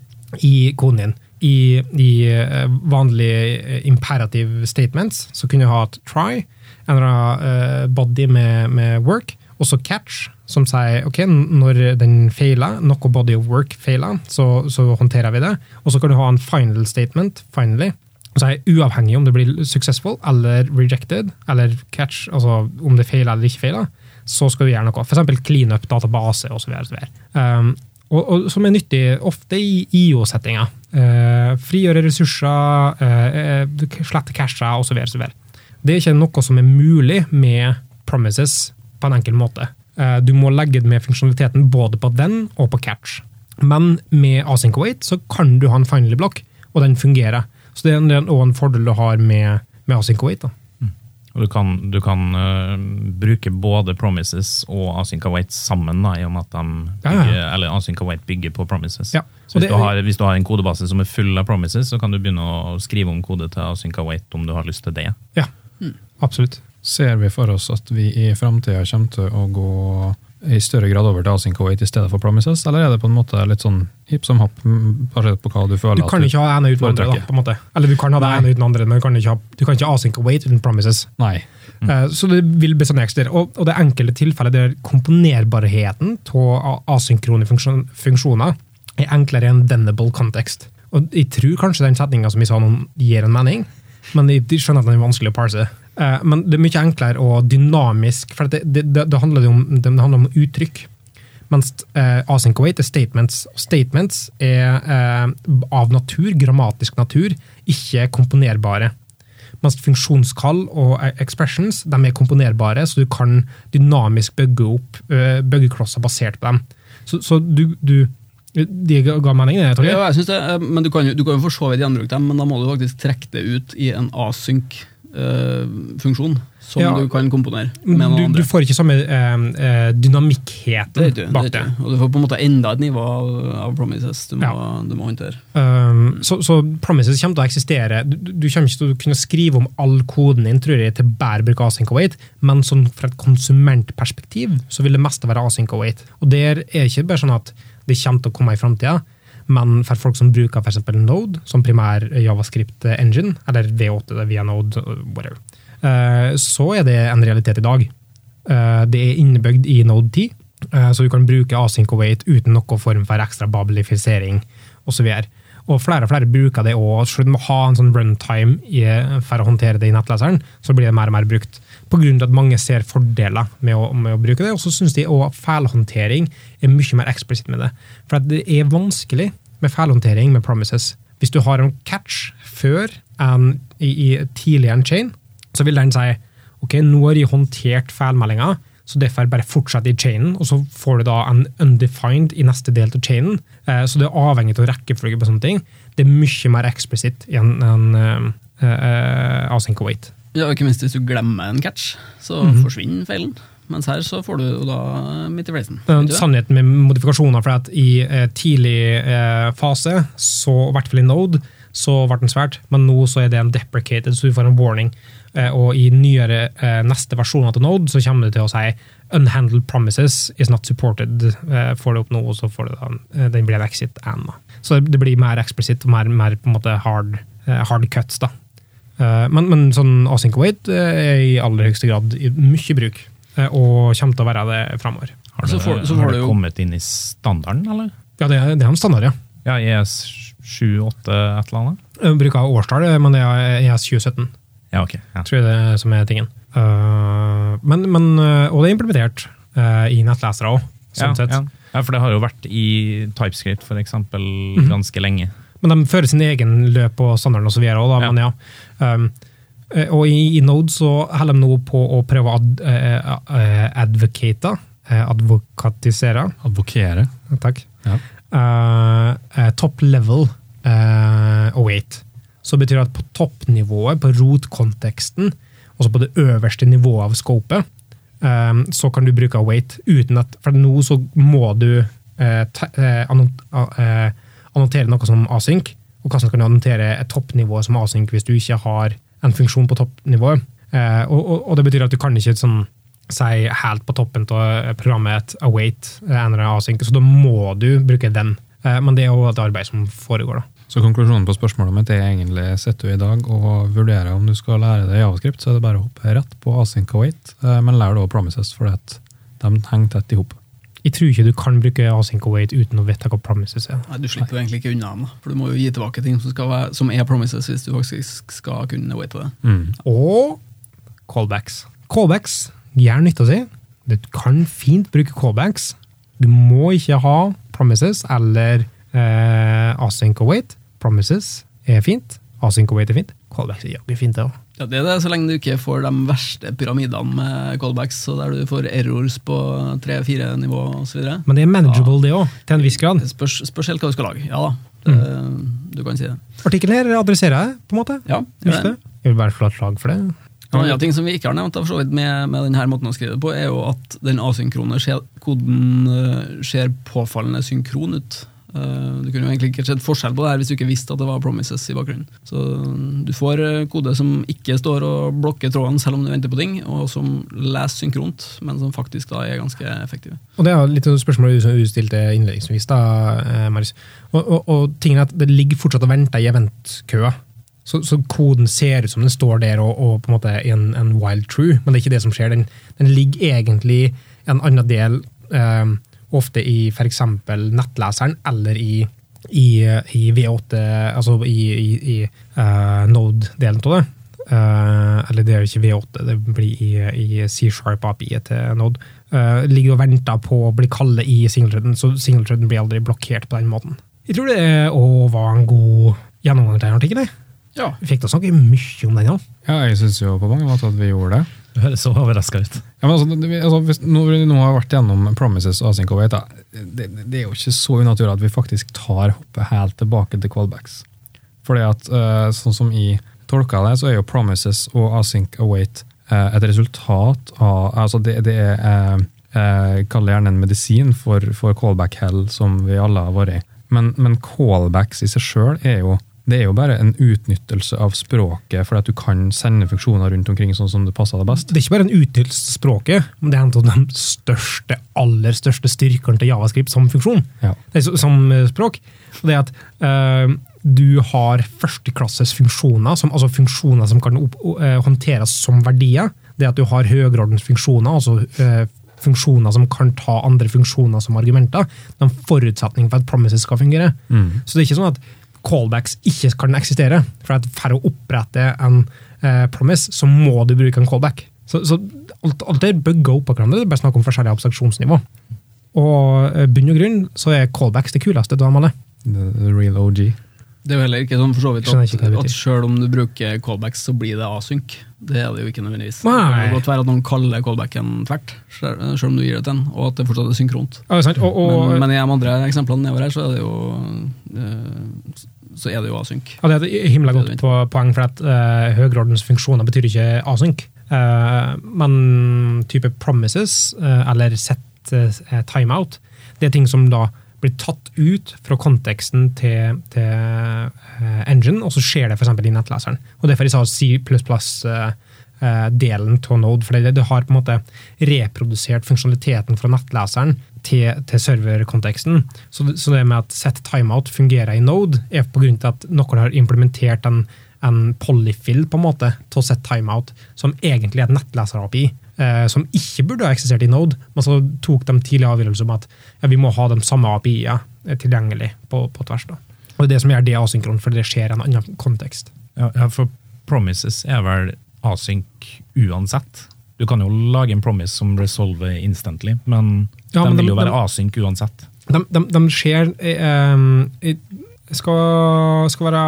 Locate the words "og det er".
248.54-248.76, 370.37-370.73, 449.21-449.44, 479.79-480.79, 539.78-539.94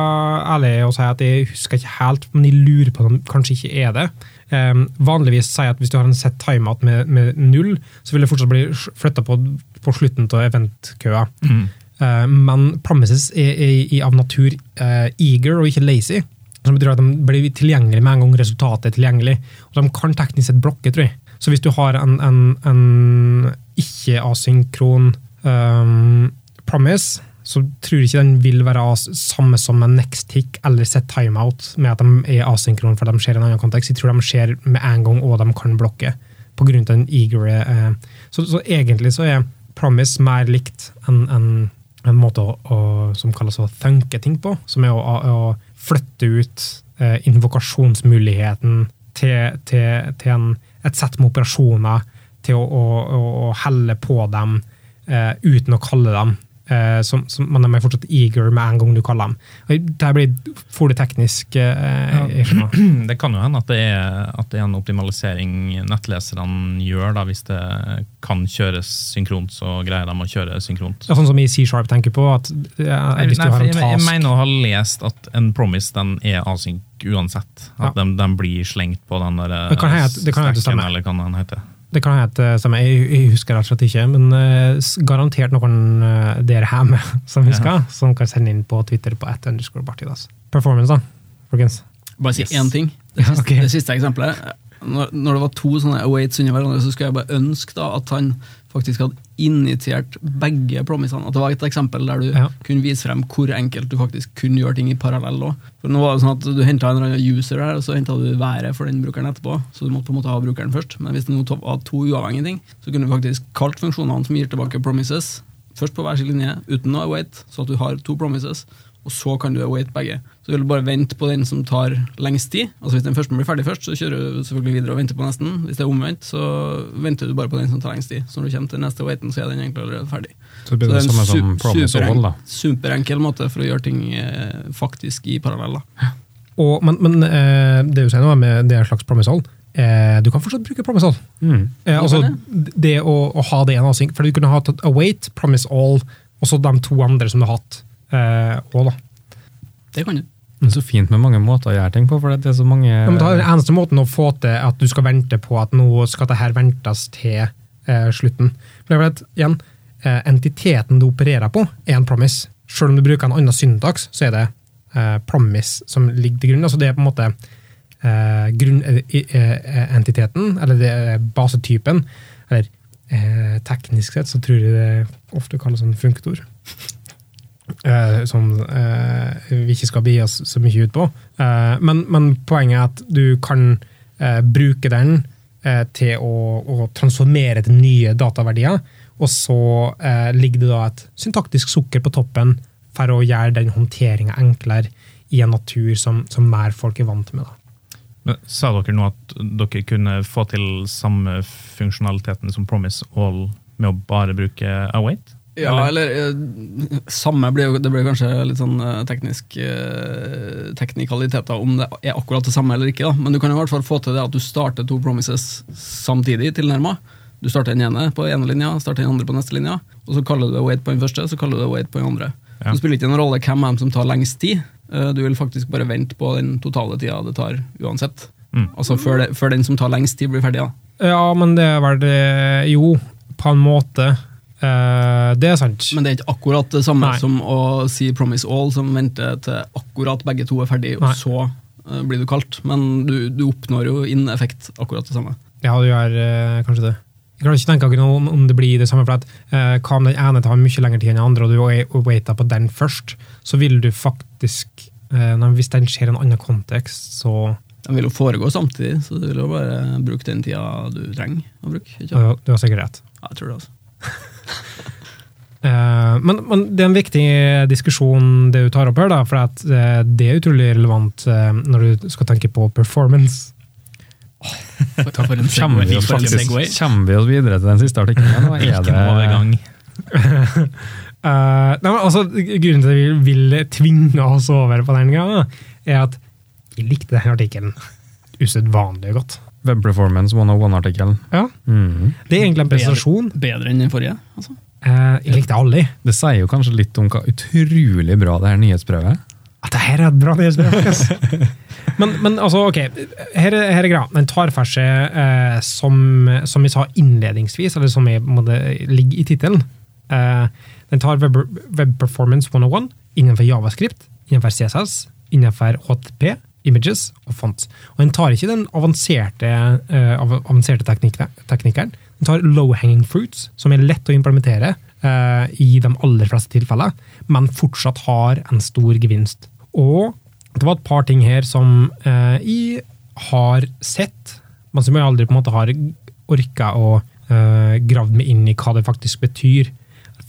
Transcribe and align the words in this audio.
ærlig 0.54 0.74
og 0.86 0.94
si 0.94 1.02
at 1.02 1.22
jeg 1.26 1.48
husker 1.50 1.80
ikke 1.80 1.96
helt, 1.98 2.28
men 2.34 2.46
jeg 2.46 2.60
lurer 2.62 2.92
på 2.94 3.06
om 3.08 3.18
de 3.18 3.32
kanskje 3.32 3.58
ikke 3.58 3.82
er 3.82 3.96
det. 3.96 4.08
Um, 4.52 4.84
vanligvis 5.02 5.50
sier 5.50 5.70
jeg 5.70 5.76
at 5.76 5.82
hvis 5.82 5.94
du 5.94 5.98
har 5.98 6.06
en 6.06 6.18
set 6.18 6.38
timeout 6.44 6.84
med, 6.86 7.10
med 7.10 7.40
null, 7.40 7.78
så 8.04 8.14
vil 8.14 8.26
det 8.26 8.30
fortsatt 8.30 8.52
bli 8.52 8.66
flytta 8.74 9.24
på, 9.26 9.40
på 9.82 9.94
slutten 9.98 10.30
av 10.30 10.46
eventkøa. 10.46 11.24
Eh, 12.02 12.28
men 12.28 12.68
promises 12.86 13.30
er, 13.38 13.56
er, 13.56 13.74
er 13.86 14.06
av 14.08 14.16
natur 14.18 14.54
uh, 14.82 15.08
eager 15.22 15.60
og 15.62 15.70
ikke 15.70 15.86
lazy. 15.86 16.22
Som 16.62 16.78
betyr 16.78 16.94
at 16.94 17.02
de 17.02 17.26
blir 17.26 17.48
tilgjengelig 17.58 18.04
med 18.04 18.14
en 18.14 18.24
gang 18.26 18.38
resultatet 18.42 18.92
er 18.92 18.98
tilgjengelig. 18.98 19.36
Og 19.72 19.80
de 19.80 19.88
kan 19.98 20.14
teknisk 20.18 20.52
sett 20.52 20.62
blokke, 20.62 20.94
tror 20.94 21.08
jeg. 21.08 21.16
Så 21.42 21.50
hvis 21.50 21.64
du 21.66 21.72
har 21.74 21.98
en, 21.98 22.20
en, 22.22 22.42
en 22.70 23.52
ikke-asynkron 23.82 25.16
um, 25.42 26.28
promise, 26.70 27.24
så 27.52 27.62
tror 27.84 28.00
jeg 28.00 28.10
ikke 28.10 28.22
den 28.24 28.36
vil 28.44 28.62
være 28.64 28.84
samme 29.18 29.60
som 29.60 29.82
en 29.84 29.98
next 30.00 30.30
tick 30.32 30.60
eller 30.68 30.88
set 30.88 31.10
timeout 31.12 31.74
med 31.78 31.92
at 31.92 32.04
de 32.04 32.38
er 32.38 32.48
asynkron 32.48 32.96
for 33.00 33.10
de 33.10 33.20
skjer 33.22 33.36
i 33.36 33.42
en 33.42 33.48
annen 33.50 33.62
kontekst. 33.62 33.92
Jeg 33.92 34.00
tror 34.00 34.14
de 34.14 34.24
skjer 34.26 34.56
med 34.64 34.80
en 34.80 35.04
gang, 35.08 35.20
og 35.26 35.40
de 35.42 35.48
kan 35.58 35.76
blokke 35.80 36.14
på 36.60 36.68
grunn 36.68 36.86
av 36.86 36.94
den 36.94 37.08
eager 37.10 37.48
eh, 37.50 37.92
så, 38.30 38.46
så 38.48 38.62
egentlig 38.66 39.14
så 39.16 39.28
er 39.28 39.46
promise 39.78 40.22
mer 40.24 40.50
likt 40.52 40.92
en, 41.10 41.24
en, 41.32 41.48
en 42.08 42.18
måte 42.20 42.44
å, 42.44 42.56
å, 42.64 42.80
som 43.18 43.34
kalles 43.36 43.60
å 43.62 43.70
thunke 43.82 44.20
ting 44.22 44.38
på, 44.42 44.56
som 44.70 44.86
er 44.86 44.96
å, 44.96 45.02
å, 45.02 45.52
flytte 45.82 46.28
ut 46.30 46.66
eh, 47.02 47.18
invokasjonsmuligheten 47.26 48.84
til, 49.18 49.58
til, 49.66 50.12
til 50.22 50.34
en, 50.36 50.52
et 50.86 50.98
sett 50.98 51.18
med 51.18 51.32
operasjoner 51.32 52.04
til 52.46 52.60
å, 52.60 52.84
å, 53.02 53.22
å 53.48 53.52
helle 53.64 53.96
på 54.02 54.20
dem 54.30 54.60
eh, 55.10 55.34
uten 55.42 55.78
å 55.78 55.82
kalle 55.82 56.14
dem. 56.14 56.36
Eh, 56.72 57.02
som, 57.04 57.26
som, 57.28 57.48
men 57.52 57.66
de 57.66 57.70
er 57.76 57.82
fortsatt 57.84 58.06
eager 58.08 58.48
med 58.54 58.64
en 58.64 58.78
gang 58.80 58.94
du 58.96 59.02
kaller 59.04 59.32
dem. 59.34 59.88
Her 60.00 60.14
blir 60.16 60.32
for 60.72 60.88
det 60.92 60.96
teknisk. 61.02 61.58
Eh, 61.60 62.22
jeg. 62.32 62.46
Det 63.12 63.18
kan 63.20 63.34
jo 63.36 63.42
hende 63.44 63.60
at 63.60 63.68
det 63.68 63.80
er, 63.82 64.30
at 64.40 64.48
det 64.54 64.60
er 64.62 64.64
en 64.68 64.78
optimalisering 64.78 65.52
nettleserne 65.90 66.80
gjør, 66.86 67.12
da, 67.18 67.26
hvis 67.28 67.44
det 67.50 67.60
kan 68.24 68.46
kjøres 68.48 68.88
synkront, 69.12 69.52
så 69.52 69.82
greier 69.88 70.08
de 70.08 70.16
å 70.16 70.30
kjøre 70.32 70.62
synkront. 70.64 71.10
Ja, 71.10 71.18
sånn 71.18 71.28
som 71.28 71.42
i 71.42 71.48
C-sharp 71.52 71.90
tenker 71.92 72.14
på, 72.16 72.24
at 72.38 72.52
eh, 72.54 72.88
Nei, 72.88 73.28
nei, 73.28 73.50
jeg, 73.68 73.76
jeg 73.82 74.06
mener 74.06 74.32
å 74.32 74.40
ha 74.40 74.48
lest 74.48 75.04
at 75.08 75.32
en 75.38 75.52
promise 75.58 75.92
den 75.98 76.16
er 76.24 76.46
async 76.48 77.06
uansett. 77.12 77.68
At 77.82 77.92
Ja. 77.98 78.04
de, 78.06 78.16
de 78.20 78.30
blir 78.38 78.64
slengt 78.68 79.02
på 79.10 79.20
den 79.20 79.42
der 79.42 79.56
Det 79.74 79.80
kan 79.82 79.90
hende- 79.98 80.24
det 80.26 80.34
kan 80.34 80.54
det 80.54 80.86
eller 80.86 81.02
hva 81.02 81.18
den 81.18 81.36
heter. 81.40 81.62
Det 81.92 82.00
kan 82.04 82.16
hete 82.16 82.54
som 82.64 82.76
jeg, 82.78 83.02
jeg 83.12 83.32
husker 83.34 83.58
rett 83.58 83.68
og 83.68 83.74
slett 83.74 83.84
ikke, 83.90 84.06
men 84.14 84.30
uh, 84.32 84.92
garantert 85.08 85.52
noen 85.52 85.76
uh, 86.00 86.40
der 86.48 86.64
hjemme 86.70 87.02
som 87.32 87.48
husker, 87.48 87.84
som 87.92 88.16
kan 88.16 88.30
sende 88.32 88.54
inn 88.54 88.64
på 88.68 88.80
Twitter 88.88 89.18
på 89.20 89.28
at 89.28 89.48
underscore 89.52 89.84
partidas. 89.88 90.30
Performance, 90.56 90.94
da, 90.94 91.02
folkens. 91.52 91.82
Bare 92.22 92.38
si 92.38 92.46
Yes. 92.46 92.56
én 92.56 92.72
ting. 92.72 92.92
Det 93.16 93.26
siste, 93.26 93.44
okay. 93.44 93.62
det 93.62 93.72
siste 93.74 93.94
eksempelet. 93.94 94.40
Når, 94.82 95.12
når 95.12 95.36
det 95.36 95.42
var 95.42 95.52
to 95.60 95.76
sånne 95.80 96.02
awaits 96.02 96.40
under 96.42 96.56
hverandre, 96.56 96.82
så 96.82 96.92
skulle 96.94 97.12
jeg 97.12 97.18
bare 97.20 97.38
ønske 97.38 97.76
da 97.78 97.92
at 97.98 98.10
han 98.16 98.32
faktisk 98.72 99.02
hadde 99.04 99.16
initiert 99.42 100.18
begge 100.22 100.84
promisene. 100.88 101.28
At 101.28 101.36
det 101.36 101.42
var 101.44 101.52
et 101.56 101.66
eksempel 101.68 102.06
der 102.08 102.20
du 102.20 102.32
Ja. 102.32 102.48
kunne 102.64 102.82
vise 102.82 103.04
frem 103.08 103.24
hvor 103.28 103.52
enkelt 103.54 103.90
du 103.90 103.98
faktisk 103.98 104.34
kunne 104.36 104.60
gjøre 104.62 104.76
ting 104.76 104.90
i 104.92 104.96
parallell. 104.96 105.54
For 105.82 105.90
nå 105.90 106.00
var 106.00 106.16
det 106.16 106.24
sånn 106.24 106.38
at 106.38 106.44
Du 106.56 106.64
henta 106.64 106.90
en 106.92 107.16
user 107.38 107.58
der, 107.58 107.76
og 107.76 107.84
så 107.84 107.96
henta 107.96 108.16
du 108.18 108.36
været 108.38 108.76
for 108.76 108.86
den 108.86 109.02
brukeren 109.04 109.28
etterpå. 109.28 109.62
Så 109.74 109.86
du 109.86 109.90
måtte 109.92 110.08
på 110.08 110.14
en 110.16 110.22
måte 110.22 110.30
ha 110.30 110.40
brukeren 110.40 110.72
først. 110.72 111.00
Men 111.00 111.14
hvis 111.14 111.26
det 111.26 111.36
nå 111.36 111.44
var 111.62 111.78
to 111.84 111.98
uavhengige 112.06 112.44
ting, 112.44 112.62
så 112.84 112.92
kunne 112.92 113.08
du 113.08 113.12
faktisk 113.14 113.44
kalt 113.54 113.80
funksjonene 113.80 114.26
som 114.26 114.36
gir 114.36 114.48
tilbake 114.48 114.82
promises, 114.82 115.42
først 115.80 115.94
på 115.98 116.04
hver 116.06 116.18
sin 116.18 116.28
linje 116.34 116.56
uten 116.68 116.96
å 116.96 117.06
await, 117.08 117.44
så 117.52 117.62
at 117.64 117.68
du 117.72 117.78
har 117.78 117.96
to 118.04 118.16
promises. 118.16 118.66
og 119.04 119.10
så 119.12 119.34
kan 119.42 119.54
du 119.56 119.64
await 119.66 119.88
begge. 119.96 120.20
Så 120.46 120.52
du 120.52 120.58
vil 120.60 120.64
bare 120.70 120.84
vente 120.86 121.16
på 121.18 121.26
den 121.28 121.42
som 121.44 121.64
tar 121.66 121.96
lengst 122.22 122.52
tid. 122.54 122.70
Altså 122.84 122.98
Hvis 123.00 123.04
den 123.08 123.16
første 123.18 123.34
blir 123.34 123.48
ferdig 123.48 123.64
først, 123.66 123.82
så 123.88 123.96
kjører 123.98 124.36
du 124.36 124.44
selvfølgelig 124.46 124.74
videre 124.76 124.92
og 124.94 124.98
venter 125.00 125.16
på 125.18 125.26
nesten. 125.26 125.56
Hvis 125.66 125.78
det 125.80 125.86
er 125.88 125.90
omvendt, 125.90 126.22
så 126.22 126.42
venter 127.02 127.26
du 127.26 127.34
bare 127.34 127.50
på 127.50 127.58
den 127.58 127.68
som 127.72 127.82
tar 127.82 127.96
lengst 127.96 128.10
tid. 128.14 128.28
Så 128.30 128.38
når 128.44 128.52
du 128.52 128.56
kommer 128.58 128.70
til 128.70 128.80
neste 128.84 129.08
waiten, 129.08 129.32
så 129.34 129.42
er 129.42 129.50
den 129.50 129.60
egentlig 129.64 129.82
allerede 129.88 130.06
ferdig. 130.12 130.36
Så 130.68 130.76
det 130.76 130.80
blir 130.84 130.94
det 130.94 131.02
Så 131.02 131.10
samme 131.10 131.26
som 131.26 131.40
su- 131.40 131.58
Promise 131.64 131.98
superenk- 131.98 132.14
All, 132.14 132.22
da. 132.22 132.34
Superenkel 132.46 133.24
måte 133.26 133.50
for 133.50 133.64
å 133.64 133.70
gjøre 133.72 133.82
ting 133.90 134.14
eh, 134.14 134.70
faktisk 134.78 135.26
i 135.34 135.40
parallell. 135.42 135.82
Og, 136.62 136.84
men 136.86 136.98
men 137.02 137.24
eh, 137.26 137.82
det 137.90 138.06
du 138.06 138.10
sier 138.14 138.22
nå 138.22 138.36
med 138.38 138.70
det 138.70 138.78
er 138.78 138.84
en 138.86 138.92
slags 138.92 139.04
promise 139.10 139.32
eh, 139.34 139.42
du 139.72 140.32
kan 140.32 140.42
fortsatt 140.44 140.66
bruke 140.68 140.84
promise 140.84 141.08
all. 141.08 141.16
Mm. 141.40 141.70
Eh, 141.86 142.00
altså, 142.00 142.24
det 142.76 142.98
å, 143.00 143.16
å 143.32 143.46
ha 143.52 143.62
det 143.68 143.78
ene 143.80 144.12
for 144.12 144.28
du 144.28 144.34
kunne 144.36 144.52
hatt 144.52 144.72
await, 144.88 145.30
promise 145.38 145.70
all, 145.72 146.02
og 146.42 146.50
så 146.50 146.60
de 146.60 146.74
to 146.84 147.00
andre 147.06 147.30
som 147.32 147.42
du 147.42 147.48
har 147.48 147.60
hatt. 147.60 147.82
Eh, 148.12 148.58
også, 148.74 148.92
da. 148.92 149.40
Det 149.96 150.06
kan 150.08 150.20
du. 150.20 150.28
Det 150.62 150.70
er 150.70 150.76
så 150.76 150.84
fint 150.86 151.10
med 151.10 151.24
mange 151.24 151.40
måter 151.42 151.72
å 151.72 151.74
gjøre 151.74 151.94
ting 151.96 152.04
på, 152.10 152.20
for 152.22 152.38
det 152.38 152.52
er 152.52 152.54
så 152.54 152.66
mange 152.68 152.92
Ja, 152.92 153.08
men 153.10 153.18
da 153.18 153.32
er 153.32 153.40
den 153.40 153.50
eneste 153.50 153.74
måten 153.74 153.98
å 153.98 154.06
få 154.06 154.28
til 154.44 154.54
at 154.54 154.78
du 154.78 154.86
skal 154.92 155.08
vente 155.08 155.40
på 155.42 155.58
at 155.58 155.72
nå 155.74 156.06
skal 156.10 156.30
det 156.30 156.38
her 156.38 156.54
ventes 156.54 157.08
til 157.16 157.48
eh, 157.48 158.10
slutten. 158.14 158.52
For 158.84 158.94
det 158.94 159.00
er 159.00 159.08
at, 159.08 159.24
igjen, 159.40 159.56
eh, 160.04 160.20
Entiteten 160.30 161.02
du 161.02 161.08
opererer 161.08 161.50
på, 161.54 161.66
er 161.88 161.98
en 161.98 162.06
promise. 162.06 162.52
Selv 162.70 162.92
om 162.92 163.00
du 163.00 163.04
bruker 163.08 163.26
en 163.26 163.40
annen 163.40 163.56
syntaks, 163.56 164.06
så 164.14 164.28
er 164.28 164.36
det 164.36 164.44
eh, 164.94 165.18
promise 165.26 165.88
som 165.90 166.12
ligger 166.14 166.44
til 166.44 166.54
grunn. 166.54 166.70
Altså 166.70 166.80
det 166.82 166.92
er 166.92 166.96
på 167.00 167.02
en 167.02 167.10
måte 167.10 167.32
eh, 168.04 168.48
grunnentiteten, 168.58 170.58
eller 170.62 170.76
det 170.80 171.20
basetypen. 171.36 172.06
Eller 172.50 172.66
eh, 173.12 173.60
teknisk 173.68 174.14
sett 174.18 174.28
så 174.32 174.38
tror 174.44 174.58
jeg 174.60 174.74
det 174.74 175.08
ofte 175.38 175.60
kalles 175.62 175.84
en 175.86 175.98
funktor. 175.98 176.38
Eh, 177.88 178.24
som 178.28 178.60
eh, 178.60 179.32
vi 179.50 179.72
ikke 179.76 179.88
skal 179.88 180.04
begi 180.06 180.22
oss 180.24 180.42
så 180.48 180.60
mye 180.64 180.84
ut 180.88 180.94
på. 180.96 181.04
Eh, 181.40 181.76
men, 181.80 181.98
men 182.12 182.36
poenget 182.48 182.78
er 182.78 182.84
at 182.90 182.98
du 183.08 183.38
kan 183.44 183.62
eh, 184.20 184.42
bruke 184.44 184.90
den 184.92 185.24
eh, 185.64 185.86
til 185.96 186.18
å, 186.20 186.62
å 186.62 186.90
transformere 186.98 187.62
til 187.66 187.74
nye 187.80 188.14
dataverdier, 188.18 188.78
og 189.22 189.30
så 189.30 189.62
eh, 190.02 190.32
ligger 190.36 190.60
det 190.64 190.70
da 190.74 190.82
et 190.90 191.02
syntaktisk 191.24 191.68
sukker 191.72 192.02
på 192.04 192.14
toppen 192.14 192.50
for 192.98 193.08
å 193.14 193.24
gjøre 193.24 193.56
den 193.60 193.72
håndteringa 193.72 194.34
enklere 194.42 194.88
i 195.32 195.42
en 195.46 195.54
natur 195.56 195.94
som, 195.96 196.26
som 196.32 196.50
mer 196.52 196.72
folk 196.76 197.00
er 197.00 197.08
vant 197.08 197.30
med. 197.38 197.44
Da. 197.48 197.61
Men 198.28 198.38
Sa 198.46 198.72
dere 198.76 198.96
nå 198.96 199.10
at 199.10 199.36
dere 199.38 199.84
kunne 199.88 200.20
få 200.28 200.46
til 200.52 200.66
samme 200.90 201.40
funksjonaliteten 201.78 202.54
som 202.54 202.68
Promise 202.70 203.08
All 203.18 203.48
med 203.82 203.90
å 203.90 204.00
bare 204.08 204.36
bruke 204.38 204.74
Await? 204.94 205.38
Ja, 205.60 205.74
eller 205.88 206.08
eller 206.08 207.02
Samme 207.12 207.50
blir 207.52 207.68
jo 207.68 207.80
Det 207.82 207.90
blir 207.92 208.06
kanskje 208.08 208.30
litt 208.48 208.60
sånn 208.62 208.78
eh, 208.80 209.02
teknisk 209.10 209.58
eh, 209.60 210.70
teknikaliteter 210.80 211.60
om 211.60 211.76
det 211.82 211.90
er 212.08 212.16
akkurat 212.16 212.46
det 212.48 212.54
samme 212.56 212.78
eller 212.78 212.92
ikke. 212.92 213.10
da 213.10 213.12
Men 213.18 213.36
du 213.36 213.40
kan 213.42 213.52
i 213.52 213.58
hvert 213.58 213.72
fall 213.72 213.84
få 213.84 214.00
til 214.00 214.16
det 214.16 214.24
at 214.24 214.32
du 214.32 214.40
starter 214.40 214.88
to 214.88 215.00
promises 215.04 215.66
samtidig 215.76 216.54
tilnærma. 216.56 216.96
Du 217.42 217.50
starter 217.50 217.76
den 217.76 217.84
ene 217.90 218.12
på 218.16 218.28
ene 218.30 218.48
linja, 218.48 218.72
starter 218.80 219.04
den 219.04 219.12
andre 219.12 219.28
på 219.28 219.36
neste 219.36 219.58
linja. 219.58 219.80
Og 220.06 220.16
så 220.16 220.24
kaller 220.24 220.48
du 220.48 220.56
det 220.56 220.64
wait 220.64 220.84
på 220.86 220.94
den 220.94 221.02
første, 221.02 221.26
så 221.28 221.40
kaller 221.40 221.58
du 221.58 221.66
det 221.66 221.72
wait 221.74 221.92
på 221.92 222.00
den 222.00 222.14
andre. 222.14 222.32
Ja. 222.62 222.70
Det 222.70 222.78
spiller 222.80 223.00
ikke 223.00 223.10
en 223.10 223.18
rolle 223.18 223.42
hvem 223.42 223.64
av 223.66 223.74
dem 223.74 223.82
som 223.82 223.92
tar 223.92 224.08
lengst 224.08 224.40
tid. 224.44 224.62
Eh, 224.92 225.12
Du 225.14 225.22
vil 225.24 225.36
faktisk 225.36 225.68
bare 225.72 225.88
vente 225.88 226.16
på 226.20 226.36
den 226.38 226.60
totale 226.60 226.98
tida 227.00 227.22
det 227.24 227.36
tar 227.36 227.60
uansett. 227.82 228.28
Mm. 228.54 228.70
Altså 228.78 228.98
før, 229.00 229.18
det, 229.22 229.30
før 229.38 229.50
den 229.54 229.64
som 229.64 229.78
tar 229.80 229.90
lengst 229.90 230.18
tid, 230.20 230.30
blir 230.30 230.42
ferdig. 230.44 230.60
da 231.00 231.08
Ja, 231.08 231.34
men 231.34 231.56
det 231.56 231.64
er 231.64 231.80
vel 231.80 232.02
Jo, 232.70 232.98
på 233.38 233.52
en 233.54 233.58
måte. 233.64 234.10
Eh, 234.62 235.32
det 235.42 235.50
er 235.50 235.56
sant. 235.58 235.88
Men 235.96 236.04
det 236.06 236.12
er 236.12 236.18
ikke 236.20 236.34
akkurat 236.36 236.70
det 236.70 236.84
samme 236.86 237.08
Nei. 237.14 237.18
som 237.22 237.40
å 237.42 237.88
si 237.90 238.12
Promise 238.14 238.46
All, 238.48 238.70
som 238.76 238.92
venter 238.94 239.40
til 239.42 239.64
akkurat 239.80 240.22
begge 240.28 240.46
to 240.50 240.60
er 240.62 240.70
ferdig, 240.70 240.98
og 241.00 241.08
Nei. 241.08 241.14
så 241.18 241.46
eh, 241.48 242.02
blir 242.06 242.20
du 242.22 242.28
kalt. 242.30 242.60
Men 242.68 243.06
du, 243.08 243.30
du 243.34 243.48
oppnår 243.48 243.88
jo 243.90 244.04
inn 244.06 244.28
effekt 244.30 244.70
akkurat 244.78 245.08
det 245.08 245.16
samme. 245.18 245.34
Ja, 245.64 245.78
du 245.80 245.88
gjør 245.90 246.14
kanskje 246.68 246.86
det. 246.90 246.94
Jeg 247.42 247.48
klarer 247.48 247.58
ikke 247.58 247.72
tenke 247.72 247.88
akkurat 247.90 248.30
om, 248.30 248.44
det 248.50 248.56
blir 248.60 248.78
det 248.78 248.88
samme. 248.92 249.06
for 249.08 249.16
at 249.18 249.26
eh, 249.50 249.80
Hva 249.82 249.98
om 249.98 250.06
den 250.06 250.20
ene 250.20 250.44
tar 250.46 250.60
mye 250.62 250.84
lengre 250.86 251.00
tid 251.02 251.16
enn 251.16 251.18
den 251.24 251.26
andre, 251.26 251.48
og 251.48 251.56
du 251.56 251.58
wa- 251.64 252.04
waiter 252.06 252.38
på 252.38 252.46
den 252.52 252.68
først, 252.70 253.16
så 253.42 253.58
vil 253.58 253.80
du 253.82 253.90
faktisk 254.42 254.88
eh, 255.14 255.38
Hvis 255.56 255.70
den 255.72 255.86
skjer 255.90 256.10
i 256.10 256.14
en 256.16 256.18
annen 256.22 256.38
kontekst, 256.42 257.20
så 257.22 257.56
Den 257.86 257.96
vil 257.98 258.08
jo 258.08 258.14
foregå 258.14 258.50
samtidig, 258.54 259.04
så 259.06 259.18
du 259.20 259.28
vil 259.28 259.38
jo 259.44 259.48
bare 259.52 260.00
bruke 260.06 260.26
den 260.28 260.42
tida 260.46 260.90
du 260.94 261.14
trenger 261.14 261.42
å 261.66 261.72
bruke. 261.74 261.90
Ikke? 262.00 262.36
Du 262.46 262.52
har 262.54 262.60
sikkert 262.62 262.82
rett. 262.84 263.02
Ja, 263.22 263.32
jeg 263.32 263.38
tror 263.40 263.48
det, 263.54 263.60
altså. 263.62 263.72
Eh, 265.62 266.16
men, 266.26 266.40
men 266.50 266.62
det 266.74 266.82
er 266.82 266.88
en 266.90 266.96
viktig 266.96 267.24
diskusjon 267.70 268.48
det 268.50 268.64
du 268.66 268.72
tar 268.74 268.90
opp 268.90 268.98
her, 268.98 269.12
da, 269.12 269.20
for 269.30 269.38
at, 269.44 269.62
eh, 269.62 270.00
det 270.10 270.26
er 270.32 270.40
utrolig 270.40 270.72
relevant 270.74 271.22
eh, 271.30 271.52
når 271.54 271.84
du 272.02 272.08
skal 272.10 272.26
tenke 272.32 272.50
på 272.50 272.66
performance. 272.74 273.52
For, 274.42 275.12
for 275.14 275.36
en 275.38 275.46
Kommer 275.54 275.86
vi, 275.86 276.00
oss 276.00 276.10
faktisk, 276.10 276.50
kommer 276.80 277.06
vi 277.12 277.20
oss 277.20 277.30
videre 277.30 277.60
til 277.62 277.70
den 277.76 277.84
siste 277.84 278.02
artikkelen? 278.02 278.48
Nå 278.48 278.58
er 278.58 278.66
Ikke 278.72 278.82
det- 278.90 279.06
noe 280.18 280.72
Eh, 281.22 281.72
nei, 281.82 281.92
men 281.92 282.02
altså, 282.02 282.26
grunnen 282.26 282.82
til 282.82 282.92
at 282.92 282.98
vi 282.98 283.08
vil 283.28 283.56
tvinge 283.74 284.26
oss 284.26 284.50
over 284.54 284.82
på 284.88 284.98
den 284.98 285.14
greia, 285.14 285.46
er 285.86 286.04
at 286.08 286.18
jeg 286.78 286.88
likte 286.90 287.14
denne 287.14 287.36
artikkelen 287.36 287.74
usedvanlig 288.42 289.14
godt. 289.18 289.40
Web 289.68 289.84
Performance 289.86 290.36
101-artikkelen. 290.36 291.20
Ja, 291.32 291.48
Mm. 291.70 292.14
Det 292.28 292.38
er 292.40 292.46
egentlig 292.46 292.66
en 292.66 292.72
presentasjon. 292.72 293.32
Bedre 293.38 293.70
enn 293.70 293.84
den 293.84 293.92
forrige. 293.94 294.16
Altså. 294.36 294.56
Uh, 294.82 295.20
jeg 295.22 295.36
likte 295.36 295.54
alle. 295.54 295.84
Det 296.02 296.16
sier 296.18 296.40
jo 296.40 296.48
kanskje 296.50 296.74
litt 296.74 296.98
om 296.98 297.06
hva 297.14 297.22
utrolig 297.30 298.18
bra 298.18 298.40
det 298.42 298.50
her 298.50 298.58
nyhetsbrevet 298.58 299.12
er. 299.12 299.20
At 299.62 299.76
det 299.76 299.82
her 299.84 300.02
er 300.02 300.08
et 300.08 300.18
bra 300.18 300.34
nyhetsbrev. 300.34 300.74
faktisk. 300.74 301.46
men, 302.02 302.16
men 302.24 302.40
altså, 302.42 302.64
ok, 302.72 302.80
her 303.38 303.54
er, 303.54 303.68
her 303.76 303.86
er 303.86 303.92
greia. 303.92 304.08
Den 304.16 304.26
tar 304.26 304.50
for 304.56 304.66
seg, 304.66 305.14
eh, 305.14 305.60
som, 305.62 306.02
som 306.50 306.66
vi 306.66 306.74
sa 306.74 306.88
innledningsvis, 306.98 307.78
eller 307.78 307.94
som 307.94 308.10
jeg, 308.10 308.24
måtte, 308.26 308.58
ligger 308.90 309.22
i 309.22 309.28
tittelen, 309.30 309.62
eh, 310.10 310.48
den 310.92 311.02
tar 311.02 311.20
web, 311.22 311.40
web 311.72 311.98
Performance 312.00 312.52
101 312.52 312.92
innenfor 313.20 313.48
Javascript, 313.48 314.08
innenfor 314.30 314.54
CSS, 314.54 315.08
innenfor 315.32 315.80
HTP, 315.88 316.36
images 316.68 317.10
og 317.26 317.36
fonts. 317.40 317.68
Og 317.96 318.04
den 318.04 318.14
tar 318.14 318.36
ikke 318.36 318.50
den 318.52 318.68
avanserte, 318.78 319.50
uh, 319.90 320.14
avanserte 320.22 320.86
teknikk- 320.86 321.22
Den 322.22 322.28
tar 322.28 322.44
low-hanging 322.46 323.04
fruits, 323.08 323.50
som 323.58 323.74
er 323.74 323.82
lett 323.82 324.06
å 324.10 324.14
implementere 324.14 324.76
uh, 325.02 325.48
i 325.58 325.80
de 325.82 325.90
aller 326.06 326.30
fleste 326.30 326.54
tilfeller, 326.54 326.94
men 327.28 327.50
fortsatt 327.50 328.04
har 328.06 328.44
en 328.52 328.62
stor 328.62 328.94
gevinst. 329.02 329.50
Og 329.74 330.14
det 330.54 330.68
var 330.68 330.78
et 330.78 330.86
par 330.86 331.08
ting 331.08 331.24
her 331.26 331.48
som 331.48 331.90
uh, 332.06 332.38
jeg 332.44 332.84
har 333.32 333.66
sett, 333.82 334.38
men 334.72 334.86
som 334.86 334.96
jeg 334.96 335.06
aldri 335.06 335.26
på 335.26 335.34
en 335.34 335.40
måte 335.40 335.56
har 335.56 335.72
orka 336.32 336.72
å 336.78 337.00
uh, 337.02 337.76
gravd 337.80 338.16
meg 338.20 338.30
inn 338.32 338.46
i 338.48 338.56
hva 338.56 338.76
det 338.78 338.86
faktisk 338.88 339.24
betyr. 339.26 339.72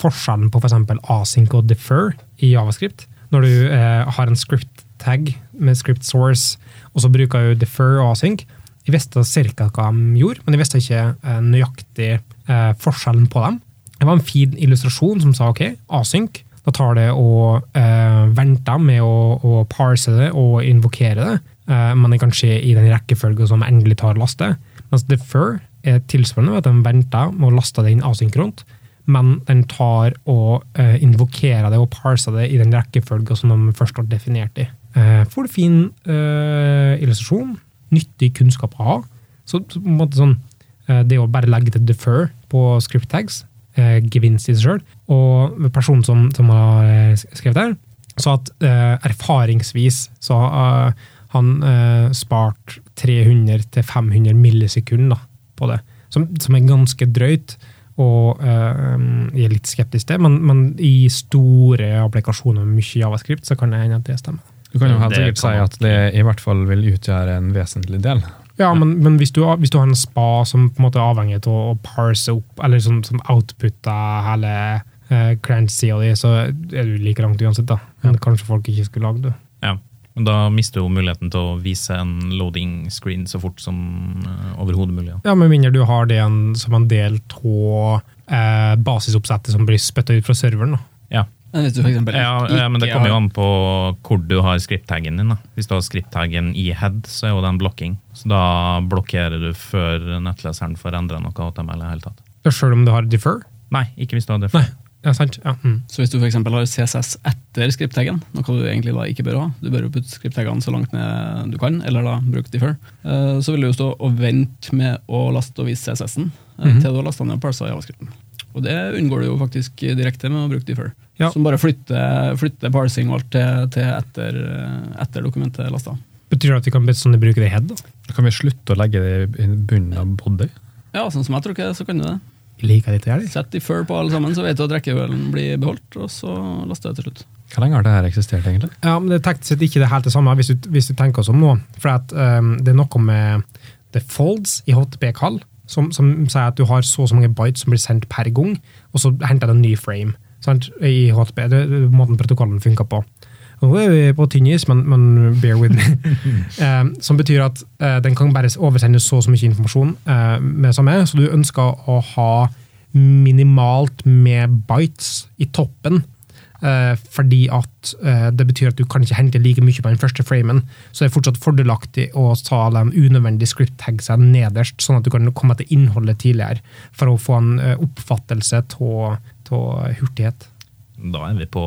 Forskjellen 0.01 0.51
på 0.53 0.62
f.eks. 0.62 0.76
async 1.12 1.55
og 1.59 1.68
defer 1.68 2.12
i 2.38 2.55
javascript. 2.55 3.07
Når 3.32 3.47
du 3.47 3.53
eh, 3.72 4.09
har 4.16 4.28
en 4.28 4.38
script 4.38 4.84
tag 5.03 5.32
med 5.53 5.78
script 5.78 6.05
source, 6.07 6.59
og 6.93 7.05
så 7.05 7.11
bruker 7.12 7.53
du 7.53 7.62
defer 7.62 8.01
og 8.03 8.12
async. 8.12 8.45
Jeg 8.86 8.95
visste 8.97 9.22
ca. 9.22 9.68
hva 9.70 9.90
de 9.95 10.18
gjorde, 10.18 10.43
men 10.45 10.57
jeg 10.57 10.62
visste 10.62 10.80
ikke 10.82 11.03
eh, 11.14 11.43
nøyaktig 11.45 12.11
eh, 12.18 12.72
forskjellen 12.82 13.28
på 13.30 13.45
dem. 13.45 13.61
Det 13.99 14.09
var 14.09 14.18
en 14.18 14.26
fin 14.26 14.57
illustrasjon 14.59 15.22
som 15.22 15.34
sa 15.36 15.53
ok, 15.53 15.62
async. 16.01 16.43
Da 16.62 16.74
tar 16.74 16.97
det 16.99 17.09
og 17.14 17.64
eh, 17.78 18.24
venter 18.36 18.82
med 18.82 19.03
å, 19.03 19.38
å 19.38 19.62
parse 19.70 20.12
det 20.14 20.30
og 20.38 20.62
invokere 20.66 21.26
det, 21.26 21.38
eh, 21.70 21.93
men 21.99 22.14
det 22.14 22.20
kan 22.22 22.34
skje 22.34 22.59
i 22.61 22.74
den 22.78 22.90
rekkefølgen 22.90 23.51
som 23.51 23.64
endelig 23.66 23.99
tar 24.03 24.18
laste. 24.18 24.55
Mens 24.90 25.07
defer 25.11 25.61
er 25.82 26.03
tilsvarende 26.11 26.61
at 26.61 26.68
de 26.68 26.74
venter 26.84 27.32
med 27.34 27.49
å 27.49 27.57
laste 27.57 27.82
det 27.82 27.97
inn 27.97 28.05
asynkront, 28.07 28.62
men 29.11 29.38
den 29.48 29.64
tar 29.70 30.14
og 30.30 30.62
eh, 30.78 30.96
invokerer 31.03 31.70
det 31.72 31.80
og 31.80 31.90
parser 31.92 32.34
det 32.36 32.48
i 32.53 32.59
den 32.61 32.74
rekkefølgen 32.74 33.38
som 33.38 33.53
de 33.53 33.74
først 33.76 33.98
har 33.98 34.07
definert 34.11 34.59
i. 34.62 34.68
Eh, 34.98 35.22
for 35.32 35.50
fin 35.50 35.88
eh, 36.07 37.00
illustrasjon, 37.03 37.57
nyttig 37.92 38.32
kunnskap 38.38 38.76
å 38.78 38.88
ha. 38.88 38.98
Så, 39.44 39.62
så 39.66 39.80
på 39.80 39.88
en 39.88 39.98
måte 39.98 40.20
sånn, 40.20 40.36
det 41.07 41.16
å 41.18 41.28
bare 41.30 41.48
legge 41.50 41.72
til 41.74 41.84
defer 41.86 42.26
på 42.50 42.61
script 42.82 43.09
tags, 43.12 43.44
gevinst 44.12 44.50
i 44.50 44.55
seg 44.55 44.64
sjøl. 44.64 44.80
Og 45.14 45.55
personen 45.72 46.03
som, 46.05 46.24
som 46.34 46.50
har 46.53 47.14
skrevet 47.38 47.57
der, 47.57 47.74
sa 48.20 48.34
at 48.36 48.50
erfaringsvis 49.07 50.03
så 50.20 50.40
har 50.42 50.92
han 51.32 51.53
spart 52.18 52.76
300-500 53.00 54.34
millisekunder 54.36 55.22
på 55.57 55.70
det. 55.70 55.78
Som, 56.12 56.26
som 56.42 56.59
er 56.59 56.68
ganske 56.68 57.09
drøyt, 57.14 57.57
og 58.01 58.40
uh, 58.40 58.97
jeg 59.36 59.45
er 59.49 59.53
litt 59.53 59.68
skeptisk 59.68 60.09
til, 60.09 60.20
men, 60.24 60.38
men 60.49 60.62
i 60.80 61.09
store 61.12 61.90
applikasjoner 62.05 62.64
med 62.64 62.78
mye 62.80 63.01
javascript, 63.03 63.45
så 63.49 63.57
kan 63.61 63.74
det 63.74 63.82
hende 63.82 63.99
at 64.01 64.07
det 64.09 64.18
stemmer. 64.22 64.40
Du 64.72 64.78
kan 64.80 64.88
jo 64.95 64.97
helt 65.03 65.12
sikkert 65.18 65.43
si 65.43 65.51
at 65.61 65.74
det 65.84 65.97
i 66.16 66.22
hvert 66.24 66.40
fall 66.40 66.62
vil 66.70 66.86
utgjøre 66.95 67.34
en 67.36 67.51
vesentlig 67.53 67.99
del. 68.05 68.22
Ja, 68.61 68.70
men, 68.76 68.95
men 69.05 69.18
hvis, 69.20 69.30
du, 69.36 69.43
har- 69.45 69.59
hvis 69.61 69.70
du 69.72 69.78
har 69.78 69.86
en 69.88 69.97
spa 69.97 70.45
som 70.49 70.70
på 70.72 70.80
en 70.80 70.86
måte 70.86 71.01
er 71.01 71.11
avhengig 71.11 71.38
av 71.43 71.49
å, 71.53 71.59
å 71.74 71.78
parse 71.84 72.32
opp, 72.32 72.61
eller 72.64 72.80
som, 72.84 73.03
som 73.05 73.20
outputter 73.32 74.24
hele 74.30 74.55
uh, 75.12 75.32
client-sida 75.45 75.99
di, 76.01 76.11
så 76.16 76.32
er 76.49 76.88
du 76.88 76.97
like 77.05 77.20
langt 77.24 77.40
uansett, 77.45 77.68
da. 77.68 77.78
Men 78.05 78.16
kanskje 78.22 78.49
folk 78.49 78.68
ikke 78.72 78.86
skulle 78.88 79.09
lagd 79.11 79.26
det. 79.28 79.34
Men 80.14 80.26
da 80.28 80.36
mister 80.52 80.80
du 80.80 80.84
jo 80.84 80.92
muligheten 80.92 81.30
til 81.32 81.40
å 81.40 81.58
vise 81.62 81.96
en 81.96 82.32
loading 82.36 82.90
screen 82.92 83.24
så 83.30 83.40
fort 83.40 83.62
som 83.64 83.76
uh, 84.26 84.60
overhodet 84.60 84.96
mulig. 84.96 85.12
Ja. 85.14 85.20
Ja, 85.30 85.36
Med 85.38 85.52
mindre 85.52 85.72
du 85.72 85.80
har 85.88 86.08
det 86.10 86.18
en, 86.20 86.54
som 86.58 86.76
en 86.76 86.88
del 86.90 87.16
av 87.32 88.02
eh, 88.28 88.74
basisoppsettet 88.76 89.54
som 89.54 89.64
blir 89.68 89.80
spytta 89.80 90.18
ut 90.18 90.26
fra 90.26 90.36
serveren. 90.36 90.76
da. 90.76 90.82
Ja. 91.12 91.24
Men 91.52 91.66
hvis 91.66 91.76
du 91.76 91.82
eksempel 91.84 92.16
Ja, 92.16 92.46
ja, 92.48 92.68
men 92.72 92.80
det 92.80 92.88
kommer 92.92 93.10
jo 93.10 93.16
an 93.18 93.30
på 93.32 93.46
hvor 94.00 94.20
du 94.24 94.38
har 94.44 94.60
script-taggen 94.60 95.20
din. 95.20 95.32
da. 95.34 95.38
Hvis 95.56 95.68
du 95.68 95.74
har 95.76 95.82
script-taggen 95.84 96.52
i 96.56 96.70
head, 96.76 97.02
så 97.08 97.28
er 97.28 97.34
jo 97.34 97.42
den 97.44 97.54
en 97.54 97.60
blokking. 97.60 97.96
Så 98.16 98.28
da 98.32 98.44
blokkerer 98.88 99.40
du 99.40 99.50
før 99.56 100.20
nettleseren 100.24 100.78
får 100.80 100.96
endra 101.00 101.20
noe 101.20 101.32
HTML 101.36 101.84
i 101.84 101.90
hele 101.92 102.06
tatt. 102.08 102.22
Selv 102.48 102.76
om 102.76 102.86
du 102.86 102.92
har 102.92 103.04
defer? 103.08 103.42
Nei, 103.72 103.86
ikke 104.00 104.16
hvis 104.16 104.28
du 104.28 104.34
har 104.34 104.40
defer. 104.42 104.64
Nei. 104.64 104.82
Ja, 105.03 105.12
sant. 105.18 105.38
Ja. 105.42 105.57
Mm. 105.64 105.80
Så 105.90 106.03
hvis 106.03 106.12
du 106.12 106.18
for 106.20 106.28
eksempel 106.28 106.55
har 106.55 106.66
CSS 106.68 107.16
etter 107.26 107.72
skripttaggen, 107.74 108.20
noe 108.36 108.44
du 108.46 108.66
egentlig 108.68 108.94
da 108.94 109.07
ikke 109.11 109.24
bør 109.26 109.38
ha, 109.40 109.46
du 109.59 109.70
bør 109.72 109.88
jo 109.88 109.92
putte 109.96 110.12
skripttaggene 110.12 110.62
så 110.62 110.70
langt 110.74 110.92
ned 110.94 111.50
du 111.50 111.59
kan, 111.59 111.80
eller 111.82 112.07
da 112.07 112.20
bruke 112.22 112.53
defer, 112.55 112.76
eh, 113.03 113.40
så 113.42 113.55
vil 113.55 113.64
du 113.66 113.70
jo 113.72 113.78
stå 113.80 113.88
og 113.98 114.18
vente 114.20 114.76
med 114.78 115.00
å 115.11 115.24
laste 115.34 115.59
og 115.64 115.66
vise 115.72 115.82
CSS-en 115.90 116.30
mm 116.30 116.62
Mhm. 116.62 116.80
til 116.82 116.92
du 116.92 116.96
har 117.00 117.07
lasta 117.09 117.24
ned 117.24 117.34
og 117.34 117.42
parsa 117.42 117.66
javascripten. 117.66 118.09
Og 118.55 118.62
det 118.62 118.74
unngår 118.94 119.22
du 119.22 119.26
jo 119.26 119.38
faktisk 119.40 119.80
direkte 119.96 120.28
med 120.30 120.44
å 120.44 120.50
bruke 120.53 120.66
defer. 120.68 120.92
Ja. 121.18 121.30
Som 121.32 121.42
bare 121.42 121.59
flytter, 121.59 122.36
flytter 122.38 122.70
parsing 122.70 123.09
og 123.09 123.16
alt 123.18 123.30
til, 123.32 123.68
til 123.74 123.88
etter, 123.88 124.36
eh, 124.36 125.03
etter 125.03 125.24
dokumentet 125.24 125.64
er 125.66 125.72
lasta. 125.74 125.96
Betyr 126.30 126.53
det 126.53 126.59
at 126.61 126.68
vi 126.68 126.70
kan 126.70 126.86
bestandig 126.86 127.18
bruke 127.20 127.40
det 127.40 127.48
i 127.48 127.53
head? 127.53 127.66
da? 127.66 127.74
Kan 128.14 128.24
vi 128.28 128.30
slutte 128.30 128.72
å 128.74 128.78
legge 128.78 129.00
det 129.03 129.40
i 129.42 129.46
bunnen 129.48 129.96
av 129.98 130.14
body? 130.20 130.48
Ja, 130.94 131.09
sånn 131.11 131.24
som 131.24 131.34
jeg 131.34 131.42
tror 131.42 131.57
ikke, 131.57 131.74
så 131.74 131.86
kan 131.88 131.98
du 131.98 132.05
det. 132.05 132.20
Liker 132.62 132.98
til 133.02 133.22
det. 133.24 133.30
Sett 133.32 133.50
defer 133.54 133.82
på 133.88 133.96
alle 133.98 134.12
sammen, 134.14 134.34
så 134.36 134.44
vet 134.44 134.58
du 134.58 134.64
at 134.64 134.74
rekkefølgen 134.76 135.30
blir 135.34 135.60
beholdt, 135.60 135.98
og 135.98 136.10
så 136.12 136.32
laster 136.70 136.92
det 136.92 137.00
til 137.00 137.08
slutt. 137.08 137.24
Hvor 137.52 137.64
lenge 137.64 137.76
har 137.76 137.84
det 137.84 137.94
her 137.96 138.08
eksistert, 138.08 138.46
egentlig? 138.46 138.70
Ja, 138.84 138.96
men 138.98 139.10
det 139.10 139.18
er 139.18 139.24
teknisk 139.26 139.50
sett 139.50 139.64
ikke 139.66 139.82
det 139.82 139.90
helt 139.90 140.06
det 140.06 140.14
samme, 140.14 140.34
hvis 140.38 140.52
du, 140.52 140.68
hvis 140.72 140.88
du 140.88 140.94
tenker 140.96 141.24
oss 141.24 141.30
om 141.32 141.40
nå. 141.42 141.56
For 141.82 141.92
at, 141.92 142.14
um, 142.14 142.54
det 142.62 142.72
er 142.72 142.78
noe 142.78 143.02
med 143.02 143.42
the 143.92 144.00
folds 144.00 144.60
i 144.70 144.76
HTP-kall, 144.76 145.40
som, 145.68 145.90
som 145.94 146.12
sier 146.30 146.52
at 146.52 146.58
du 146.58 146.64
har 146.68 146.84
så 146.86 147.04
og 147.04 147.10
så 147.10 147.18
mange 147.18 147.32
bytes 147.34 147.64
som 147.64 147.74
blir 147.74 147.82
sendt 147.82 148.08
per 148.12 148.30
gang, 148.34 148.56
og 148.92 149.02
så 149.02 149.12
henter 149.26 149.50
den 149.50 149.60
en 149.60 149.66
ny 149.66 149.74
frame 149.78 150.16
sant? 150.44 150.70
i 150.80 151.10
HTP. 151.14 151.44
Det 151.50 151.60
er 151.66 151.92
måten 151.92 152.18
protokollen 152.20 152.62
funker 152.62 152.88
på. 152.88 153.02
Nå 153.62 153.70
er 153.78 153.92
vi 153.92 154.00
på 154.18 154.26
tynn 154.26 154.48
is, 154.50 154.66
men, 154.68 154.82
men 154.90 155.36
bear 155.42 155.58
with 155.60 155.76
me. 155.76 156.14
um, 156.66 156.94
som 157.06 157.18
betyr 157.20 157.44
at 157.44 157.62
uh, 157.82 157.98
den 158.02 158.16
kan 158.18 158.32
bare 158.34 158.50
oversende 158.58 159.00
så 159.00 159.20
og 159.20 159.26
så 159.26 159.30
mye 159.30 159.50
informasjon 159.50 159.94
uh, 160.08 160.38
med 160.42 160.74
samme, 160.74 160.96
så 161.06 161.20
du 161.20 161.28
ønsker 161.30 161.88
å 161.88 162.00
ha 162.14 162.32
minimalt 162.92 164.02
med 164.04 164.58
bytes 164.68 165.28
i 165.40 165.46
toppen 165.54 166.02
Eh, 166.62 166.94
fordi 167.10 167.48
at 167.50 167.90
eh, 168.06 168.28
det 168.30 168.44
betyr 168.46 168.68
at 168.70 168.78
du 168.78 168.84
kan 168.86 169.02
ikke 169.02 169.16
hente 169.18 169.40
like 169.42 169.62
mye 169.64 169.82
på 169.82 169.90
den 169.90 169.98
første 169.98 170.22
framen. 170.22 170.62
Så 170.92 171.02
det 171.02 171.08
er 171.08 171.14
fortsatt 171.16 171.40
fordelaktig 171.42 172.04
å 172.14 172.28
ta 172.46 172.68
de 172.70 172.84
unødvendige 172.94 173.50
script 173.50 173.74
tagsene 173.82 174.30
nederst, 174.30 174.78
sånn 174.78 175.00
at 175.00 175.06
du 175.06 175.10
kan 175.10 175.26
komme 175.34 175.58
til 175.58 175.72
innholdet 175.74 176.20
tidligere, 176.22 176.62
for 176.94 177.10
å 177.10 177.18
få 177.18 177.40
en 177.40 177.52
eh, 177.58 177.74
oppfattelse 177.82 178.62
av 178.62 179.18
hurtighet. 179.52 180.46
Da 181.03 181.24
er 181.28 181.34
vi 181.34 181.46
på 181.50 181.62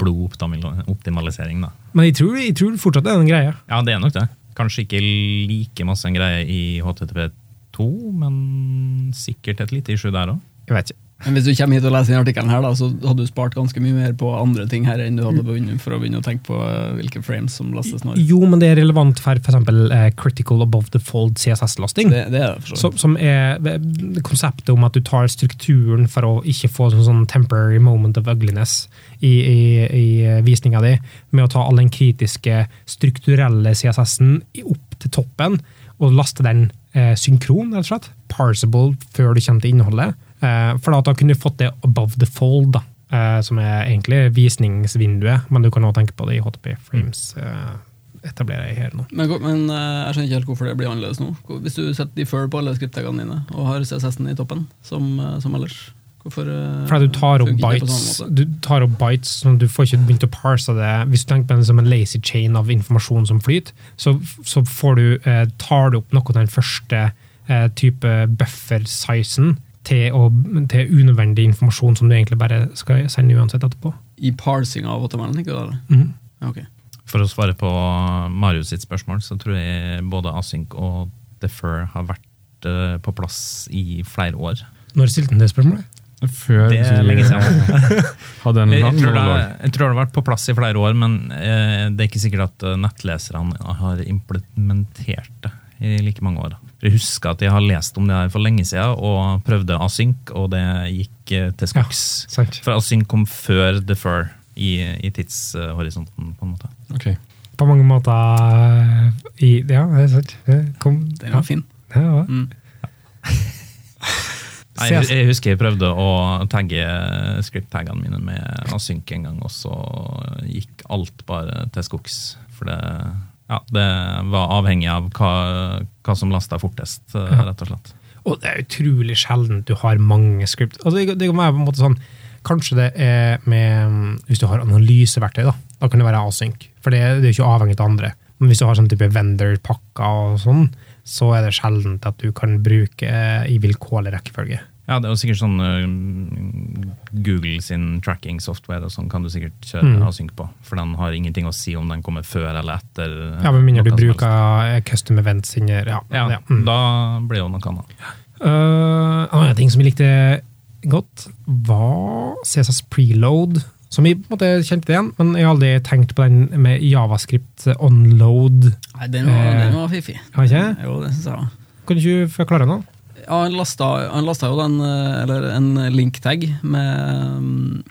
blodoptimalisering, 0.00 1.60
da. 1.64 1.72
Men 1.92 2.08
jeg 2.08 2.18
tror, 2.20 2.36
jeg 2.40 2.54
tror 2.56 2.78
fortsatt 2.80 3.04
det 3.04 3.12
er 3.12 3.20
en 3.20 3.28
greie. 3.28 3.52
Ja, 3.68 3.82
det 3.84 3.94
er 3.94 4.00
nok 4.00 4.14
det. 4.16 4.28
Kanskje 4.58 4.86
ikke 4.86 5.02
like 5.02 5.84
masse 5.86 6.08
en 6.08 6.16
greie 6.16 6.46
i 6.48 6.62
HTTP2, 6.84 7.88
men 8.22 9.12
sikkert 9.14 9.60
et 9.66 9.74
lite 9.76 9.92
issue 9.94 10.14
der 10.14 10.32
òg. 10.34 10.40
Jeg 10.68 10.76
vet 10.78 10.94
ikke. 10.94 11.04
Men 11.24 11.34
hvis 11.34 11.48
du 11.48 11.50
kommer 11.58 11.78
hit 11.78 11.86
og 11.88 11.90
leser 11.90 12.12
denne 12.12 12.22
artikkelen, 12.22 12.50
her, 12.52 12.60
da, 12.62 12.70
så 12.78 12.88
hadde 12.92 13.24
du 13.24 13.26
spart 13.26 13.56
ganske 13.56 13.80
mye 13.82 13.96
mer 13.96 14.12
på 14.18 14.28
andre 14.38 14.68
ting 14.70 14.84
her 14.86 15.00
enn 15.02 15.16
du 15.18 15.24
hadde 15.26 15.42
begynt, 15.42 15.80
for 15.82 15.96
å 15.96 15.98
begynne 15.98 16.20
å 16.20 16.24
tenke 16.24 16.46
på 16.46 16.58
eh, 16.62 16.92
hvilke 17.00 17.22
frames 17.26 17.56
som 17.58 17.72
lastes 17.74 18.04
når. 18.06 18.20
Jo, 18.22 18.38
men 18.46 18.62
det 18.62 18.68
er 18.70 18.78
relevant 18.78 19.18
for 19.22 19.40
f.eks. 19.40 19.56
Uh, 19.58 19.96
critical 20.20 20.62
above 20.62 20.92
the 20.94 21.00
fold 21.02 21.34
CSS-lasting. 21.42 22.12
Det, 22.14 22.22
det 22.30 22.42
er 22.44 22.62
det, 22.62 22.78
Som, 22.78 22.94
som 23.00 23.16
er 23.18 23.58
konseptet 24.26 24.70
om 24.70 24.86
at 24.86 24.94
du 24.94 25.02
tar 25.02 25.26
strukturen 25.32 26.06
for 26.12 26.28
å 26.28 26.32
ikke 26.46 26.70
få 26.70 26.92
sånn, 26.94 27.06
sånn 27.08 27.26
temporary 27.30 27.82
moment 27.82 28.20
of 28.20 28.30
ugliness 28.30 28.84
i, 29.18 29.32
i, 29.42 29.58
i 29.90 30.06
visninga 30.46 30.84
di, 30.86 30.94
med 31.34 31.48
å 31.48 31.52
ta 31.56 31.66
all 31.66 31.82
den 31.82 31.90
kritiske, 31.90 32.62
strukturelle 32.86 33.74
CSS-en 33.74 34.38
opp 34.62 34.98
til 35.02 35.14
toppen, 35.18 35.58
og 35.98 36.14
laste 36.14 36.46
den 36.46 36.68
eh, 36.94 37.14
synkron, 37.18 37.74
rett 37.74 37.88
og 37.88 37.90
slett. 37.90 38.10
Parsable 38.30 38.94
før 39.16 39.34
du 39.34 39.42
kommer 39.42 39.66
til 39.66 39.74
innholdet. 39.74 40.14
Eh, 40.40 40.70
for 40.78 40.94
da, 40.94 41.02
da 41.08 41.16
kunne 41.18 41.34
du 41.34 41.40
fått 41.40 41.58
det 41.62 41.72
above 41.86 42.20
the 42.20 42.28
fold, 42.28 42.72
da, 42.76 42.84
eh, 43.10 43.40
som 43.46 43.60
er 43.62 43.88
egentlig 43.88 44.28
visningsvinduet, 44.36 45.50
men 45.50 45.66
du 45.66 45.70
kan 45.74 45.86
også 45.86 46.00
tenke 46.00 46.16
på 46.18 46.28
det 46.28 46.38
i 46.38 46.42
HTP 46.44 46.72
Frames. 46.90 47.30
Eh, 47.36 47.76
etablerer 48.28 48.70
jeg 48.70 48.80
her 48.80 48.96
nå. 48.98 49.06
Men, 49.14 49.30
men 49.42 49.60
jeg 49.70 50.14
skjønner 50.14 50.26
ikke 50.26 50.38
helt 50.40 50.48
hvorfor 50.50 50.66
det 50.68 50.78
blir 50.80 50.90
annerledes 50.90 51.20
nå. 51.22 51.30
Hvis 51.62 51.78
du 51.78 51.84
setter 51.94 52.16
defer 52.18 52.48
på 52.50 52.58
alle 52.60 52.74
skripttagene 52.74 53.22
dine 53.22 53.44
og 53.54 53.70
har 53.70 53.86
CSS-en 53.86 54.32
i 54.32 54.34
toppen, 54.38 54.66
som, 54.82 55.06
som 55.42 55.54
ellers, 55.54 55.78
hvorfor 56.28 56.48
eh, 56.50 56.86
Fordi 56.88 57.06
du 57.06 57.12
tar 57.14 57.42
opp 57.42 57.54
bytes, 57.62 58.22
du 58.28 58.44
tar 58.64 58.84
opp 58.84 58.96
bites 59.00 59.38
sånn 59.42 59.58
du 59.60 59.68
får 59.70 59.88
ikke 59.88 60.02
begynt 60.08 60.26
å 60.26 60.32
parse 60.32 60.74
det. 60.76 60.94
Hvis 61.12 61.24
du 61.24 61.32
tenker 61.32 61.52
på 61.52 61.60
det 61.60 61.68
som 61.70 61.80
en 61.80 61.90
lazy 61.90 62.20
chain 62.20 62.58
av 62.58 62.70
informasjon 62.72 63.28
som 63.30 63.40
flyter, 63.44 63.72
så, 63.96 64.16
så 64.44 64.64
får 64.66 64.98
du, 64.98 65.06
eh, 65.24 65.46
tar 65.62 65.92
du 65.92 66.00
opp 66.02 66.12
noe 66.12 66.28
av 66.28 66.40
den 66.40 66.52
første 66.52 67.08
eh, 67.48 67.68
type 67.78 68.14
buffer-sizen 68.40 69.56
til, 69.84 70.10
å- 70.12 70.66
til 70.68 70.88
unødvendig 70.90 71.44
informasjon 71.48 71.96
som 71.96 72.08
du 72.08 72.14
egentlig 72.16 72.38
bare 72.38 72.68
skal 72.76 73.06
sende 73.08 73.36
uansett 73.38 73.62
etterpå. 73.64 73.94
I 74.18 74.32
parsing 74.32 74.84
av 74.86 75.00
HTML, 75.06 75.36
ikke 75.38 75.54
sant? 75.54 75.54
Mm. 75.54 75.62
eller? 75.62 75.78
Mhm. 75.88 76.14
Ja, 76.42 76.48
ok. 76.48 76.58
For 77.08 77.24
å 77.24 77.28
svare 77.30 77.54
på 77.56 77.68
Marius 78.30 78.68
sitt 78.68 78.82
spørsmål, 78.84 79.22
så 79.24 79.38
tror 79.40 79.54
jeg 79.56 80.02
både 80.10 80.32
async 80.36 80.74
og 80.76 81.10
defer 81.40 81.86
har 81.94 82.04
vært 82.04 82.66
eh, 82.68 82.98
på 82.98 83.14
plass 83.16 83.68
i 83.72 84.02
flere 84.04 84.34
år. 84.36 84.60
Når 84.98 85.08
stilte 85.14 85.30
han 85.32 85.38
det 85.40 85.48
spørsmålet? 85.52 85.84
Før 86.18 86.68
Det 86.72 86.80
er 86.82 87.04
lenge 87.06 87.24
siden. 87.28 87.60
hadde 88.44 88.62
en 88.64 88.72
Jeg, 88.74 88.82
tror 88.98 89.14
det, 89.14 89.24
jeg 89.62 89.72
tror 89.72 89.84
det 89.84 89.92
har 89.94 90.00
vært 90.04 90.14
på 90.16 90.24
plass 90.26 90.48
i 90.50 90.54
flere 90.58 90.80
år, 90.82 90.96
men 90.98 91.30
eh, 91.30 91.84
det 91.94 92.02
er 92.04 92.08
ikke 92.10 92.22
sikkert 92.24 92.48
at 92.48 92.64
eh, 92.66 92.74
nettleserne 92.82 93.54
har 93.78 94.02
implementert 94.02 95.30
det 95.46 95.52
i 95.78 95.98
like 96.02 96.20
mange 96.26 96.42
år. 96.42 96.56
Jeg 96.82 96.94
husker 96.94 97.32
at 97.34 97.40
jeg 97.42 97.50
har 97.50 97.64
lest 97.64 97.96
om 97.98 98.06
det 98.06 98.14
her 98.14 98.28
for 98.30 98.38
lenge 98.44 98.62
siden 98.68 98.94
og 99.02 99.40
prøvde 99.46 99.78
async, 99.82 100.30
og 100.30 100.52
det 100.52 100.62
gikk 100.94 101.32
eh, 101.34 101.48
til 101.58 101.70
skogs. 101.72 102.02
Ja, 102.36 102.44
For 102.62 102.76
async 102.78 103.08
kom 103.10 103.24
før 103.26 103.80
defer 103.82 104.28
i, 104.54 104.76
i 105.02 105.10
tidshorisonten, 105.14 106.34
på 106.38 106.46
en 106.46 106.52
måte. 106.54 106.70
Ok. 106.94 107.08
På 107.58 107.66
mange 107.66 107.82
måter 107.86 108.14
eh, 108.14 109.10
i, 109.42 109.50
Ja, 109.66 109.82
det 109.90 110.04
er 110.06 110.12
sant. 110.12 110.36
Det 110.46 110.60
Kom, 110.78 111.00
Den 111.18 111.32
ja, 111.32 111.34
var 111.40 111.42
fin. 111.48 111.64
det 111.94 112.04
var. 112.04 112.26
Mm. 112.30 112.46
Nei, 114.78 114.92
jeg, 114.92 115.08
jeg 115.10 115.26
husker 115.26 115.50
jeg 115.50 115.58
prøvde 115.58 115.88
å 115.90 116.10
tagge 116.50 116.84
script-taggene 117.42 117.98
mine 117.98 118.20
med 118.22 118.70
async 118.76 119.10
en 119.16 119.24
gang, 119.26 119.40
og 119.42 119.50
så 119.50 119.72
gikk 120.46 120.84
alt 120.94 121.24
bare 121.26 121.64
til 121.74 121.82
skogs. 121.86 122.18
For 122.54 122.70
det, 122.70 122.78
ja, 123.48 123.58
det 123.72 123.86
var 124.32 124.54
avhengig 124.58 124.88
av 124.92 125.10
hva, 125.16 125.32
hva 126.04 126.16
som 126.16 126.30
lasta 126.34 126.58
fortest, 126.60 127.02
eh, 127.14 127.30
Ja. 127.32 127.44
rett 127.48 127.62
og 127.64 127.68
slett. 127.72 127.92
Og 128.28 128.40
det 128.42 128.48
er 128.50 128.62
utrolig 128.64 129.16
sjelden 129.16 129.62
du 129.64 129.74
har 129.74 129.96
mange 129.98 130.46
script. 130.50 130.76
Altså, 130.84 130.98
det, 130.98 131.18
det 131.18 131.28
kan 131.30 131.38
være 131.38 131.54
på 131.56 131.62
en 131.62 131.68
måte 131.68 131.84
sånn, 131.84 131.98
Kanskje 132.46 132.76
det 132.78 132.92
er 133.02 133.40
med 133.50 133.90
mm, 133.90 134.12
Hvis 134.28 134.38
du 134.38 134.46
har 134.46 134.60
analyseverktøy, 134.62 135.42
da, 135.44 135.52
da 135.80 135.88
kan 135.90 135.98
det 136.00 136.06
være 136.06 136.20
asynk. 136.28 136.68
For 136.80 136.94
det, 136.94 137.00
det 137.20 137.26
er 137.28 137.34
ikke 137.34 137.48
avhengig 137.50 137.74
av 137.80 137.88
andre. 137.90 138.12
Men 138.38 138.48
hvis 138.48 138.60
du 138.62 138.64
har 138.68 138.78
sånn 138.78 138.88
type 138.88 139.08
vendor-pakker 139.10 140.06
og 140.30 140.38
sånn, 140.40 140.68
så 141.04 141.32
er 141.36 141.42
det 141.48 141.56
sjeldent 141.58 142.06
at 142.06 142.16
du 142.22 142.30
kan 142.32 142.58
bruke 142.62 143.08
eh, 143.10 143.42
i 143.50 143.58
vilkårlig 143.58 144.12
rekkefølge. 144.14 144.60
Ja, 144.88 144.96
det 144.98 145.04
er 145.04 145.12
jo 145.12 145.18
sikkert 145.20 145.40
sånn 145.42 145.58
uh, 145.60 146.88
Google 147.24 147.60
sin 147.64 148.00
tracking-software 148.04 148.86
og 148.86 148.92
sånn 148.94 149.08
kan 149.12 149.22
du 149.22 149.28
sikkert 149.32 149.52
kjøre 149.68 149.84
Mm. 149.84 150.02
async 150.08 150.30
på. 150.36 150.48
For 150.64 150.76
den 150.80 150.94
har 150.96 151.12
ingenting 151.12 151.44
å 151.46 151.52
si 151.54 151.74
om 151.76 151.88
den 151.88 152.02
kommer 152.02 152.22
før 152.24 152.56
eller 152.58 152.78
etter. 152.80 153.36
eh, 153.36 153.42
Ja, 153.44 153.52
Med 153.52 153.64
mindre 153.64 153.84
du 153.84 153.90
bruker 153.92 154.76
eh, 154.76 154.80
custom 154.80 155.18
events 155.18 155.54
inni 155.56 155.72
ja, 155.84 156.00
Ja, 156.10 156.28
ja. 156.30 156.38
Mm. 156.48 156.64
da 156.64 157.20
blir 157.20 157.36
det 157.36 157.44
jo 157.44 157.48
noe 157.48 157.60
annet. 157.68 157.84
Uh, 158.40 159.26
en 159.28 159.40
annen 159.42 159.56
ting 159.56 159.70
som 159.70 159.80
jeg 159.82 159.92
likte 159.92 160.40
godt, 160.88 161.28
var 161.46 162.36
CSS 162.44 162.82
preload. 162.88 163.62
Som 163.90 164.04
jeg 164.06 164.20
på 164.22 164.30
en 164.32 164.36
måte 164.38 164.48
kjente 164.68 164.92
igjen, 164.92 165.12
men 165.18 165.34
jeg 165.34 165.44
har 165.44 165.54
aldri 165.54 165.80
tenkt 165.80 166.14
på 166.14 166.22
den 166.28 166.62
med 166.62 166.80
javascript 166.82 167.66
onload. 167.80 168.74
Nei, 168.98 169.06
den 169.08 169.26
var, 169.26 169.44
Eh. 169.46 169.64
den 169.64 169.74
var 169.74 169.88
fiffig. 169.88 170.18
Har 170.34 170.44
ikke? 170.44 170.76
Jo, 170.84 171.00
det 171.02 171.12
synes 171.14 171.24
jeg 171.24 171.32
var. 171.34 171.48
Kan 171.86 171.96
ikke 171.96 172.28
forklare 172.30 172.66
noe? 172.68 172.82
Ja, 173.28 173.42
han 173.42 173.56
lasta, 173.58 173.84
han 174.08 174.24
lasta 174.24 174.48
jo 174.48 174.56
den, 174.56 174.80
eh, 174.80 175.22
eller 175.22 175.50
en 175.52 175.74
link-tag 175.92 176.46
med 176.64 177.36
um, 177.36 177.82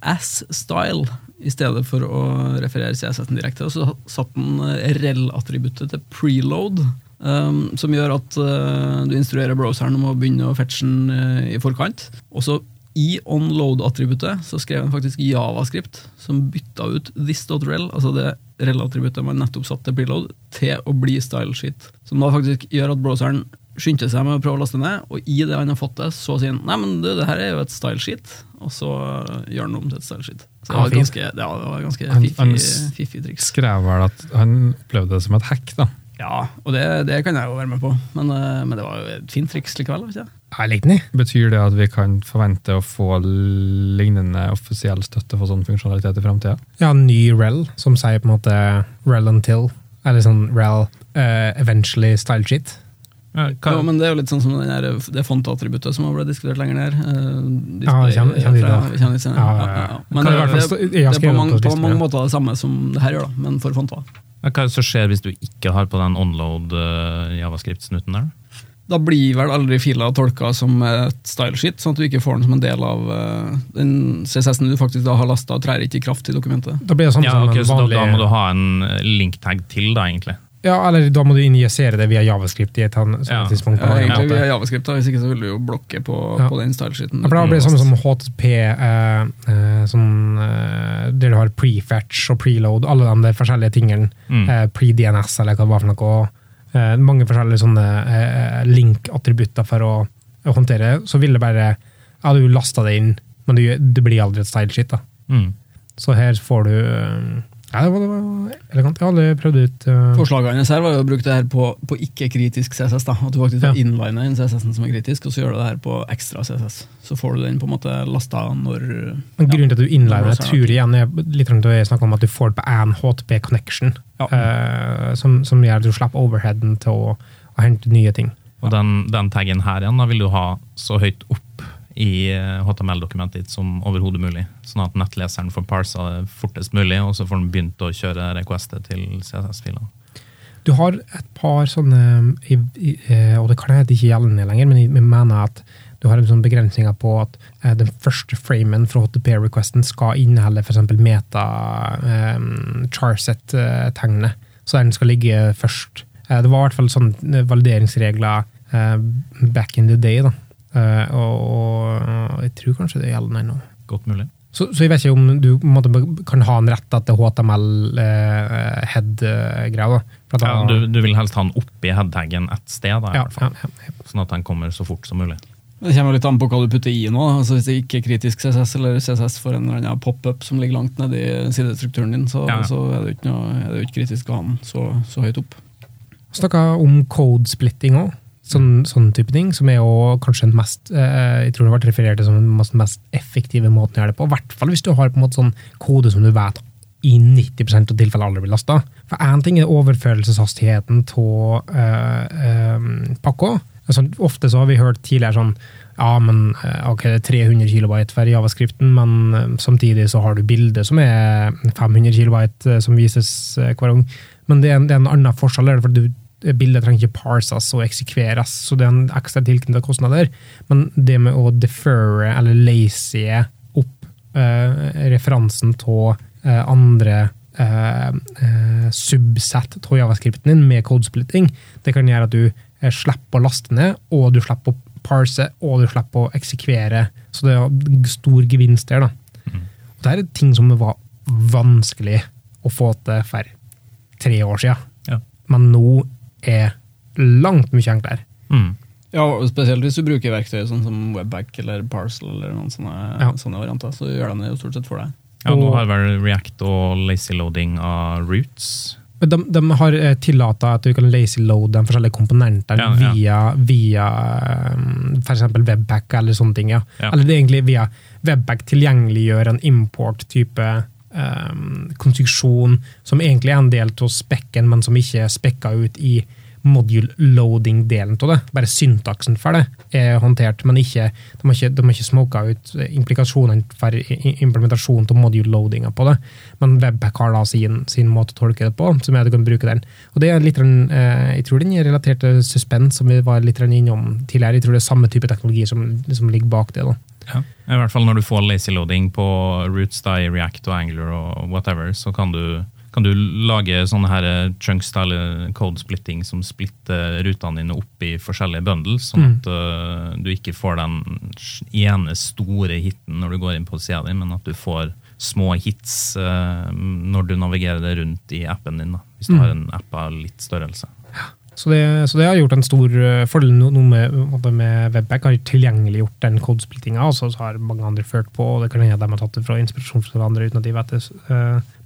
ass-style 0.00 1.04
i 1.36 1.52
stedet 1.52 1.82
for 1.84 2.04
å 2.06 2.20
referere 2.62 2.96
CS-en 2.96 3.36
direkte. 3.36 3.66
Og 3.66 3.74
så 3.74 3.90
satt 4.08 4.32
han 4.38 4.62
eh, 4.64 4.94
rel-attributtet 4.96 5.92
til 5.92 6.00
preload, 6.14 6.80
um, 7.20 7.66
som 7.76 7.92
gjør 7.92 8.16
at 8.16 8.38
uh, 8.40 9.04
du 9.04 9.12
instruerer 9.18 9.58
browseren 9.58 9.98
om 9.98 10.08
å 10.08 10.16
begynne 10.16 10.48
å 10.48 10.56
fetche 10.56 10.88
den 10.88 11.12
uh, 11.12 11.44
i 11.44 11.60
forkant. 11.60 12.08
Og 12.32 12.46
så 12.46 12.56
i 12.96 13.18
onload-attributtet 13.28 14.48
så 14.48 14.56
skrev 14.62 14.86
han 14.86 14.94
faktisk 14.94 15.20
javascript 15.20 16.06
som 16.16 16.46
bytta 16.48 16.88
ut 16.94 17.12
this.rel, 17.18 17.90
altså 17.90 18.14
det 18.16 18.30
rel-attributtet 18.64 19.20
man 19.28 19.36
nettopp 19.42 19.68
satte 19.68 19.90
til 19.90 19.98
preload, 20.00 20.32
til 20.56 20.80
å 20.88 20.96
bli 20.96 21.18
stylesheet. 21.20 21.90
Som 22.08 22.24
da 22.24 22.32
faktisk 22.32 22.64
gjør 22.72 22.96
at 22.96 23.04
browseren 23.04 23.44
skyndte 23.80 24.08
seg 24.12 24.24
med 24.26 24.38
å 24.38 24.42
prøve 24.44 24.58
å 24.58 24.62
laste 24.64 24.78
ned, 24.80 25.04
og 25.10 25.20
i 25.28 25.38
det 25.44 25.56
han 25.56 25.68
har 25.72 25.78
fått 25.80 25.96
det, 26.00 26.10
så 26.16 26.38
sier 26.40 26.54
han 26.54 26.62
nei, 26.68 26.76
men 26.82 26.96
du, 27.04 27.10
det 27.18 27.26
her 27.28 27.40
er 27.42 27.52
jo 27.54 27.60
et 27.64 27.74
stylesheet, 27.74 28.32
og 28.60 28.72
så 28.72 28.88
gjør 29.52 29.66
han 29.66 29.76
det 29.76 29.82
om 29.82 29.90
til 29.92 29.98
et 30.00 30.06
stylesheet. 30.08 30.46
Så 30.66 30.72
det 30.72 30.80
var 30.80 30.96
ganske, 30.96 31.28
det 31.36 31.46
var 31.52 31.84
ganske 31.84 32.08
Han- 32.10 32.26
han 32.38 32.56
fiffig, 32.96 33.22
triks. 33.28 33.50
Skrev 33.52 33.84
vel 33.86 34.06
at 34.08 34.26
han 34.34 34.56
opplevde 34.74 35.14
det 35.16 35.22
som 35.28 35.36
et 35.38 35.46
hack, 35.52 35.76
da. 35.78 35.88
Ja, 36.16 36.46
og 36.64 36.72
det, 36.72 36.82
det 37.10 37.18
kan 37.26 37.36
jeg 37.36 37.44
jo 37.44 37.58
være 37.58 37.68
med 37.68 37.80
på, 37.82 37.90
men, 38.16 38.30
eh, 38.32 38.62
men 38.64 38.78
det 38.78 38.84
var 38.86 39.02
jo 39.02 39.08
et 39.18 39.30
fint 39.34 39.50
triks 39.52 39.74
likevel. 39.76 40.06
Ikke? 40.08 40.24
Jeg 40.56 40.70
likte 40.72 40.88
den. 40.88 41.02
Betyr 41.20 41.50
det 41.52 41.60
at 41.60 41.74
vi 41.76 41.86
kan 41.92 42.14
forvente 42.24 42.72
å 42.78 42.80
få 42.80 43.18
lignende 44.00 44.46
offisiell 44.54 45.02
støtte 45.04 45.36
for 45.36 45.50
sånn 45.50 45.64
funksjonalitet 45.66 46.16
i 46.16 46.24
framtida? 46.24 46.56
Ja, 46.80 46.94
ny 46.96 47.20
rel, 47.36 47.66
som 47.76 47.98
sier 48.00 48.22
på 48.22 48.30
en 48.30 48.34
måte 48.38 48.56
rel 49.04 49.28
until, 49.30 49.68
eller 50.08 50.24
sånn 50.24 50.46
rel 50.56 50.86
uh, 51.18 51.52
eventually 51.60 52.14
style 52.16 52.46
sheet. 52.48 52.78
Ja, 53.36 53.50
Jo, 53.74 53.82
men 53.84 53.98
det 54.00 54.06
er 54.08 54.14
jo 54.14 54.18
litt 54.22 54.30
sånn 54.32 54.40
som 54.40 54.54
den 54.56 54.70
der, 54.70 54.96
det 55.12 55.24
fontattributtet 55.28 55.92
som 55.94 56.06
har 56.08 56.14
blitt 56.16 56.30
diskutert 56.30 56.56
lenger 56.56 56.78
ned. 56.78 56.94
eh, 56.96 57.84
Ja, 57.84 57.96
kjenner- 58.08 58.38
kjenner 58.40 58.62
fra- 58.64 58.96
kjenner 58.96 59.36
Ja, 59.36 59.48
ja, 59.60 59.66
ja. 59.90 59.98
Men 60.08 60.24
det, 60.24 60.32
det, 60.32 60.90
det, 60.92 61.04
er 61.04 61.20
på 61.20 61.34
mange, 61.36 61.60
på 61.60 61.76
mange 61.76 61.98
måter 62.00 62.24
det 62.24 62.32
samme 62.32 62.56
som 62.56 62.92
det 62.94 63.02
her 63.02 63.12
gjør, 63.18 63.28
da, 63.28 63.32
men 63.36 63.60
for 63.60 63.76
fonter. 63.76 64.00
hva 64.42 64.48
er 64.48 64.66
det 64.70 64.72
som 64.72 64.82
skjer 64.82 65.08
hvis 65.12 65.20
du 65.20 65.30
ikke 65.34 65.72
har 65.74 65.84
på 65.86 65.98
den 66.00 66.16
onload 66.16 66.72
eh, 66.72 67.36
javascript-snuten 67.42 68.12
der? 68.16 68.30
Da 68.88 68.98
blir 69.02 69.34
vel 69.34 69.50
aldri 69.50 69.80
fila 69.82 70.12
tolka 70.14 70.52
som 70.54 70.80
et 70.86 71.16
stylesheet, 71.26 71.80
sånn 71.82 71.90
at 71.96 71.98
du 71.98 72.04
ikke 72.06 72.22
får 72.22 72.36
den 72.38 72.44
som 72.46 72.52
en 72.54 72.60
del 72.62 72.84
av 72.86 73.00
eh, 73.10 73.56
den 73.74 74.24
CSS-en 74.24 74.70
du 74.70 74.76
faktisk 74.78 75.04
da 75.04 75.16
har 75.18 75.26
lasta 75.26 75.58
og 75.58 75.62
trer 75.66 75.82
ikke 75.82 75.98
i 75.98 76.04
kraft 76.06 76.28
i 76.30 76.32
dokumentet. 76.32 76.78
Da 76.86 76.94
blir 76.94 77.10
det 77.10 77.14
sånn 77.18 77.24
Ja, 77.26 77.32
som 77.34 77.48
ok, 77.50 77.56
en 77.58 77.64
så 77.66 77.80
da, 77.82 77.86
da 77.98 78.06
må 78.06 78.16
du 78.22 78.28
ha 78.30 78.44
en 78.54 78.86
link-tag 79.02 79.66
til, 79.68 79.92
da, 79.92 80.06
egentlig. 80.06 80.36
Ja, 80.66 80.76
eller 80.88 81.06
da 81.14 81.22
må 81.26 81.34
du 81.36 81.40
injisere 81.44 81.96
det 82.00 82.08
via 82.10 82.22
javascript 82.26 82.78
i 82.80 82.84
et 82.86 82.96
sånt 82.98 83.28
Ja. 83.30 83.44
tidspunkt. 83.46 83.80
Ja, 83.80 83.92
en 83.94 84.08
egentlig 84.10 84.32
via 84.34 84.48
javascript, 84.50 84.84
da, 84.88 84.96
hvis 84.98 85.06
ikke 85.12 85.20
så 85.22 85.28
vil 85.30 85.40
du 85.44 85.46
jo 85.52 85.58
blokke 85.62 86.00
på, 86.02 86.16
Ja. 86.40 86.48
på 86.50 86.58
den 86.60 86.72
stylesheeten. 86.74 87.22
Ja, 87.22 87.28
det 87.28 87.48
blir 87.50 87.60
det 87.60 87.62
samme 87.62 87.78
som 87.78 87.94
HTTP, 87.94 88.44
eh, 88.66 89.22
eh, 89.52 89.84
sånn, 89.86 90.38
eh, 90.42 91.10
der 91.12 91.30
du 91.30 91.36
har 91.36 91.48
prefetch 91.54 92.30
og 92.34 92.38
preload, 92.42 92.84
alle 92.84 93.04
de 93.14 93.22
der 93.28 93.32
forskjellige 93.38 93.72
tingene. 93.78 94.10
Mm. 94.28 94.48
Eh, 94.48 94.66
Pre-DNS 94.74 95.38
eller 95.40 95.54
hva 95.54 95.64
det 95.64 95.68
var 95.68 95.80
for 95.80 95.94
noe. 95.94 96.28
Eh, 96.74 96.96
mange 96.96 97.24
forskjellige 97.26 97.62
sånne 97.62 97.86
eh, 98.06 98.64
link-attributter 98.66 99.64
for 99.66 99.78
å, 99.86 99.92
å 100.46 100.54
håndtere. 100.56 101.00
Så 101.06 101.20
vil 101.22 101.32
det 101.36 101.40
bare 101.40 101.76
Ja, 102.24 102.32
du 102.32 102.48
lasta 102.48 102.82
det 102.82 102.96
inn, 102.96 103.18
men 103.46 103.56
du, 103.56 103.62
det 103.78 104.02
blir 104.02 104.22
aldri 104.24 104.40
et 104.40 104.48
style-shit. 104.48 104.88
da. 104.88 104.98
Mm. 105.30 105.52
Så 105.96 106.14
her 106.16 106.32
får 106.34 106.64
du 106.64 106.72
eh, 106.74 107.42
Ja, 107.72 107.82
det 107.82 107.90
var, 107.90 107.98
det 108.00 108.08
var 108.08 108.52
elegant. 108.72 108.98
Jeg 109.00 109.04
har 109.04 109.10
aldri 109.10 109.24
prøvd 109.40 109.56
ut 109.64 109.86
uh... 109.90 110.12
Forslaget 110.16 110.54
hans 110.54 110.70
her 110.70 110.82
var 110.84 110.94
jo 110.94 111.00
å 111.02 111.06
bruke 111.08 111.24
det 111.26 111.34
her 111.34 111.48
på, 111.50 111.66
på 111.90 111.98
ikke-kritisk 112.06 112.76
CSS. 112.78 113.06
da, 113.08 113.16
At 113.26 113.34
du 113.34 113.40
faktisk 113.42 113.66
Ja. 113.66 113.72
inliner 113.74 114.28
inn 114.28 114.36
CSS-en 114.38 114.76
som 114.76 114.86
er 114.86 114.92
kritisk, 114.94 115.26
og 115.26 115.34
så 115.34 115.42
gjør 115.42 115.56
du 115.56 115.58
det 115.58 115.66
her 115.66 115.80
på 115.82 115.98
ekstra 116.14 116.44
CSS. 116.46 116.78
Så 117.02 117.18
får 117.18 117.36
du 117.36 117.42
den 117.42 117.58
på 117.58 117.66
en 117.66 117.74
måte 117.74 117.96
lasta 118.06 118.44
når 118.54 118.86
Men 119.40 119.50
grunnen 119.50 119.72
til 119.72 119.76
at 119.80 119.82
du 119.82 119.88
innliner 119.90 120.30
jeg 120.30 120.38
Ja. 120.38 120.46
tror 120.46 120.74
igjen 120.76 120.94
er 120.94 121.10
litt 121.26 121.50
rundt 121.50 121.66
snakke 121.90 122.06
om 122.06 122.14
at 122.14 122.22
du 122.22 122.30
får 122.30 122.54
det 122.54 122.62
på 122.62 122.68
én 122.70 122.94
HTP 123.02 123.40
connection, 123.42 123.94
Ja. 124.20 124.26
uh, 124.30 125.14
som, 125.14 125.42
som 125.44 125.60
gjør 125.62 125.76
at 125.82 125.82
du 125.82 125.92
slipper 125.92 126.22
overheaden 126.22 126.76
til 126.78 126.92
å, 126.92 127.16
å 127.18 127.62
hente 127.62 127.90
nye 127.90 128.12
ting. 128.12 128.30
Og 128.62 128.70
den, 128.70 129.08
den 129.12 129.28
taggen 129.30 129.60
her 129.66 129.82
igjen 129.82 129.98
da 129.98 130.06
vil 130.06 130.22
du 130.24 130.28
ha 130.32 130.58
så 130.78 130.98
høyt 131.02 131.26
opp 131.28 131.66
i 131.96 132.28
eh, 132.34 132.62
HTML-dokumentet 132.66 133.46
ditt 133.46 133.52
som 133.52 133.80
overhodet 133.88 134.20
mulig. 134.20 134.44
Sånn 134.68 134.84
at 134.84 134.96
nettleseren 134.98 135.52
får 135.52 135.64
parsa 135.68 136.08
det 136.10 136.24
fortest 136.28 136.76
mulig, 136.76 137.00
og 137.02 137.14
så 137.16 137.26
får 137.28 137.40
den 137.40 137.52
begynt 137.54 137.84
å 137.84 137.92
kjøre 137.94 138.34
requestet 138.36 138.88
til 138.90 139.06
CSS-filene. 139.24 139.88
Du 140.66 140.72
har 140.74 140.96
et 140.98 141.26
par 141.38 141.68
sånne, 141.70 142.34
eh, 142.50 143.36
og 143.38 143.48
det 143.48 143.58
kan 143.60 143.72
hende 143.72 143.94
ikke 143.94 144.10
gjeldende 144.10 144.48
lenger, 144.48 144.66
men 144.68 144.80
jeg 144.82 145.04
mener 145.06 145.44
at 145.46 145.62
du 146.02 146.08
har 146.10 146.20
en 146.20 146.28
sånn 146.28 146.42
begrensninger 146.44 146.92
på 147.00 147.14
at 147.22 147.38
eh, 147.62 147.76
den 147.78 147.88
første 148.02 148.36
framen 148.36 148.84
fra 148.90 149.04
HTP-requesten 149.06 149.86
skal 149.86 150.18
inneholde 150.20 150.64
f.eks. 150.66 150.82
meta 150.98 151.44
eh, 152.02 152.42
charset-tegnet, 152.92 154.36
så 154.66 154.82
den 154.82 154.92
skal 154.92 155.12
ligge 155.14 155.52
først. 155.56 156.04
Eh, 156.28 156.42
det 156.42 156.50
var 156.50 156.58
i 156.58 156.66
hvert 156.66 156.80
fall 156.80 156.90
sånne 156.92 157.44
valideringsregler 157.48 158.44
eh, 158.74 158.98
back 159.54 159.78
in 159.78 159.88
the 159.88 159.96
day, 159.96 160.20
da. 160.26 160.34
Eh, 160.76 161.06
og, 161.16 162.04
og 162.36 162.42
jeg 162.44 162.52
tror 162.60 162.74
kanskje 162.82 163.02
det 163.04 163.12
gjelder 163.12 163.36
ennå. 163.42 163.56
Godt 163.90 164.06
mulig. 164.10 164.26
Så, 164.56 164.62
så 164.72 164.86
jeg 164.86 164.90
vet 164.90 165.02
ikke 165.04 165.12
om 165.12 165.40
du 165.42 165.58
på 165.60 165.66
en 165.68 165.74
måte, 165.74 165.90
kan 166.28 166.42
ha 166.48 166.54
en 166.62 166.70
rett 166.72 166.94
til 166.94 167.16
HTML-head-greia. 167.18 169.98
Ja, 170.40 170.52
du, 170.70 170.76
du 170.88 170.98
vil 171.04 171.18
helst 171.18 171.34
ha 171.36 171.42
den 171.44 171.58
oppi 171.60 171.88
head-taggen 171.92 172.44
et 172.54 172.66
sted, 172.72 172.96
da, 173.04 173.08
i 173.12 173.16
ja, 173.18 173.22
hvert 173.26 173.36
fall. 173.36 173.52
ja, 173.60 173.68
ja. 173.84 173.90
sånn 174.08 174.24
at 174.24 174.32
den 174.32 174.46
kommer 174.46 174.68
så 174.72 174.84
fort 174.88 175.04
som 175.08 175.16
mulig. 175.20 175.36
Det 175.76 175.92
kommer 175.92 176.16
litt 176.16 176.24
an 176.24 176.40
på 176.40 176.48
hva 176.48 176.64
du 176.64 176.72
putter 176.72 176.88
i 176.88 177.04
nå. 177.12 177.20
altså 177.36 177.52
Hvis 177.58 177.68
det 177.68 177.76
ikke 177.82 177.98
er 177.98 178.06
kritisk 178.06 178.40
CSS, 178.40 178.70
eller 178.78 178.96
CSS 178.96 179.36
for 179.42 179.52
en 179.52 179.68
eller 179.68 179.82
annen 179.82 180.00
pop-up 180.00 180.40
som 180.46 180.56
ligger 180.62 180.78
langt 180.78 180.96
nedi 181.02 181.20
i 181.20 181.52
sidestrukturen 181.52 182.14
din, 182.16 182.24
så, 182.32 182.40
så 182.64 182.78
er 182.88 182.96
det 183.02 183.08
jo 183.10 183.14
ikke, 183.18 183.28
noe, 183.28 183.42
er 183.60 183.68
det 183.74 183.82
ikke 183.84 183.98
kritisk 184.00 184.24
å 184.32 184.38
ha 184.38 184.42
den 184.46 184.56
så, 184.64 184.80
så 185.10 185.20
høyt 185.26 185.40
opp. 185.42 185.52
Snakka 186.36 186.60
om 186.80 186.92
code 187.12 187.48
splitting 187.52 187.94
òg. 188.00 188.10
Sånn, 188.46 188.84
sånn 188.86 189.08
type 189.10 189.32
ting, 189.34 189.48
som 189.56 189.66
er 189.72 189.80
jo 189.80 190.16
kanskje 190.22 190.46
den 190.46 190.54
mest 190.54 190.92
eh, 190.94 191.48
jeg 191.48 191.54
tror 191.56 191.66
det 191.66 191.70
har 191.72 191.78
vært 191.80 191.88
referert 191.88 192.20
til 192.20 192.28
som 192.28 192.36
den 192.38 192.78
mest, 192.78 193.00
effektive 193.16 193.72
måten 193.74 193.98
å 193.98 194.04
gjøre 194.04 194.14
det 194.14 194.18
på. 194.20 194.28
I 194.28 194.34
hvert 194.36 194.54
fall 194.54 194.70
hvis 194.70 194.84
du 194.86 194.92
har 194.94 195.10
på 195.10 195.18
en 195.18 195.24
måte 195.24 195.40
sånn 195.40 195.54
kode 195.82 196.12
som 196.14 196.22
du 196.22 196.30
vet 196.30 196.60
i 197.06 197.16
90 197.18 197.74
av 197.80 197.96
tilfellene 197.98 198.28
aldri 198.28 198.44
blir 198.44 198.54
lasta. 198.54 198.80
For 199.10 199.22
én 199.22 199.42
ting 199.44 199.58
er 199.58 199.70
overførelseshastigheten 199.70 201.02
av 201.18 201.74
uh, 201.74 202.86
pakka. 203.22 203.50
Altså, 203.86 204.06
ofte 204.22 204.50
så 204.50 204.62
har 204.62 204.70
vi 204.70 204.78
hørt 204.80 205.02
tidligere 205.06 205.36
sånn 205.36 205.52
ja, 205.96 206.18
men 206.20 206.50
eh, 206.60 206.82
ok, 206.90 207.06
det 207.08 207.18
er 207.22 207.24
300 207.24 207.70
kilobyte 207.70 208.12
for 208.12 208.28
javascripten, 208.28 208.90
men 208.98 209.12
eh, 209.34 209.46
samtidig 209.62 210.10
så 210.12 210.20
har 210.24 210.36
du 210.36 210.42
bilde 210.44 210.84
som 210.84 211.00
er 211.00 211.54
500 211.78 212.12
kilobyte 212.12 212.74
eh, 212.74 212.82
som 212.84 212.98
vises 212.98 213.30
eh, 213.56 213.72
hver 213.72 213.94
gang. 213.94 214.02
Men 214.50 214.60
det 214.60 214.70
er 214.70 214.80
en, 214.80 214.88
det 214.90 214.96
er 214.96 215.00
en 215.00 215.08
annen 215.14 215.38
forskjell, 215.40 215.70
der, 215.70 215.80
for 215.84 215.94
du, 215.94 216.10
bildet 216.44 216.84
trenger 216.84 217.06
ikke 217.06 217.22
parses 217.22 217.70
og 217.74 217.84
eksekveres, 217.86 218.52
så 218.68 218.76
det 218.76 218.86
er 218.86 218.92
en 218.92 219.16
ekstra 219.16 219.42
tilknyttet 219.46 219.84
kostnad 219.86 220.14
der. 220.14 220.30
Men 220.70 220.88
det 220.96 221.18
med 221.22 221.36
å 221.36 221.52
deferre 221.54 222.34
eller 222.34 222.58
lazy 222.66 223.24
opp 223.76 224.08
eh, 224.36 225.08
referansen 225.14 225.74
av 225.80 226.16
eh, 226.44 226.62
andre 226.62 227.16
eh, 227.58 228.10
eh, 228.10 228.88
subset 228.92 229.78
av 229.80 229.98
javascripten 229.98 230.52
din 230.52 230.66
med 230.68 230.84
codesplitting, 230.86 231.48
det 231.84 231.96
kan 231.96 232.08
gjøre 232.08 232.28
at 232.28 232.36
du 232.36 232.42
eh, 232.46 232.92
slipper 232.92 233.40
å 233.40 233.46
laste 233.48 233.74
ned, 233.76 233.96
og 234.12 234.34
du 234.36 234.42
slipper 234.44 234.74
å 234.74 235.00
parse, 235.06 235.48
og 235.62 235.82
du 235.82 235.88
slipper 235.90 236.26
å 236.26 236.34
eksekvere. 236.36 237.06
Så 237.32 237.48
det 237.48 237.56
er 237.56 238.10
stor 238.10 238.42
gevinst 238.50 238.90
der. 238.90 239.06
da. 239.06 239.62
Det 240.02 240.12
er 240.12 240.26
ting 240.36 240.52
som 240.54 240.68
var 240.78 240.98
vanskelig 241.26 242.20
å 242.66 242.70
få 242.70 242.92
til 243.06 243.22
for 243.26 243.48
tre 244.22 244.38
år 244.44 244.60
siden. 244.62 244.84
Ja. 245.08 245.20
Men 245.52 245.70
nå 245.72 246.02
er 246.48 246.74
langt 247.16 247.72
mye 247.72 247.92
enklere. 247.94 248.24
Mm. 248.50 248.74
Ja, 249.16 249.24
Spesielt 249.48 249.80
hvis 249.86 249.96
du 249.96 250.02
bruker 250.04 250.34
verktøy 250.34 250.66
sånn 250.68 250.82
som 250.84 251.14
Webback 251.16 251.56
eller 251.62 251.82
Parcel 251.88 252.28
eller 252.34 252.52
noen 252.52 252.68
sånne, 252.70 252.96
Ja. 253.20 253.30
sånne 253.38 253.58
varianter, 253.62 253.88
så 253.94 254.04
gjør 254.10 254.34
de 254.34 254.42
det 254.42 254.50
jo 254.50 254.56
stort 254.60 254.74
sett 254.74 254.86
for 254.86 254.98
deg. 254.98 255.12
Ja, 255.46 255.54
nå 255.54 255.72
har 255.72 255.86
vel 255.86 256.20
React 256.20 256.62
og 256.66 256.98
lazy 257.06 257.34
loading 257.38 257.78
av 257.78 258.26
roots. 258.28 258.96
De, 259.20 259.36
de 259.48 259.60
har 259.78 259.92
tillata 259.92 260.20
tillatet 260.20 260.64
at 260.68 260.82
du 260.82 260.92
kan 260.92 261.06
lazy 261.10 261.40
load 261.40 261.72
de 261.72 261.80
forskjellige 261.88 262.12
komponentene 262.12 262.76
Ja, 262.82 262.88
ja. 263.00 263.12
via, 263.14 263.38
via 263.56 264.08
um, 264.74 265.14
f.eks. 265.22 265.40
Webpack 265.56 266.12
eller 266.18 266.36
sånne 266.36 266.54
ting. 266.58 266.68
Ja. 266.74 266.82
Ja. 267.00 267.12
Eller 267.12 267.24
det 267.24 267.32
er 267.32 267.38
egentlig 267.40 267.62
via 267.70 267.86
Webpack 268.26 268.66
tilgjengeliggjør 268.68 269.48
en 269.54 269.60
import-type 269.62 270.66
um, 271.16 271.88
konstruksjon 271.96 272.76
som 273.06 273.22
egentlig 273.24 273.54
er 273.54 273.62
en 273.62 273.70
del 273.72 273.94
av 273.96 274.12
spekken, 274.12 274.68
men 274.68 274.82
som 274.84 274.96
ikke 274.98 275.24
er 275.24 275.32
spekka 275.32 275.72
ut 275.72 275.96
i 275.96 276.18
module 276.66 277.08
loading-delen 277.16 278.18
av 278.22 278.32
det. 278.32 278.38
Bare 278.56 278.70
syntaksen 278.70 279.38
for 279.40 279.56
det 279.56 279.64
er 279.96 280.20
håndtert, 280.22 280.64
men 280.68 280.80
ikke, 280.80 281.08
de 281.12 281.48
har 281.48 281.56
ikke, 281.56 281.72
de 281.78 281.94
ikke 281.94 282.06
smoka 282.06 282.44
ut 282.50 282.74
implikasjonene 282.86 283.78
for 283.80 283.96
implementasjonen 283.96 285.08
av 285.12 285.20
module 285.20 285.52
loadinga 285.52 285.92
på 285.96 286.08
det. 286.10 286.16
Men 286.62 286.78
Webpack 286.82 287.22
har 287.22 287.34
da 287.36 287.44
sin, 287.48 287.84
sin 287.90 288.10
måte 288.12 288.36
å 288.36 288.40
tolke 288.42 288.68
det 288.68 288.76
på, 288.78 288.92
som 289.06 289.16
er 289.16 289.24
at 289.24 289.30
du 289.30 289.36
kan 289.36 289.46
bruke 289.46 289.68
den. 289.68 289.82
Og 290.14 290.22
det 290.24 290.32
er 290.32 290.44
litt, 290.44 290.58
eh, 290.58 291.36
Jeg 291.36 291.44
tror 291.46 291.60
den 291.60 291.72
er 291.72 291.84
relatert 291.84 292.20
til 292.20 292.42
suspens, 292.42 292.96
som 292.96 293.08
vi 293.08 293.20
var 293.20 293.40
litt 293.40 293.60
innom 293.60 294.26
tidligere. 294.26 294.54
Jeg 294.54 294.62
tror 294.62 294.72
det 294.72 294.82
er 294.82 294.90
samme 294.90 295.08
type 295.08 295.28
teknologi 295.28 295.66
som, 295.66 296.02
som 296.12 296.28
ligger 296.28 296.48
bak 296.48 296.72
det. 296.72 296.84
da. 296.84 296.96
Ja. 297.26 297.42
I 297.66 297.78
hvert 297.80 297.90
fall 297.90 298.06
når 298.06 298.20
du 298.20 298.26
får 298.26 298.44
lazy 298.46 298.72
loading 298.74 299.10
på 299.14 299.26
roots 299.72 300.02
da, 300.06 300.20
i 300.22 300.30
React 300.30 300.68
og 300.70 300.76
Angular 300.76 301.12
og 301.16 301.50
whatever, 301.50 301.90
så 301.96 302.12
kan 302.14 302.32
du, 302.34 302.62
kan 302.96 303.04
du 303.04 303.10
lage 303.46 303.82
sånne 303.90 304.08
her 304.08 304.24
eh, 304.24 304.52
chunks 304.58 304.88
eller 304.96 305.50
code 305.52 305.76
splitting 305.82 306.22
som 306.24 306.40
splitter 306.42 307.18
rutene 307.26 307.60
dine 307.60 307.76
opp 307.76 308.02
i 308.06 308.14
forskjellige 308.16 308.64
bundles, 308.64 309.10
sånn 309.12 309.20
Mm. 309.26 309.34
at 309.36 309.48
eh, 309.52 310.22
du 310.24 310.30
ikke 310.32 310.54
får 310.56 310.78
den 310.80 310.94
ene 311.76 312.14
store 312.16 312.78
hiten 312.80 313.20
når 313.20 313.30
du 313.36 313.38
går 313.44 313.56
inn 313.58 313.66
på 313.68 313.78
sida 313.78 314.02
di, 314.06 314.14
men 314.16 314.32
at 314.32 314.44
du 314.48 314.54
får 314.56 314.94
små 315.18 315.54
hits 315.60 316.16
eh, 316.16 316.70
når 316.72 317.28
du 317.28 317.36
navigerer 317.36 317.80
det 317.84 317.98
rundt 318.00 318.32
i 318.36 318.44
appen 318.48 318.78
din, 318.80 318.92
da, 318.96 319.00
hvis 319.18 319.28
du 319.28 319.34
Mm. 319.36 319.40
har 319.44 319.50
en 319.52 319.66
app 319.76 319.94
av 319.94 320.12
litt 320.12 320.40
størrelse. 320.40 320.88
Så 321.56 321.70
det, 321.72 322.08
så 322.10 322.18
det 322.18 322.26
har 322.28 322.36
gjort 322.36 322.52
en 322.52 322.62
stor 322.62 322.88
fordel 323.32 323.48
nå 323.56 323.70
med, 323.80 324.12
med 324.52 324.92
Webback. 324.92 325.24
Har 325.24 325.36
tilgjengeliggjort 325.40 326.18
den 326.20 326.36
kodesplittinga, 326.38 327.00
og 327.08 327.14
så 327.16 327.30
har 327.38 327.56
mange 327.56 327.80
andre 327.82 328.04
ført 328.04 328.28
på. 328.36 328.44
og 328.44 328.62
Det 328.62 328.70
kan 328.74 328.82
hende 328.84 328.98
de 329.00 329.08
har 329.08 329.16
tatt 329.22 329.32
det 329.38 329.44
fra 329.46 329.56
inspirasjon 329.56 330.04
fra 330.04 330.26
andre 330.26 330.50
uten 330.50 330.58
at 330.60 330.64
de 330.68 330.74
vet 330.76 330.92
det. 330.92 331.00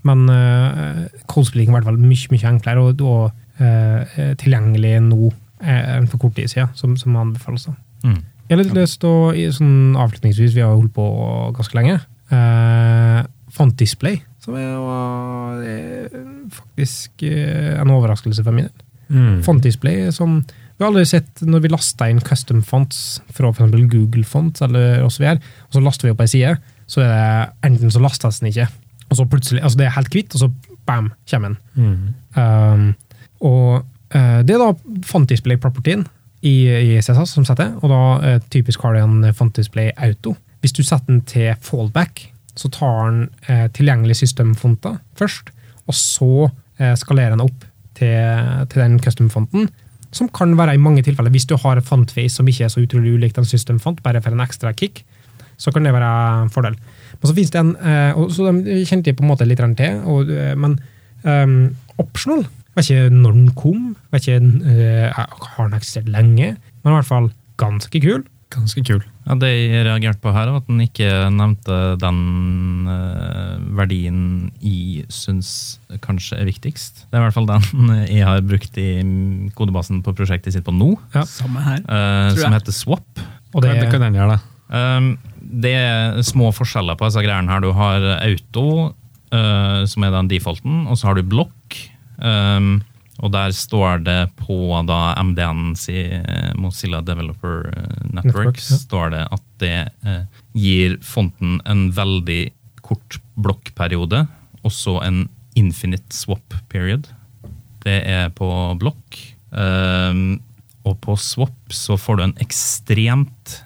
Eh, 0.00 0.06
Men 0.08 0.28
uh, 0.28 1.06
kodesplitting 1.26 1.74
har 1.74 1.84
vært 1.84 2.00
mye 2.00 2.32
mye 2.32 2.48
enklere 2.48 2.80
og, 2.80 3.00
og 3.00 3.32
uh, 3.60 4.34
tilgjengelig 4.40 5.00
nå 5.04 5.30
eh, 5.62 5.96
enn 5.96 6.08
for 6.08 6.18
kort 6.18 6.36
tid 6.36 6.48
siden, 6.48 6.72
som, 6.74 6.96
som 6.96 7.16
anbefales. 7.16 7.68
Mm. 8.04 8.22
Jeg 8.48 8.56
har 8.56 8.62
litt 8.64 8.74
lyst 8.74 9.00
til 9.00 9.10
å, 9.10 9.34
sånn 9.54 9.96
avslutningsvis, 10.00 10.56
vi 10.56 10.64
har 10.64 10.72
holdt 10.74 10.94
på 10.96 11.04
ganske 11.54 11.76
lenge, 11.76 12.00
uh, 12.32 13.20
fant 13.54 13.76
display, 13.78 14.22
som 14.40 14.56
er, 14.56 14.72
var, 14.80 15.60
er 15.62 16.08
faktisk 16.54 17.22
eh, 17.28 17.76
en 17.76 17.92
overraskelse 17.92 18.42
for 18.46 18.56
min 18.56 18.70
del. 18.70 18.86
Mm. 19.10 19.40
Font 19.42 19.62
display 19.62 20.06
som 20.14 20.38
vi 20.46 20.84
har 20.84 20.92
aldri 20.92 21.02
sett 21.10 21.42
når 21.42 21.64
vi 21.64 21.70
laster 21.72 22.08
inn 22.08 22.22
custom 22.24 22.62
fonts 22.64 23.18
fra 23.34 23.50
eksempel 23.50 23.82
Google 23.90 24.22
Fonts 24.24 24.62
eller 24.64 25.02
oss 25.04 25.18
så 25.18 25.24
videre, 25.26 25.42
og 25.66 25.76
så 25.76 25.82
laster 25.84 26.08
vi 26.08 26.14
opp 26.14 26.22
ei 26.24 26.30
side, 26.30 26.54
så 26.88 27.02
er 27.04 27.10
det 27.10 27.68
enten 27.68 27.92
så 27.92 28.00
lastes 28.00 28.38
den 28.40 28.48
ikke, 28.52 28.68
og 29.10 29.18
så 29.18 29.26
plutselig, 29.26 29.62
altså 29.62 29.78
det 29.78 29.86
er 29.86 29.96
helt 29.96 30.14
hvitt, 30.14 30.34
og 30.34 30.44
så 30.44 30.50
bam, 30.86 31.12
kommer 31.30 31.48
den. 31.48 31.58
Mm. 31.74 32.08
Um, 32.38 32.88
og 33.40 33.84
uh, 34.14 34.40
det 34.46 34.54
er 34.54 34.62
da 34.62 34.72
font 35.06 35.30
display-propertyen 35.30 36.06
i, 36.46 36.54
i 36.68 37.00
CSS 37.02 37.34
som 37.34 37.46
setter, 37.46 37.74
og 37.82 37.90
da 37.92 38.02
uh, 38.22 38.42
typisk 38.52 38.82
har 38.86 38.96
det 38.96 39.04
en 39.04 39.34
fantisplay 39.34 39.90
auto. 39.96 40.36
Hvis 40.60 40.76
du 40.76 40.82
setter 40.82 41.08
den 41.10 41.24
til 41.28 41.54
fallback, 41.64 42.28
så 42.58 42.70
tar 42.72 43.10
den 43.10 43.22
uh, 43.48 43.66
tilgjengelige 43.74 44.22
systemfonter 44.22 45.00
først, 45.18 45.50
og 45.90 45.96
så 45.96 46.32
eh, 46.78 46.92
skalerer 46.94 47.34
den 47.34 47.42
opp 47.42 47.64
til, 47.98 48.66
til 48.70 48.82
den 48.84 48.98
custom-fonten, 49.02 49.70
som 50.14 50.28
kan 50.34 50.52
være 50.58 50.76
i 50.76 50.82
mange 50.82 51.02
tilfeller. 51.06 51.32
Hvis 51.34 51.48
du 51.50 51.56
har 51.58 51.80
fontface 51.82 52.36
som 52.36 52.48
ikke 52.50 52.66
er 52.66 52.70
så 52.70 52.82
utrolig 52.84 53.16
ulikt 53.16 53.38
en 53.38 53.48
system-font, 53.48 54.02
bare 54.04 54.22
for 54.22 54.34
en 54.34 54.44
ekstra 54.44 54.70
kick, 54.76 55.02
så 55.58 55.72
kan 55.74 55.84
det 55.84 55.94
være 55.94 56.10
en 56.44 56.52
fordel. 56.52 56.78
Men 57.20 57.28
så 57.28 57.36
finnes 57.36 57.52
det 57.52 57.60
en, 57.60 57.74
eh, 57.76 58.16
og 58.16 58.32
så 58.32 58.48
de 58.56 58.80
kjente 58.88 59.12
jeg 59.12 59.18
på 59.18 59.26
en 59.26 59.30
måte 59.34 59.46
litt 59.48 59.60
til, 59.60 60.00
og, 60.08 60.32
eh, 60.32 60.54
men 60.56 60.78
um, 61.24 61.76
optional, 62.00 62.46
vet 62.78 62.88
ikke 62.88 63.12
når 63.12 63.36
den 63.36 63.50
kom, 63.58 63.94
vet 64.14 64.24
ikke, 64.24 64.40
eh, 64.72 65.24
har 65.52 65.66
den 65.68 65.76
eksistert 65.76 66.08
lenge, 66.08 66.54
men 66.56 66.92
i 66.92 66.96
hvert 66.96 67.10
fall 67.10 67.32
ganske 67.60 68.00
kul. 68.00 68.24
Ganske 68.50 68.82
kul. 68.82 69.02
Ja, 69.28 69.36
Det 69.38 69.50
jeg 69.52 69.84
reagerte 69.86 70.18
på 70.24 70.32
her, 70.34 70.48
var 70.50 70.62
at 70.64 70.66
den 70.66 70.80
ikke 70.82 71.10
nevnte 71.30 71.76
den 72.02 72.88
verdien 73.76 74.50
jeg 74.58 75.04
syns 75.12 75.78
kanskje 76.02 76.40
er 76.40 76.48
viktigst. 76.48 77.04
Det 77.04 77.14
er 77.14 77.22
i 77.22 77.26
hvert 77.28 77.36
fall 77.36 77.46
den 77.46 77.92
jeg 78.16 78.24
har 78.26 78.40
brukt 78.42 78.80
i 78.80 78.88
kodebasen 79.54 80.00
på 80.02 80.16
prosjektet 80.16 80.56
sitt 80.56 80.66
på 80.66 80.74
nå, 80.74 80.96
Ja. 81.14 81.22
Samme 81.28 81.62
her. 81.62 81.84
Uh, 81.84 82.32
Tror 82.32 82.46
som 82.48 82.56
heter 82.56 82.74
Swap. 82.74 83.22
Og 83.54 83.62
det, 83.62 83.76
det 83.76 83.90
kan 83.92 84.02
den 84.02 84.18
gjøre, 84.18 84.38
da? 84.38 84.49
Um, 84.70 85.16
det 85.40 85.74
er 85.74 86.20
små 86.26 86.52
forskjeller 86.54 86.98
på 86.98 87.08
disse 87.08 87.24
greiene 87.26 87.50
her. 87.50 87.64
Du 87.64 87.72
har 87.74 88.06
auto, 88.20 88.66
uh, 89.34 89.82
som 89.90 90.06
er 90.06 90.14
den 90.14 90.30
defaulten, 90.30 90.86
og 90.86 90.98
så 90.98 91.10
har 91.10 91.18
du 91.18 91.26
blokk. 91.26 91.80
Um, 92.20 92.78
og 93.20 93.32
der 93.34 93.52
står 93.52 94.00
det 94.06 94.20
på 94.40 94.56
da 94.88 95.12
MDN, 95.20 95.74
si, 95.76 95.96
eh, 96.16 96.52
Mozilla 96.56 97.02
Developer 97.04 97.68
eh, 97.68 98.06
Network, 98.08 98.24
Network, 98.24 98.60
ja. 98.62 98.78
står 98.80 99.12
det 99.12 99.24
at 99.36 99.46
det 99.60 99.76
eh, 100.08 100.22
gir 100.56 100.96
fonten 101.04 101.58
en 101.68 101.88
veldig 101.96 102.42
kort 102.84 103.18
blokkperiode, 103.36 104.24
og 104.64 104.72
så 104.72 104.96
en 105.04 105.26
infinite 105.58 106.16
swap 106.16 106.56
period. 106.72 107.10
Det 107.84 107.98
er 108.08 108.32
på 108.36 108.48
blokk. 108.80 109.18
Um, 109.50 110.40
og 110.86 110.96
på 111.04 111.16
swap 111.18 111.74
så 111.74 111.96
får 112.00 112.16
du 112.16 112.22
en 112.24 112.36
ekstremt 112.40 113.56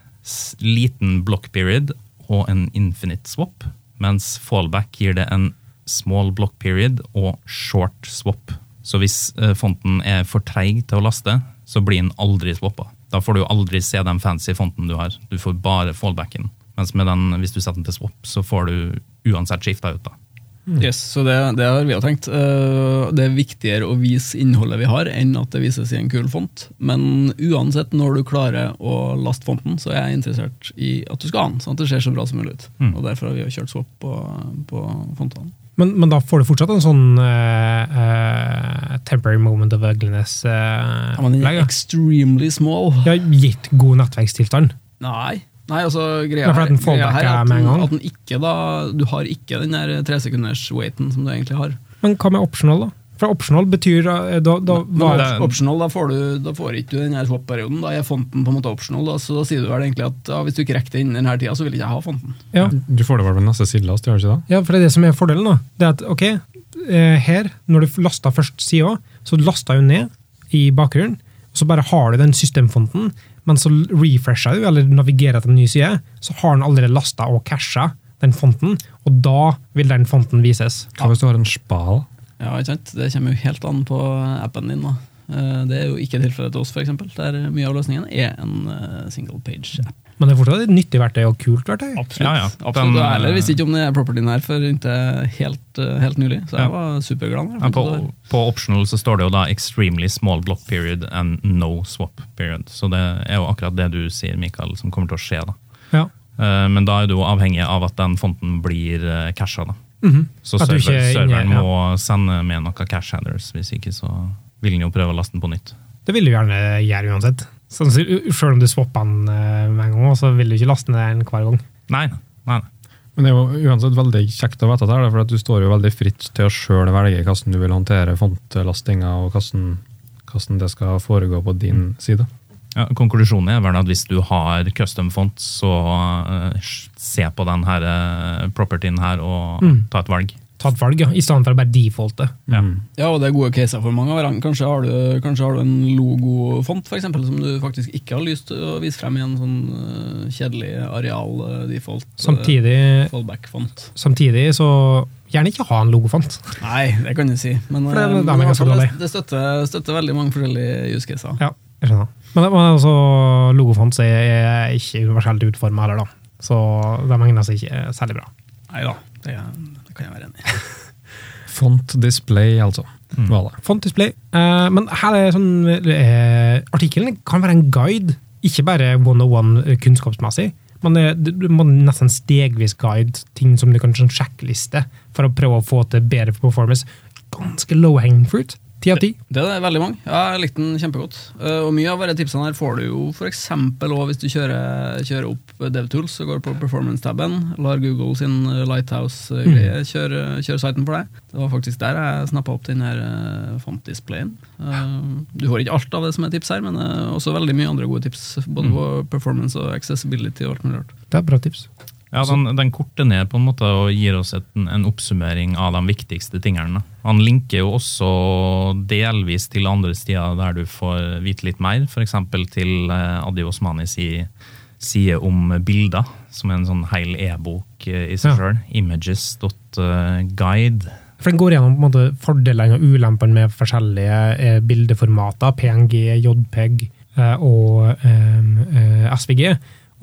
liten 0.62 1.22
block 1.26 1.50
period 1.52 1.92
og 2.28 2.48
en 2.48 2.66
infinite 2.72 3.28
swap, 3.28 3.66
mens 4.00 4.34
fallback 4.42 4.96
gir 5.00 5.16
det 5.18 5.26
en 5.32 5.52
small 5.86 6.32
block 6.32 6.56
period 6.62 7.02
og 7.12 7.36
short 7.44 8.08
swap. 8.08 8.54
Så 8.84 9.00
hvis 9.00 9.18
eh, 9.40 9.54
fonten 9.56 10.00
er 10.04 10.24
for 10.28 10.44
treig 10.44 10.84
til 10.88 11.00
å 11.00 11.04
laste, 11.04 11.38
så 11.68 11.80
blir 11.84 12.02
den 12.02 12.12
aldri 12.20 12.54
swappa. 12.56 12.90
Da 13.12 13.20
får 13.24 13.36
du 13.36 13.42
jo 13.42 13.50
aldri 13.52 13.80
se 13.84 14.00
den 14.04 14.20
fancy 14.20 14.54
fonten 14.56 14.88
du 14.90 14.96
har. 14.98 15.14
Du 15.30 15.38
får 15.40 15.56
bare 15.64 15.94
fallbacken. 15.96 16.50
Mens 16.74 16.92
den, 16.92 17.28
hvis 17.40 17.54
du 17.54 17.60
setter 17.60 17.78
den 17.78 17.86
til 17.86 17.96
swap, 17.96 18.16
så 18.26 18.42
får 18.44 18.68
du 18.68 19.32
uansett 19.32 19.64
skifta 19.64 19.94
ut. 19.94 20.02
da. 20.04 20.16
Yes, 20.80 20.96
så 21.12 21.20
det, 21.26 21.34
det 21.58 21.66
har 21.68 21.82
vi 21.84 21.92
jo 21.92 22.00
tenkt. 22.00 22.24
Eh, 22.28 23.10
Det 23.12 23.24
er 23.26 23.34
viktigere 23.36 23.84
å 23.84 23.96
vise 24.00 24.38
innholdet 24.40 24.78
vi 24.80 24.86
har, 24.88 25.10
enn 25.12 25.34
at 25.36 25.50
det 25.52 25.60
vises 25.60 25.92
i 25.92 25.98
en 25.98 26.08
kul 26.08 26.24
font. 26.32 26.68
Men 26.78 27.34
uansett, 27.36 27.92
når 27.92 28.16
du 28.16 28.22
klarer 28.24 28.72
å 28.80 28.94
laste 29.20 29.44
fonten, 29.44 29.76
så 29.78 29.92
er 29.92 30.06
jeg 30.08 30.20
interessert 30.22 30.70
i 30.80 30.94
at 31.10 31.20
du 31.20 31.28
skal 31.28 31.42
ha 31.42 31.50
den, 31.52 31.60
sånn 31.60 31.76
at 31.76 31.82
det 31.84 31.90
ser 31.92 32.00
så 32.06 32.14
bra 32.16 32.24
som 32.26 32.40
mulig 32.40 32.56
ut. 32.56 32.64
Mm. 32.80 32.94
Og 32.96 33.04
Derfor 33.04 33.28
har 33.28 33.36
vi 33.36 33.44
jo 33.44 33.52
kjørt 33.58 33.74
swap 33.74 33.90
på, 34.00 34.14
på 34.72 34.86
fontene. 35.20 35.52
men, 35.76 35.92
men 36.00 36.08
da 36.12 36.20
får 36.24 36.40
du 36.40 36.48
fortsatt 36.48 36.70
en 36.70 36.80
sånn 36.84 37.04
uh, 37.18 37.96
uh, 38.00 38.98
temporary 39.04 39.38
moment 39.42 39.72
of 39.76 39.82
ugliness. 39.84 40.40
Uh, 40.46 40.50
Ja, 41.14 41.20
men 41.20 41.32
den 41.36 41.44
er 41.48 41.60
extremely 41.62 42.48
small. 42.54 42.92
Ja, 43.04 43.16
gitt 43.18 43.68
god 43.76 44.00
nettverkstilstand. 44.00 44.72
Nei. 45.04 45.42
Nei, 45.70 45.80
altså 45.86 46.02
greia 46.28 46.50
er 46.50 46.66
den 46.68 46.76
greia 46.76 47.08
her 47.14 47.24
er 47.24 47.30
at, 47.40 47.48
med 47.48 47.56
en 47.56 47.64
den, 47.64 47.70
gang. 47.70 47.82
at 47.86 47.90
den 47.94 48.02
ikke 48.10 48.36
da 48.42 48.52
Du 48.92 49.04
har 49.08 49.24
ikke 49.24 49.60
den 49.62 49.72
der 49.72 50.02
tresekunders 50.04 50.66
waiten 50.76 51.10
som 51.14 51.24
du 51.24 51.30
egentlig 51.32 51.56
har. 51.56 51.72
Men 52.02 52.16
hva 52.20 52.30
med 52.34 52.44
optional, 52.44 52.82
da? 52.84 52.90
For 53.16 53.30
optional 53.30 53.64
betyr 53.70 54.08
eh, 54.10 54.40
da, 54.42 54.56
da 54.58 54.76
det- 54.84 55.40
optional, 55.40 55.78
da 55.78 55.86
får, 55.88 56.08
du, 56.10 56.38
da 56.44 56.52
får 56.52 56.74
ikke 56.80 56.90
du 56.90 56.98
den 56.98 57.14
her 57.14 57.24
swap-perioden. 57.28 57.78
Da 57.80 57.92
er 57.94 58.02
fonten 58.04 58.42
på 58.44 58.50
en 58.52 58.56
måte 58.58 58.68
optional. 58.74 59.04
Da, 59.06 59.14
så 59.22 59.36
da 59.38 59.44
sier 59.48 59.62
du 59.62 59.68
vel 59.70 59.84
egentlig 59.86 60.04
at 60.10 60.32
ja, 60.34 60.40
hvis 60.44 60.56
du 60.58 60.64
ikke 60.64 60.74
rekker 60.76 60.90
det 60.96 61.00
innen 61.04 61.20
denne 61.20 61.36
tida, 61.38 61.54
så 61.56 61.62
vil 61.64 61.76
ikke 61.78 61.84
jeg 61.86 61.94
ha 61.94 62.00
fonten. 62.04 62.34
ja, 62.52 62.66
Du 62.68 63.04
får 63.06 63.22
det 63.22 63.28
vel 63.28 63.38
ved 63.38 63.46
neste 63.46 63.68
sidelast, 63.70 64.04
gjør 64.10 64.18
du 64.18 64.24
ikke 64.26 64.34
det? 64.34 64.56
ja, 64.56 64.60
for 64.66 64.72
det 64.74 64.80
er 64.82 64.84
det 64.88 64.92
som 64.98 65.06
er 65.08 65.14
fordelen. 65.16 65.44
da. 65.46 65.56
Det 65.78 65.86
er 65.86 65.94
at, 65.94 66.02
ok, 66.10 66.24
eh, 66.90 67.16
her, 67.30 67.48
når 67.70 67.86
du 67.86 68.02
lasta 68.02 68.34
først 68.34 68.60
sida, 68.60 68.96
så 69.24 69.38
lasta 69.40 69.78
jo 69.78 69.86
ned 69.86 70.10
i 70.52 70.66
bakgrunnen, 70.74 71.16
og 71.54 71.56
så 71.62 71.70
bare 71.70 71.86
har 71.86 72.10
du 72.12 72.18
den 72.18 72.34
systemfonten, 72.34 73.12
men 73.47 73.57
så 73.61 73.70
refresher 73.92 74.57
du, 74.59 74.64
eller 74.68 74.86
navigerer 74.88 75.40
til 75.45 75.53
en 75.53 75.59
ny 75.61 75.66
side, 75.70 75.99
så 76.24 76.34
har 76.40 76.57
den 76.57 76.64
allerede 76.66 76.95
lasta 76.95 77.26
og 77.28 77.42
casha 77.49 77.90
den 78.24 78.32
fonten, 78.32 78.78
og 79.05 79.18
da 79.24 79.53
vil 79.76 79.88
den 79.90 80.07
fonten 80.09 80.40
vises. 80.45 80.86
Hva 80.97 81.11
hvis 81.11 81.20
du 81.20 81.26
har 81.28 81.36
en 81.36 81.45
spal? 81.49 82.05
Ja, 82.40 82.55
ikke 82.57 82.72
sant? 82.72 82.92
Det 82.97 83.11
kommer 83.12 83.34
jo 83.34 83.42
helt 83.45 83.64
an 83.68 83.82
på 83.88 83.99
appen 84.45 84.68
din. 84.72 84.82
da. 84.86 84.95
Eh, 85.28 85.64
Det 85.68 85.76
er 85.80 85.86
jo 85.90 85.97
ikke 86.01 86.20
tilfellet 86.22 86.53
til 86.53 86.61
oss, 86.62 86.72
f.eks., 86.72 86.90
der 87.16 87.51
mye 87.51 87.68
av 87.68 87.74
løsningen 87.76 88.07
er 88.11 88.34
en 88.40 88.68
eh, 88.68 89.11
single 89.11 89.40
page-app. 89.45 89.92
Men 90.18 90.28
det 90.28 90.34
er 90.34 90.38
fortsatt 90.38 90.64
et 90.64 90.72
nyttig 90.72 91.00
verktøy 91.02 91.22
og 91.26 91.38
kult 91.42 91.68
verktøy. 91.68 91.94
Absolutt. 91.98 92.26
Ja, 92.26 92.34
ja. 92.38 92.48
Absolutt. 92.68 92.94
Den, 92.94 93.24
eh, 93.26 93.34
visste 93.34 93.54
ikke 93.54 93.66
om 93.66 93.72
den 93.74 93.94
propertyen 93.96 94.30
her 94.30 94.44
før 94.44 94.66
inntil 94.68 95.26
helt, 95.38 95.78
eh, 95.82 95.96
helt 96.04 96.18
nylig, 96.22 96.40
så 96.48 96.58
jeg 96.58 96.66
Ja. 96.66 96.68
var 96.68 97.00
superglad. 97.00 97.60
Ja, 97.60 97.70
på, 97.74 98.12
på 98.30 98.42
optional 98.48 98.86
så 98.86 98.98
står 98.98 99.18
det 99.18 99.24
jo 99.26 99.30
da 99.30 99.46
'extremely 99.46 100.08
small 100.08 100.40
block 100.40 100.66
period 100.68 101.08
and 101.10 101.40
no 101.42 101.82
swap 101.84 102.20
period'. 102.36 102.68
Så 102.68 102.90
det 102.90 103.26
er 103.28 103.36
jo 103.36 103.46
akkurat 103.46 103.76
det 103.76 103.90
du 103.90 104.08
sier, 104.08 104.36
Mikael, 104.36 104.76
som 104.76 104.90
kommer 104.90 105.08
til 105.08 105.18
å 105.18 105.24
skje. 105.24 105.46
da. 105.46 105.54
Ja. 105.92 106.04
Eh, 106.38 106.68
Men 106.68 106.84
da 106.84 107.02
er 107.02 107.06
du 107.06 107.16
avhengig 107.16 107.62
av 107.66 107.82
at 107.82 107.96
den 107.96 108.16
fonten 108.16 108.62
blir 108.62 109.02
uh, 109.02 109.32
casha. 109.32 109.64
da. 109.64 109.74
-hmm. 110.04 110.24
Så 110.42 110.58
server, 110.58 110.80
ikke 110.80 110.96
er 110.98 111.12
serveren 111.12 111.52
ja. 111.52 111.62
må 111.62 111.98
sende 112.00 112.42
med 112.46 112.64
noen 112.64 112.88
cash 112.90 113.14
handlers, 113.16 113.50
hvis 113.56 113.72
ikke 113.76 113.92
så 113.94 114.10
vil 114.64 114.76
den 114.76 114.86
jo 114.86 114.92
prøve 114.94 115.14
å 115.14 115.16
laste 115.16 115.36
den 115.36 115.44
på 115.44 115.50
nytt. 115.52 115.74
Det 116.04 116.14
vil 116.16 116.28
du 116.28 116.32
gjerne 116.34 116.60
gjøre 116.84 117.14
uansett. 117.14 117.46
Sånn, 117.74 117.90
Selv 117.90 118.52
om 118.52 118.60
du 118.62 118.68
swapper 118.70 119.02
den 119.02 119.28
eh, 119.32 119.64
med 119.72 119.88
en 119.88 119.96
gang, 119.98 120.14
så 120.18 120.30
vil 120.36 120.52
du 120.52 120.56
ikke 120.58 120.70
laste 120.70 120.94
ned 120.94 121.18
den 121.18 121.24
hver 121.26 121.48
gang. 121.48 121.58
Nei, 121.94 122.04
nei. 122.48 122.60
Men 123.14 123.26
det 123.26 123.30
er 123.30 123.36
jo 123.36 123.70
uansett 123.70 123.94
veldig 123.94 124.22
kjekt 124.34 124.62
å 124.66 124.68
vite 124.72 124.86
det, 124.90 124.94
her, 124.98 125.10
for 125.10 125.22
at 125.22 125.30
du 125.30 125.36
står 125.38 125.62
jo 125.66 125.70
veldig 125.70 125.90
fritt 125.94 126.30
til 126.34 126.48
å 126.48 126.52
sjøl 126.54 126.90
velge 126.94 127.20
hvordan 127.26 127.54
du 127.54 127.58
vil 127.62 127.74
håndtere 127.74 128.16
fontlastinga, 128.18 129.12
og 129.22 129.34
hvordan, 129.36 129.68
hvordan 130.32 130.58
det 130.62 130.70
skal 130.72 130.98
foregå 131.02 131.38
på 131.46 131.54
din 131.62 131.92
side. 132.02 132.26
Ja, 132.74 132.88
konklusjonen 132.98 133.52
er 133.54 133.60
vel 133.62 133.76
at 133.78 133.86
hvis 133.86 134.02
du 134.10 134.16
har 134.26 134.66
custom 134.74 135.12
font, 135.14 135.38
så 135.38 135.70
eh, 136.26 136.56
se 136.98 137.28
på 137.30 137.46
denne 137.46 137.76
uh, 137.86 138.48
propertyen 138.56 138.98
her 138.98 139.22
og 139.22 139.62
Mm. 139.62 139.84
ta 139.92 140.02
et 140.02 140.10
valg. 140.10 140.34
Ta 140.64 140.70
et 140.72 140.78
valg, 140.80 141.00
ja. 141.04 141.10
I 141.12 141.20
stedet 141.20 141.44
for 141.44 141.52
å 141.52 141.58
bare 141.58 141.68
defaulte. 141.74 142.26
Ja. 142.48 142.62
Mm. 142.64 142.70
Ja, 142.96 143.10
og 143.12 143.18
det 143.20 143.28
er 143.28 143.34
gode 143.36 143.50
caser 143.52 143.82
for 143.84 143.92
mange 143.92 144.14
av 144.14 144.18
hverandre. 144.22 144.40
Kanskje 144.46 144.68
har 144.70 144.86
du, 144.86 144.92
kanskje 145.24 145.44
har 145.44 145.58
du 145.58 145.60
en 145.60 145.74
logofont 145.98 146.88
for 146.88 146.96
eksempel, 146.96 147.26
som 147.28 147.36
du 147.42 147.50
faktisk 147.62 147.92
ikke 147.96 148.16
har 148.16 148.24
lyst 148.24 148.48
til 148.48 148.62
å 148.64 148.78
vise 148.82 148.96
frem 149.00 149.18
i 149.20 149.24
en 149.26 149.34
sånn 149.36 149.58
uh, 149.74 150.22
kjedelig 150.32 150.70
areal 150.88 151.34
eh, 151.50 151.58
default 151.74 152.06
Samtidig, 152.20 152.74
uh, 153.04 153.10
fallback-font. 153.12 153.90
samtidig 153.98 154.46
så 154.56 154.68
gjerne 155.34 155.50
ikke 155.52 155.66
ha 155.68 155.82
en 155.84 155.92
logofont. 155.92 156.38
Nei, 156.62 156.86
det 157.04 157.14
kan 157.18 157.28
du 157.28 157.36
si. 157.36 157.52
Men, 157.68 157.90
For 157.90 157.98
det- 158.00 158.04
eh, 158.08 158.22
det 158.24 158.34
er 158.34 158.40
men 158.40 158.54
dårlig. 158.54 158.88
det, 158.94 158.98
det 159.04 159.10
støtter, 159.12 159.66
støtter 159.68 159.98
veldig 160.00 160.14
mange 160.16 160.32
forskjellige 160.32 160.94
use 160.96 161.10
caser. 161.10 161.36
Ja, 161.44 161.52
jeg 161.82 161.90
skjønner. 161.92 162.08
Men, 162.34 162.48
men 162.50 162.72
altså, 162.72 162.92
logofont 163.54 163.98
er 164.02 164.72
ikke 164.74 165.04
universelt 165.04 165.44
utforma 165.52 165.84
heller, 165.84 166.04
da. 166.04 166.08
Så 166.44 166.56
de 167.08 167.20
egner 167.28 167.44
seg 167.46 167.60
ikke 167.60 167.84
særlig 167.96 168.16
bra. 168.18 168.26
Nei 168.74 168.82
da, 168.88 168.94
det, 169.24 169.36
det 169.95 170.01
kan 170.01 170.11
jeg 170.11 170.16
være 170.16 170.28
enig 170.28 170.42
i. 170.42 170.59
Font 171.55 171.95
display, 172.03 172.59
altså. 172.59 172.82
Mm. 173.14 173.30
Font 173.62 173.84
display. 173.84 174.11
Eh, 174.34 174.66
men 174.74 174.88
her 174.90 175.14
er 175.14 175.34
sånn 175.34 175.68
eh, 175.70 176.57
Artikkelen 176.74 177.20
kan 177.28 177.45
være 177.45 177.55
en 177.55 177.68
guide, 177.70 178.16
ikke 178.45 178.66
bare 178.66 178.97
one-on-one 178.99 179.78
kunnskapsmessig. 179.84 180.51
Men 180.84 180.99
er, 181.01 181.14
må 181.49 181.64
nesten 181.68 182.11
stegvis 182.12 182.74
guide 182.76 183.22
ting 183.38 183.55
som 183.61 183.70
du 183.72 183.78
kan 183.80 183.95
sånn 183.97 184.11
sjekkliste 184.12 184.84
for 185.16 185.28
å 185.28 185.32
prøve 185.32 185.62
å 185.62 185.64
få 185.64 185.84
til 185.88 186.05
bedre 186.11 186.34
performance. 186.36 186.84
Ganske 187.34 187.78
low 187.78 187.97
hanging 188.03 188.26
fruit. 188.28 188.59
Ti 188.85 188.93
av 188.93 189.01
ti. 189.01 189.11
Det 189.32 189.41
er 189.41 189.62
veldig 189.64 189.80
mange. 189.80 189.99
Ja, 190.05 190.35
jeg 190.35 190.45
likte 190.45 190.61
den 190.61 190.78
kjempegodt. 190.80 191.16
Eh, 191.41 191.61
og 191.64 191.72
mye 191.76 191.89
av 191.89 192.03
disse 192.05 192.18
tipsene 192.20 192.49
her 192.51 192.57
får 192.59 192.78
du 192.78 192.85
jo 192.85 193.03
f.eks. 193.14 193.43
hvis 193.80 194.20
du 194.20 194.26
kjører, 194.28 195.01
kjører 195.09 195.28
opp 195.30 195.55
DevTools 195.72 196.18
og 196.20 196.32
går 196.32 196.43
på 196.45 196.57
performance-taben. 196.61 197.39
Lar 197.64 197.80
Google 197.82 198.12
sin 198.20 198.43
eh, 198.51 198.64
Lighthouse-greie 198.68 199.80
kjøre, 199.89 200.24
kjøre 200.45 200.61
siten 200.61 200.85
for 200.85 200.99
deg. 200.99 201.22
Det 201.32 201.41
var 201.41 201.51
faktisk 201.51 201.80
der 201.80 201.97
jeg 201.99 202.28
snappa 202.30 202.55
opp 202.55 202.68
den 202.68 202.82
her 202.85 203.01
uh, 203.01 203.57
font-displayen. 203.64 204.35
Eh, 204.61 204.93
du 205.35 205.49
får 205.49 205.64
ikke 205.64 205.78
alt 205.80 205.97
av 205.99 206.07
det 206.07 206.12
som 206.14 206.26
er 206.26 206.35
tips 206.35 206.53
her, 206.55 206.62
men 206.62 206.78
eh, 206.78 207.09
også 207.16 207.35
veldig 207.35 207.57
mye 207.59 207.72
andre 207.72 207.89
gode 207.91 208.07
tips. 208.07 208.45
Både 208.47 208.70
på 208.74 208.87
performance 209.16 209.59
og 209.59 209.72
accessibility 209.74 210.47
og 210.47 210.57
alt 210.57 210.68
mulig 210.68 210.82
rart. 210.82 210.95
Det 211.09 211.20
er 211.20 211.26
bra 211.26 211.41
tips. 211.43 211.66
Ja, 212.14 212.22
den, 212.28 212.46
den 212.54 212.70
korter 212.70 213.02
ned 213.08 213.26
på 213.30 213.36
en 213.40 213.46
måte 213.48 213.66
og 213.66 213.88
gir 213.90 214.14
oss 214.14 214.34
et, 214.36 214.46
en 214.54 214.84
oppsummering 214.86 215.56
av 215.58 215.74
de 215.74 215.80
viktigste 215.88 216.38
tingene. 216.42 216.82
Han 217.02 217.18
linker 217.18 217.58
jo 217.64 217.72
også 217.80 218.10
delvis 218.86 219.48
til 219.50 219.66
andre 219.66 219.94
steder 219.98 220.36
der 220.38 220.54
du 220.60 220.64
får 220.70 221.18
vite 221.24 221.46
litt 221.48 221.60
mer, 221.64 221.88
f.eks. 221.90 222.14
til 222.54 222.86
eh, 222.86 223.26
Adi 223.26 223.42
Osmani 223.42 223.86
si 223.90 224.22
side 224.84 225.16
om 225.18 225.60
bilder, 225.64 226.04
som 226.34 226.50
er 226.50 226.56
en 226.60 226.66
sånn 226.68 226.84
hel 226.92 227.16
e-bok 227.18 227.86
eh, 227.90 228.12
i 228.14 228.16
seg 228.20 228.38
Ja. 228.38 228.52
Images.guide. 228.78 230.84
For 231.18 231.30
Den 231.30 231.40
går 231.40 231.52
gjennom 231.56 231.74
på 231.74 231.80
en 231.80 231.86
måte, 231.88 232.04
fordelene 232.20 232.74
og 232.76 232.82
ulempene 232.84 233.34
med 233.40 233.48
forskjellige 233.54 234.18
eh, 234.38 234.60
bildeformater, 234.62 235.50
PNG, 235.58 235.94
JPEG 236.20 236.74
og 237.38 237.94
eh, 237.94 238.42
eh, 238.74 239.06
SVG, 239.14 239.42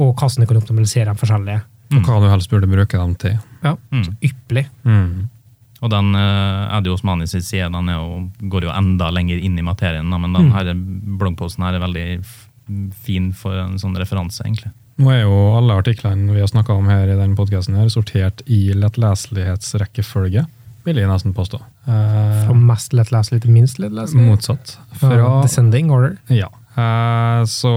og 0.01 0.09
hvordan 0.16 0.41
du 0.41 0.47
kan 0.49 0.62
optimalisere 0.62 1.12
de 1.12 1.20
forskjellige. 1.20 1.62
Og 1.92 2.04
hva 2.08 2.20
du 2.22 2.30
helst 2.32 2.50
burde 2.50 2.68
bruke 2.72 2.98
dem 2.98 3.16
til. 3.16 3.38
Ja, 3.64 3.76
Mm. 3.92 4.04
så 4.06 4.12
Ypperlig. 4.24 4.66
Mm. 4.86 5.30
Og 5.82 5.89
den 5.89 6.14
uh, 6.16 6.78
Eddie 6.78 6.94
Osmani 6.94 7.26
sin 7.28 7.42
side 7.42 7.72
den 7.74 7.89
er 7.89 7.98
jo, 7.98 8.30
går 8.50 8.64
jo 8.68 8.70
enda 8.70 9.10
lenger 9.12 9.39
inn 9.42 9.58
i 9.58 9.62
materien, 9.66 10.10
da, 10.10 10.18
men 10.18 10.34
den 10.34 10.50
Mm. 10.50 10.54
her 10.54 10.74
bloggposten 11.18 11.64
her 11.66 11.74
er 11.76 11.80
veldig 11.80 12.24
fin 12.94 13.32
for 13.34 13.52
en 13.58 13.78
sånn 13.82 13.98
referanse, 13.98 14.44
egentlig. 14.46 14.72
Nå 15.02 15.10
er 15.10 15.22
jo 15.24 15.58
alle 15.58 15.74
artiklene 15.82 16.32
vi 16.32 16.39
har 16.39 16.48
snakka 16.48 16.76
om 16.78 16.86
her 16.88 17.10
i 17.10 17.16
denne 17.18 17.36
podkasten 17.36 17.76
sortert 17.89 18.42
i 18.46 18.72
lettleselighetsrekkefølge, 18.78 20.46
vil 20.86 20.96
jeg 20.98 21.10
nesten 21.10 21.34
påstå. 21.34 21.60
Eh, 21.88 22.46
Fra 22.46 22.54
mest 22.58 22.94
lettleselig 22.94 23.42
til 23.44 23.52
minst 23.52 23.80
lettleselig. 23.82 24.24
motsatt. 24.28 24.78
Fra 24.94 25.10
Fra, 25.10 25.42
descending 25.44 25.92
order. 25.92 26.18
ja. 26.30 26.48
Eh, 26.78 27.44
så 27.52 27.68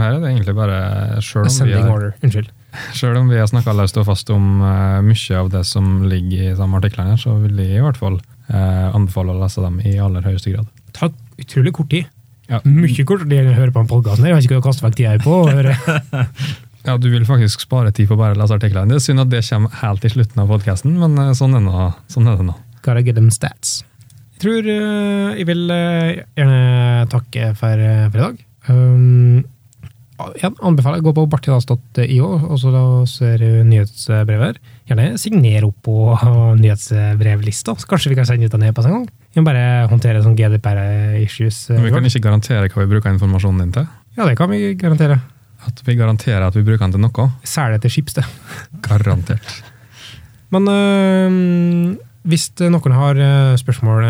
her 0.00 0.14
er 0.16 0.20
det 0.20 0.30
egentlig 0.34 0.56
bare 0.56 1.20
Sjøl 1.22 1.44
om, 1.44 1.46
vi 1.46 1.52
Ascending 1.52 1.88
order. 1.88 2.14
Unnskyld. 2.22 2.48
Selv 2.96 3.20
om 3.20 3.30
vi 3.30 3.38
har 3.40 3.48
snakka 3.50 3.74
løst 3.76 3.98
og 4.00 4.06
fast 4.08 4.30
om 4.34 4.62
uh, 4.62 5.00
mye 5.04 5.40
av 5.40 5.50
det 5.52 5.64
som 5.68 6.00
ligger 6.10 6.50
i 6.50 6.54
de 6.58 6.70
artiklene, 6.80 7.18
så 7.20 7.36
vil 7.42 7.60
jeg 7.62 7.80
i 7.80 7.84
hvert 7.84 8.00
fall 8.00 8.18
uh, 8.20 8.88
anbefale 8.94 9.34
å 9.34 9.42
lese 9.42 9.64
dem 9.64 9.78
i 9.82 9.98
aller 10.00 10.24
høyeste 10.26 10.54
grad. 10.54 10.70
Det 10.86 10.96
tar 10.98 11.12
utrolig 11.40 11.74
kort 11.76 11.92
tid. 11.92 12.08
Ja. 12.50 12.58
Mye 12.66 13.06
kort 13.06 13.28
tid 13.30 13.52
å 13.52 13.54
høre 13.54 13.70
på 13.70 13.82
den 13.82 13.90
podkasten. 13.90 14.26
Jeg 14.26 14.36
vet 14.36 14.48
ikke 14.48 14.56
hva 14.56 14.60
jeg 14.60 14.66
kaster 14.66 14.88
vekk 14.88 14.98
tida 14.98 15.20
på. 15.22 16.58
Ja, 16.80 16.94
Du 16.96 17.10
vil 17.12 17.26
faktisk 17.28 17.60
spare 17.60 17.90
tid 17.92 18.08
på 18.08 18.16
bare 18.16 18.32
å 18.32 18.38
lese 18.40 18.56
artiklene. 18.56 18.88
Det 18.88 19.02
er 19.02 19.04
synd 19.04 19.20
at 19.20 19.28
det 19.28 19.42
kommer 19.44 19.74
helt 19.82 20.04
i 20.04 20.10
slutten 20.14 20.40
av 20.40 20.48
podkasten, 20.48 20.94
men 20.96 21.18
eh, 21.20 21.34
sånn 21.36 21.52
er, 21.58 21.60
nå, 21.60 21.90
sånn 22.08 22.30
er 22.30 22.38
det 22.40 22.46
nå. 22.48 22.54
Gotta 22.80 23.02
get 23.04 23.18
them 23.20 23.28
stats. 23.28 23.82
Jeg 24.38 24.40
tror 24.40 24.64
uh, 24.64 25.36
jeg 25.36 25.44
vil 25.50 25.66
gjerne 25.68 27.04
takke 27.12 27.50
for, 27.60 27.82
for 27.84 28.16
i 28.16 28.24
dag. 28.24 28.38
Um, 28.72 29.42
jeg 30.40 30.52
anbefaler 30.66 31.02
gå 31.04 31.12
på 31.16 31.24
bartidas.io, 31.30 32.28
og 32.50 32.58
så 32.60 32.72
da 32.74 32.82
ser 33.08 33.40
du 33.42 33.62
nyhetsbrevet 33.68 34.44
her. 34.44 34.60
Gjerne 34.90 35.06
signer 35.20 35.66
opp 35.68 35.78
på 35.86 35.96
nyhetsbrevlista, 36.62 37.76
så 37.78 37.90
kanskje 37.90 38.12
vi 38.12 38.18
kan 38.18 38.28
sende 38.28 38.50
ut 38.50 38.56
en 38.58 38.68
e-post 38.68 38.90
en 38.90 38.96
gang. 38.98 39.08
Vi 39.30 39.42
må 39.42 39.48
bare 39.50 39.86
håndtere 39.90 40.22
sånn 40.24 40.36
GDPR-issues. 40.38 41.62
Men 41.76 41.86
vi 41.86 41.94
kan 41.94 42.08
ikke 42.08 42.24
garantere 42.26 42.70
hva 42.70 42.84
vi 42.84 42.92
bruker 42.94 43.14
informasjonen 43.14 43.64
din 43.64 43.74
til. 43.78 43.90
Ja, 44.16 44.26
det 44.26 44.36
kan 44.40 44.50
vi 44.52 44.74
garantere. 44.78 45.20
At 45.68 45.82
vi 45.84 45.96
garanterer 45.98 46.46
at 46.46 46.56
vi 46.56 46.64
bruker 46.64 46.86
den 46.86 46.96
til 46.96 47.04
noe. 47.04 47.26
Særlig 47.46 47.82
til 47.84 47.92
Skipsted. 47.94 48.26
Garantert. 48.86 49.58
Men 50.50 50.66
øh, 50.72 51.96
hvis 52.26 52.48
noen 52.64 52.96
har 52.96 53.20
øh, 53.20 53.58
spørsmål 53.60 54.08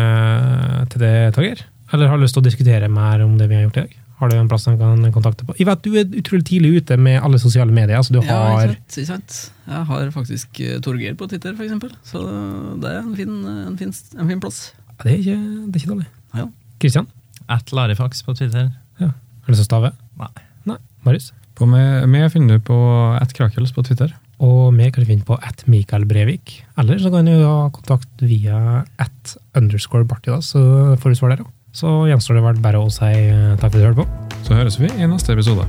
til 0.89 1.03
det, 1.03 1.13
Torgeir, 1.35 1.65
eller 1.91 2.09
har 2.09 2.21
lyst 2.21 2.37
til 2.37 2.41
å 2.41 2.47
diskutere 2.47 2.89
mer 2.91 3.23
om 3.25 3.35
det 3.37 3.49
vi 3.51 3.59
har 3.59 3.67
gjort 3.67 3.81
i 3.81 3.83
dag, 3.85 4.00
har 4.21 4.29
du 4.31 4.35
en 4.37 4.47
plass 4.51 4.67
de 4.69 4.75
kan 4.79 5.01
kontakte 5.15 5.45
på? 5.47 5.55
Jeg 5.59 5.65
vet 5.67 5.81
du 5.83 5.95
er 5.97 6.05
utrolig 6.21 6.45
tidlig 6.47 6.71
ute 6.81 6.97
med 7.01 7.17
alle 7.25 7.39
sosiale 7.41 7.73
medier. 7.73 7.97
altså 7.97 8.13
du 8.13 8.19
Ja, 8.21 8.37
har... 8.53 8.71
ikke 8.75 8.77
sant, 8.77 8.97
ikke 9.01 9.09
sant. 9.09 9.39
Jeg 9.67 9.83
har 9.91 10.11
faktisk 10.13 10.61
eh, 10.61 10.77
Torgeir 10.85 11.17
på 11.17 11.27
Twitter, 11.31 11.55
eksempel. 11.57 11.91
Så 12.05 12.21
det 12.83 12.91
er 12.93 13.01
en 13.01 13.15
fin, 13.17 13.33
en 13.67 13.77
fin, 13.81 13.93
en 14.19 14.29
fin 14.31 14.39
plass. 14.43 14.61
Ja, 14.77 14.95
det, 15.03 15.11
er 15.11 15.17
ikke, 15.19 15.37
det 15.41 15.75
er 15.75 15.81
ikke 15.83 15.93
dårlig. 15.95 16.07
Ja. 16.37 16.47
Kristian, 16.81 17.07
At 17.49 17.73
Larifax 17.75 18.23
på 18.23 18.33
Twitter. 18.37 18.71
har 19.01 19.13
du 19.47 19.51
lyst 19.51 19.63
til 19.63 19.67
å 19.67 19.69
stave? 19.71 19.93
Nei. 20.21 20.31
Nei. 20.69 20.77
Marius? 21.03 21.31
På 21.57 21.65
meg, 21.69 22.05
meg 22.09 22.29
finner 22.33 22.57
du 22.57 22.63
på 22.69 22.77
attkrakels 23.19 23.73
på 23.75 23.83
Twitter. 23.85 24.13
Og 24.41 24.71
meg 24.73 24.93
kan 24.95 25.03
du 25.03 25.09
finne 25.11 25.25
på 25.27 25.35
at 25.37 25.65
Mikael 25.69 26.05
Brevik. 26.09 26.61
Eller 26.81 26.97
så 27.01 27.11
kan 27.13 27.27
du 27.29 27.33
ha 27.43 27.67
kontakt 27.73 28.23
via 28.25 28.83
at 29.01 29.35
underscore 29.57 30.05
Bartidas, 30.09 30.53
så 30.55 30.61
får 31.01 31.13
du 31.13 31.19
svar 31.19 31.33
der 31.35 31.43
òg. 31.43 31.49
Så 31.71 32.01
gjenstår 32.09 32.39
det 32.39 32.43
vel 32.49 32.59
bare 32.63 32.81
å 32.83 32.91
si 32.91 33.07
eh, 33.11 33.55
takk 33.61 33.71
for 33.71 33.79
at 33.79 33.79
du 33.79 33.87
hørte 33.87 34.03
på. 34.03 34.37
Så 34.47 34.57
høres 34.57 34.79
vi 34.81 34.91
i 34.91 35.07
neste 35.07 35.35
episode. 35.37 35.67